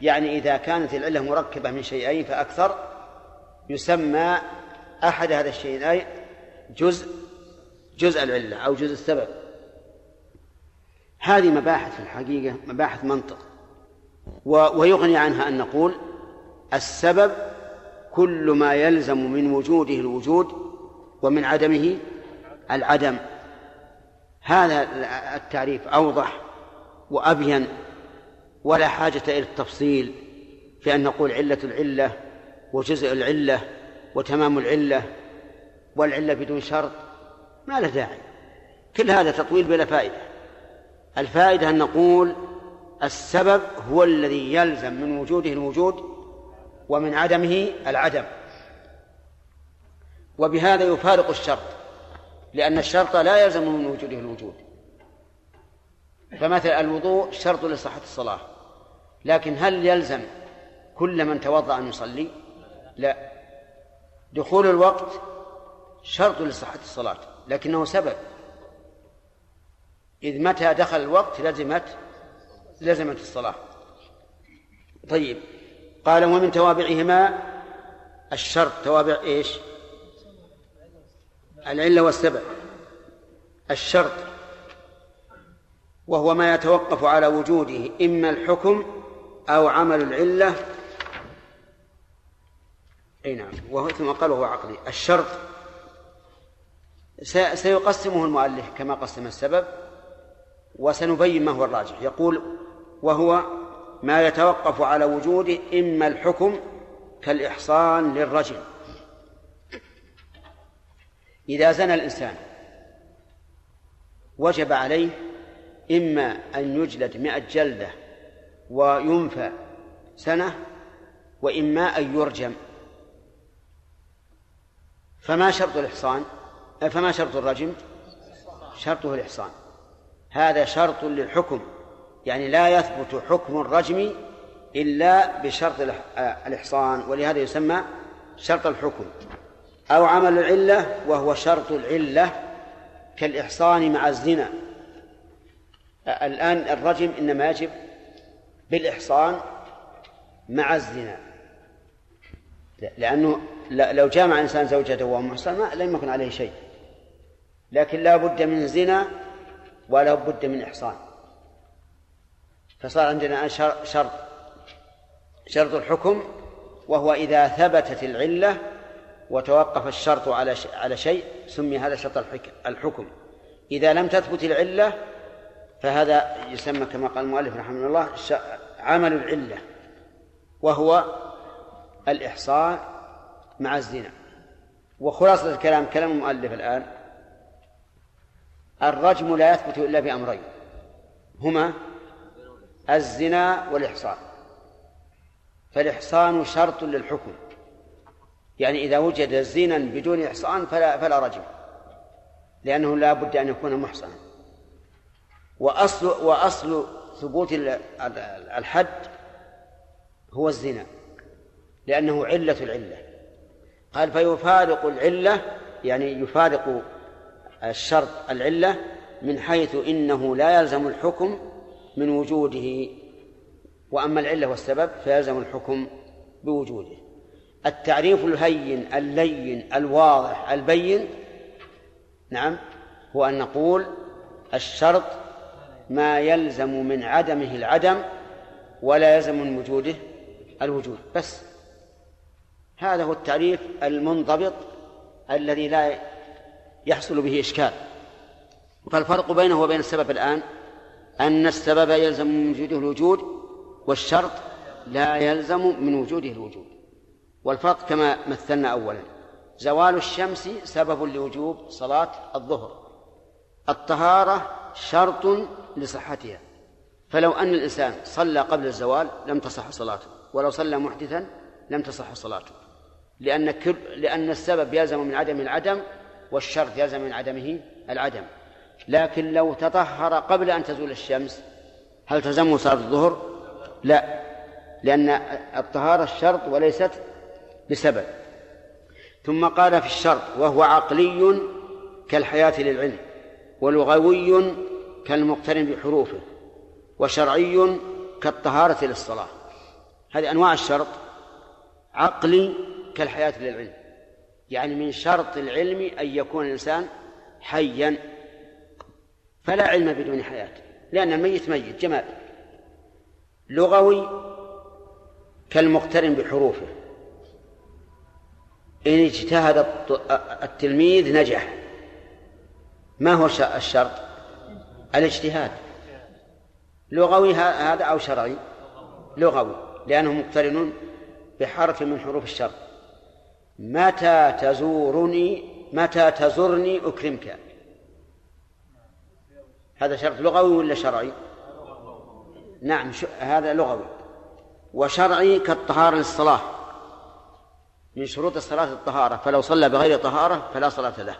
[0.00, 2.74] يعني إذا كانت العلة مركبة من شيئين فأكثر
[3.68, 4.38] يسمى
[5.04, 6.04] أحد هذا الشيئين
[6.76, 7.06] جزء
[7.98, 9.28] جزء العلة أو جزء السبب.
[11.18, 13.38] هذه مباحث في الحقيقة مباحث منطق.
[14.44, 15.94] ويغني عنها أن نقول
[16.74, 17.32] السبب
[18.12, 20.48] كل ما يلزم من وجوده الوجود
[21.22, 21.96] ومن عدمه
[22.70, 23.16] العدم.
[24.48, 24.88] هذا
[25.36, 26.40] التعريف أوضح
[27.10, 27.68] وأبين
[28.64, 30.14] ولا حاجة إلى التفصيل
[30.80, 32.12] في أن نقول علة العلة
[32.72, 33.60] وجزء العلة
[34.14, 35.02] وتمام العلة
[35.96, 36.90] والعلة بدون شرط
[37.66, 38.18] ما له داعي.
[38.96, 40.16] كل هذا تطويل بلا فائدة.
[41.18, 42.34] الفائدة أن نقول
[43.02, 46.04] السبب هو الذي يلزم من وجوده الوجود
[46.88, 48.24] ومن عدمه العدم.
[50.38, 51.77] وبهذا يفارق الشرط.
[52.54, 54.54] لأن الشرط لا يلزم من وجوده الوجود.
[56.40, 58.40] فمثلا الوضوء شرط لصحة الصلاة.
[59.24, 60.20] لكن هل يلزم
[60.94, 62.30] كل من توضأ أن يصلي؟
[62.96, 63.32] لا.
[64.32, 65.20] دخول الوقت
[66.02, 67.18] شرط لصحة الصلاة
[67.48, 68.16] لكنه سبب.
[70.22, 71.96] إذ متى دخل الوقت لزمت
[72.80, 73.54] لزمت الصلاة.
[75.08, 75.36] طيب.
[76.04, 77.38] قال ومن توابعهما
[78.32, 78.72] الشرط.
[78.84, 79.58] توابع إيش؟
[81.68, 82.42] العلة والسبب
[83.70, 84.12] الشرط
[86.06, 88.84] وهو ما يتوقف على وجوده إما الحكم
[89.48, 90.54] أو عمل العلة.
[93.26, 93.52] أي نعم.
[93.70, 94.78] وهو ثم قال وهو عقلي.
[94.86, 95.26] الشرط
[97.54, 99.64] سيقسمه المؤلف كما قسم السبب
[100.78, 102.02] وسنبين ما هو الراجح.
[102.02, 102.42] يقول
[103.02, 103.42] وهو
[104.02, 106.60] ما يتوقف على وجوده إما الحكم
[107.22, 108.56] كالإحصان للرجل.
[111.48, 112.34] إذا زنى الإنسان
[114.38, 115.08] وجب عليه
[115.90, 117.88] إما أن يجلد مئة جلدة
[118.70, 119.50] وينفى
[120.16, 120.54] سنة
[121.42, 122.52] وإما أن يرجم.
[125.20, 126.24] فما شرط الإحصان؟
[126.90, 127.72] فما شرط الرجم؟
[128.76, 129.50] شرطه الإحصان.
[130.30, 131.60] هذا شرط للحكم
[132.26, 134.12] يعني لا يثبت حكم الرجم
[134.76, 135.80] إلا بشرط
[136.46, 137.82] الإحصان ولهذا يسمى
[138.36, 139.04] شرط الحكم.
[139.90, 142.30] أو عمل العلة وهو شرط العلة
[143.16, 144.48] كالإحصان مع الزنا.
[146.06, 147.70] الآن الرجم إنما يجب
[148.70, 149.40] بالإحصان
[150.48, 151.16] مع الزنا.
[152.98, 153.40] لأنه
[153.70, 156.52] لو جامع إنسان زوجته وهو محصن لم يكن عليه شيء.
[157.72, 159.08] لكن لا بد من زنا
[159.88, 160.94] ولا بد من إحصان.
[162.80, 163.48] فصار عندنا
[163.84, 164.10] شرط.
[165.46, 166.24] شرط الحكم
[166.88, 168.56] وهو إذا ثبتت العلة
[169.30, 172.24] وتوقف الشرط على على شيء سمي هذا شرط
[172.66, 173.06] الحكم.
[173.70, 174.92] إذا لم تثبت العلة
[175.82, 178.08] فهذا يسمى كما قال المؤلف رحمه الله
[178.78, 179.56] عمل العلة
[180.60, 181.04] وهو
[182.08, 182.78] الإحصان
[183.60, 184.10] مع الزنا.
[185.00, 186.86] وخلاصة الكلام كلام المؤلف الآن
[188.82, 190.42] الرجم لا يثبت إلا بأمرين
[191.40, 191.72] هما
[192.90, 194.16] الزنا والإحصان
[195.70, 197.32] فالإحصان شرط للحكم.
[198.58, 201.42] يعني إذا وجد زنا بدون إحصان فلا فلا رجم
[202.64, 204.14] لأنه لا بد أن يكون محصنا.
[205.60, 206.86] وأصل وأصل
[207.20, 207.48] ثبوت
[208.58, 209.06] الحد
[210.32, 210.86] هو الزنا
[211.86, 212.96] لأنه علة العلة.
[213.92, 215.42] قال فيفارق العلة
[215.84, 216.82] يعني يفارق
[217.64, 218.76] الشرط العلة
[219.22, 221.38] من حيث إنه لا يلزم الحكم
[221.96, 222.88] من وجوده.
[223.90, 225.86] وأما العلة والسبب فيلزم الحكم
[226.44, 227.07] بوجوده.
[227.66, 231.08] التعريف الهين اللين الواضح البين
[232.30, 232.56] نعم
[233.16, 233.86] هو أن نقول
[234.54, 235.04] الشرط
[235.90, 238.02] ما يلزم من عدمه العدم
[238.82, 239.94] ولا يلزم من وجوده
[240.62, 241.42] الوجود بس.
[242.78, 244.54] هذا هو التعريف المنضبط
[245.30, 245.98] الذي لا
[246.86, 247.72] يحصل به إشكال.
[248.92, 250.42] فالفرق بينه وبين السبب الآن
[251.20, 253.20] أن السبب يلزم من وجوده الوجود
[253.86, 254.32] والشرط
[254.86, 256.77] لا يلزم من وجوده الوجود.
[257.44, 259.02] والفرق كما مثلنا أولا.
[259.58, 262.88] زوال الشمس سبب لوجوب صلاة الظهر.
[263.68, 266.40] الطهارة شرط لصحتها.
[267.08, 270.06] فلو أن الإنسان صلى قبل الزوال لم تصح صلاته.
[270.34, 271.26] ولو صلى محدثا
[271.70, 272.52] لم تصح صلاته.
[273.20, 275.80] لأن كل لأن السبب يلزم من عدم العدم
[276.32, 277.60] والشرط يلزم من عدمه
[277.90, 278.22] العدم.
[278.88, 281.42] لكن لو تطهر قبل أن تزول الشمس
[282.06, 283.38] هل تلزمه صلاة الظهر؟
[283.84, 284.22] لا.
[284.82, 285.08] لأن
[285.56, 286.90] الطهارة الشرط وليست
[287.70, 288.04] بسبب.
[289.24, 291.40] ثم قال في الشرط وهو عقلي
[292.08, 292.98] كالحياة للعلم
[293.60, 294.54] ولغوي
[295.06, 296.20] كالمقترن بحروفه
[296.98, 297.78] وشرعي
[298.20, 299.28] كالطهارة للصلاة.
[300.10, 300.86] هذه أنواع الشرط.
[301.94, 302.54] عقلي
[302.94, 303.72] كالحياة للعلم.
[304.50, 306.86] يعني من شرط العلم أن يكون الإنسان
[307.40, 307.96] حيا
[309.42, 310.54] فلا علم بدون حياة
[310.92, 312.04] لأن الميت ميت جماد.
[313.50, 314.08] لغوي
[315.50, 316.66] كالمقترن بحروفه.
[318.86, 319.66] إن اجتهد
[320.42, 321.54] التلميذ نجح.
[323.00, 323.26] ما هو
[323.56, 323.90] الشرط؟
[324.94, 325.50] الاجتهاد.
[326.90, 328.36] لغوي هذا أو شرعي؟
[329.16, 329.56] لغوي
[329.86, 330.72] لأنه مقترن
[331.40, 332.54] بحرف من حروف الشرط
[333.58, 337.36] متى تزورني متى تزرني أكرمك؟
[339.76, 341.12] هذا شرط لغوي ولا شرعي؟
[342.62, 343.84] نعم هذا لغوي.
[344.74, 346.40] وشرعي كالطهارة للصلاة.
[347.98, 351.16] من شروط الصلاة الطهارة فلو صلى بغير طهارة فلا صلاة له.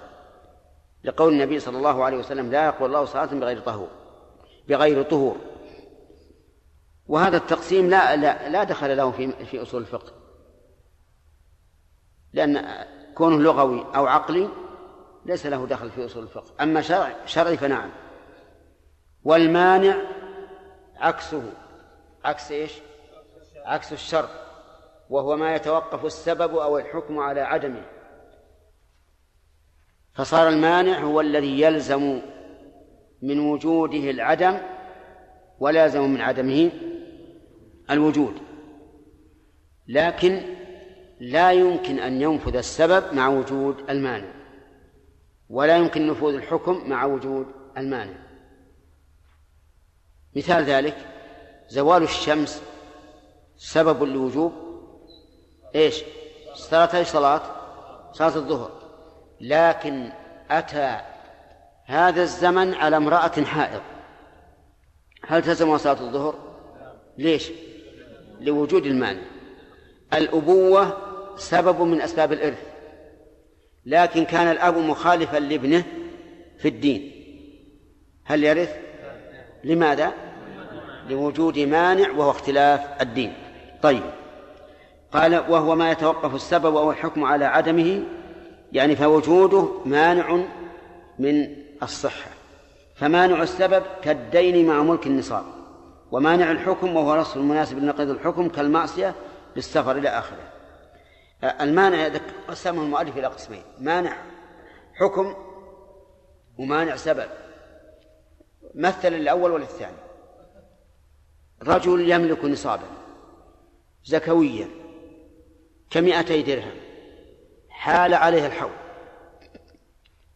[1.04, 3.88] لقول النبي صلى الله عليه وسلم لا يقول الله صلاة بغير طهور
[4.68, 5.36] بغير طهور.
[7.06, 10.12] وهذا التقسيم لا لا, لا دخل له في في أصول الفقه.
[12.32, 12.84] لأن
[13.14, 14.48] كونه لغوي أو عقلي
[15.26, 16.62] ليس له دخل في أصول الفقه.
[16.62, 17.90] أما شرع شرعي فنعم.
[19.24, 19.96] والمانع
[20.96, 21.42] عكسه.
[22.24, 22.72] عكس إيش؟
[23.64, 24.47] عكس الشرط
[25.10, 27.82] وهو ما يتوقف السبب أو الحكم على عدمه.
[30.14, 32.20] فصار المانع هو الذي يلزم
[33.22, 34.58] من وجوده العدم
[35.60, 36.70] ولا يلزم من عدمه
[37.90, 38.34] الوجود.
[39.88, 40.42] لكن
[41.20, 44.34] لا يمكن أن ينفذ السبب مع وجود المانع
[45.50, 48.28] ولا يمكن نفوذ الحكم مع وجود المانع.
[50.36, 50.96] مثال ذلك
[51.68, 52.62] زوال الشمس
[53.56, 54.67] سبب لوجوب
[55.74, 56.02] إيش؟
[56.54, 57.42] صلاة إيش صلاة؟
[58.12, 58.70] صلاة الظهر
[59.40, 60.10] لكن
[60.50, 61.00] أتى
[61.84, 63.80] هذا الزمن على امرأة حائض
[65.26, 66.34] هل تلزم صلاة الظهر؟
[67.18, 67.50] ليش؟
[68.40, 69.22] لوجود المانع
[70.12, 70.96] الأبوة
[71.36, 72.62] سبب من أسباب الإرث
[73.86, 75.84] لكن كان الأب مخالفا لابنه
[76.58, 77.12] في الدين
[78.24, 78.76] هل يرث؟
[79.64, 80.12] لماذا؟
[81.08, 83.34] لوجود مانع وهو اختلاف الدين
[83.82, 84.02] طيب
[85.12, 88.04] قال وهو ما يتوقف السبب أو الحكم على عدمه
[88.72, 90.44] يعني فوجوده مانع
[91.18, 92.30] من الصحة.
[92.94, 95.44] فمانع السبب كالدين مع ملك النصاب
[96.10, 99.14] ومانع الحكم وهو نص المناسب لنقيض الحكم كالمعصية
[99.54, 100.52] بالسفر إلى آخره.
[101.60, 102.10] المانع
[102.48, 104.16] قسمه المؤلف إلى قسمين مانع
[104.94, 105.34] حكم
[106.58, 107.28] ومانع سبب.
[108.74, 109.96] مثل الأول وللثاني
[111.62, 112.86] رجل يملك نصابا
[114.04, 114.68] زكويا.
[115.90, 116.74] كمئتي درهم.
[117.68, 118.70] حال عليه الحول.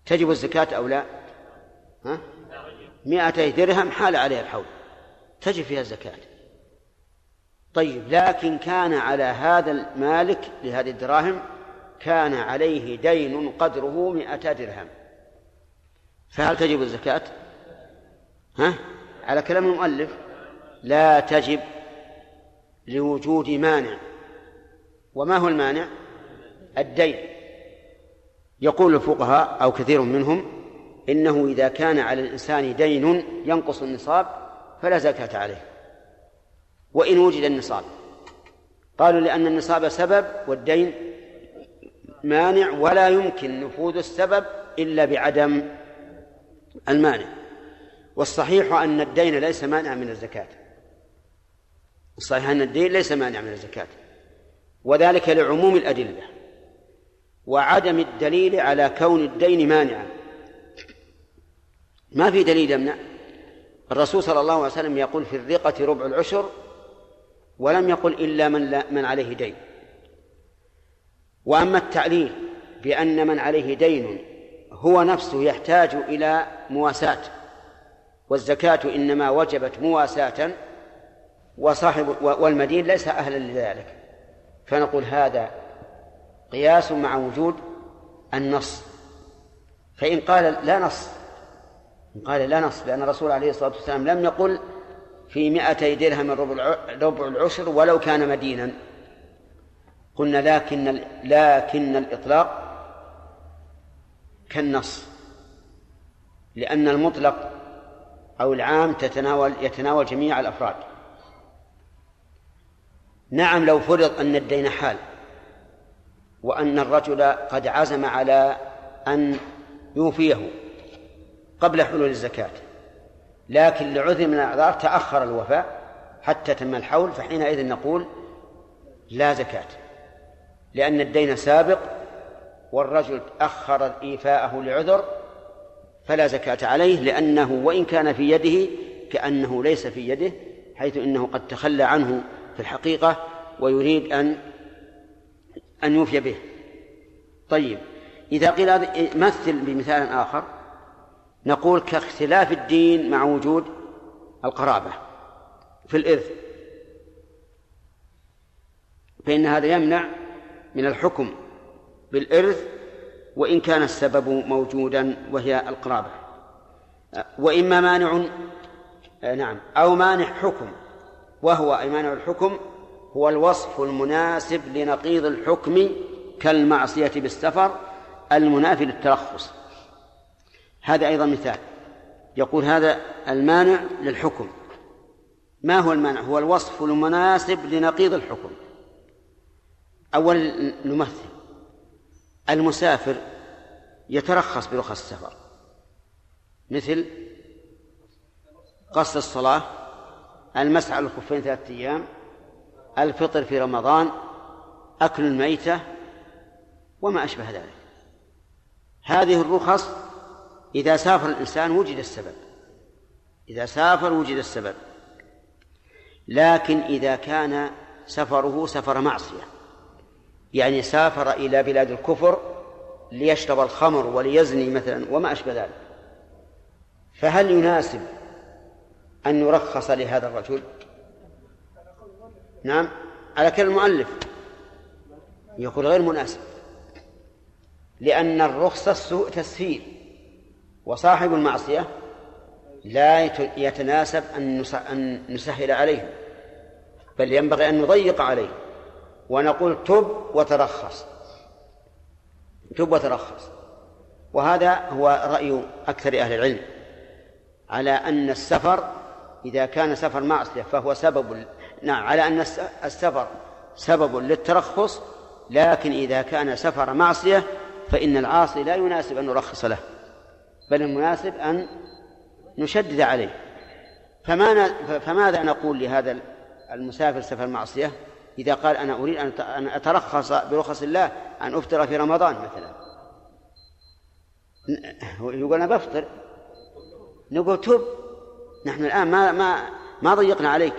[0.06, 1.04] تجب الزكاة أو لا؟
[2.04, 2.18] ها؟
[3.06, 4.64] مئتي درهم حال عليه الحول.
[5.40, 6.18] تجب فيها الزكاة.
[7.74, 11.42] طيب لكن كان على هذا المالك لهذه الدراهم
[12.00, 14.88] كان عليه دين قدره مئة درهم.
[16.30, 17.22] فهل تجب الزكاة؟
[18.58, 18.74] ها؟
[19.24, 20.10] على كلام المؤلف
[20.82, 21.60] لا تجب
[22.86, 24.11] لوجود مانع.
[25.14, 25.88] وما هو المانع؟
[26.78, 27.16] الدين.
[28.60, 30.44] يقول الفقهاء أو كثير منهم
[31.08, 34.26] إنه إذا كان على الإنسان دين ينقص النصاب
[34.82, 35.64] فلا زكاة عليه.
[36.92, 37.84] وإن وجد النصاب.
[38.98, 40.92] قالوا لأن النصاب سبب والدين
[42.24, 44.44] مانع ولا يمكن نفوذ السبب
[44.78, 45.68] إلا بعدم
[46.88, 47.26] المانع.
[48.16, 50.48] والصحيح أن الدين ليس مانع من الزكاة.
[52.18, 53.86] الصحيح أن الدين ليس مانع من الزكاة.
[54.84, 56.22] وذلك لعموم الأدلة
[57.46, 60.06] وعدم الدليل على كون الدين مانعا.
[62.12, 62.94] ما في دليل يمنع.
[63.92, 66.50] الرسول صلى الله عليه وسلم يقول في الرقة ربع العشر
[67.58, 69.54] ولم يقل إلا من, لا من عليه دين.
[71.44, 72.32] وأما التعليل
[72.82, 74.18] بأن من عليه دين
[74.72, 77.22] هو نفسه يحتاج إلى مواساة
[78.28, 80.50] والزكاة إنما وجبت مواساة
[81.58, 84.01] وصاحب والمدين ليس أهلا لذلك.
[84.72, 85.50] فنقول هذا
[86.52, 87.54] قياس مع وجود
[88.34, 88.82] النص.
[89.96, 91.08] فإن قال لا نص
[92.16, 94.60] إن قال لا نص لأن الرسول عليه الصلاة والسلام لم يقل
[95.28, 98.70] في مائتي درهم ربع ربع العشر ولو كان مدينا.
[100.16, 102.62] قلنا لكن لكن الإطلاق
[104.50, 105.04] كالنص
[106.56, 107.50] لأن المطلق
[108.40, 110.76] أو العام تتناول يتناول جميع الأفراد.
[113.32, 114.96] نعم لو فرض أن الدين حال
[116.42, 118.56] وأن الرجل قد عزم على
[119.08, 119.36] أن
[119.96, 120.50] يوفيه
[121.60, 122.50] قبل حلول الزكاة
[123.48, 125.82] لكن لعذر من الأعذار تأخر الوفاء
[126.22, 128.06] حتى تم الحول فحينئذ نقول
[129.10, 129.68] لا زكاة
[130.74, 131.78] لأن الدين سابق
[132.72, 135.04] والرجل أخر إيفاءه لعذر
[136.04, 138.70] فلا زكاة عليه لأنه وإن كان في يده
[139.10, 140.32] كأنه ليس في يده
[140.74, 142.22] حيث إنه قد تخلى عنه
[142.54, 143.16] في الحقيقة
[143.60, 144.38] ويريد أن
[145.84, 146.36] أن يوفي به.
[147.48, 147.78] طيب
[148.32, 148.80] إذا قيل
[149.18, 150.44] مثل بمثال آخر
[151.46, 153.64] نقول كاختلاف الدين مع وجود
[154.44, 154.90] القرابة
[155.88, 156.30] في الإرث.
[159.26, 160.04] فإن هذا يمنع
[160.74, 161.34] من الحكم
[162.12, 162.68] بالإرث
[163.36, 166.10] وإن كان السبب موجودا وهي القرابة.
[167.38, 168.24] وإما مانع
[169.22, 170.72] نعم أو مانع حكم.
[171.42, 172.58] وهو أي مانع الحكم
[173.12, 175.88] هو الوصف المناسب لنقيض الحكم
[176.40, 177.78] كالمعصية بالسفر
[178.32, 179.50] المنافي للترخص
[180.82, 181.58] هذا أيضا مثال.
[182.36, 184.48] يقول هذا المانع للحكم.
[185.62, 188.50] ما هو المانع؟ هو الوصف المناسب لنقيض الحكم.
[190.14, 191.28] أولا نمثل
[192.50, 193.16] المسافر
[194.08, 195.36] يترخص برخص السفر.
[196.70, 197.06] مثل
[198.94, 199.81] قصد الصلاة
[200.56, 202.04] المسعى على الخفين ثلاثة أيام
[202.98, 204.10] الفطر في رمضان
[205.00, 205.80] أكل الميتة
[207.02, 207.72] وما أشبه ذلك.
[209.04, 209.90] هذه الرخص
[210.74, 212.34] إذا سافر الإنسان وجد السبب.
[213.48, 214.74] إذا سافر وجد السبب.
[216.28, 217.70] لكن إذا كان
[218.06, 219.42] سفره سفر معصية.
[220.52, 222.38] يعني سافر إلى بلاد الكفر
[223.12, 225.80] ليشرب الخمر وليزني مثلا وما أشبه ذلك.
[227.20, 228.00] فهل يناسب
[229.26, 230.62] أن يرخص لهذا الرجل.
[232.64, 232.88] نعم
[233.36, 234.08] على كلام المؤلف.
[235.58, 236.40] يقول غير مناسب.
[238.00, 239.82] لأن الرخصة سوء تسهيل
[240.86, 241.88] وصاحب المعصية
[242.84, 243.24] لا
[243.56, 246.12] يتناسب أن نسهل عليه
[247.18, 248.48] بل ينبغي أن نضيق عليه
[249.28, 251.06] ونقول تب وترخص.
[252.76, 253.50] تب وترخص.
[254.32, 256.60] وهذا هو رأي أكثر أهل العلم
[257.70, 259.01] على أن السفر
[259.44, 261.44] إذا كان سفر معصية فهو سبب
[261.82, 262.40] نعم على أن
[262.84, 263.26] السفر
[263.76, 265.00] سبب للترخص
[265.50, 267.42] لكن إذا كان سفر معصية
[267.88, 269.78] فإن العاصي لا يناسب أن نرخص له
[270.70, 271.68] بل المناسب أن
[272.58, 273.34] نشدد عليه.
[275.00, 276.16] فماذا نقول لهذا
[276.72, 277.90] المسافر سفر معصية
[278.38, 281.12] إذا قال أنا أريد أن أترخص برخص الله
[281.42, 282.74] أن أفطر في رمضان مثلا.
[285.20, 286.04] يقول أنا بفطر.
[287.30, 287.80] نقول تب
[288.66, 289.70] نحن الآن ما ما
[290.02, 290.74] ما ضيقنا عليك.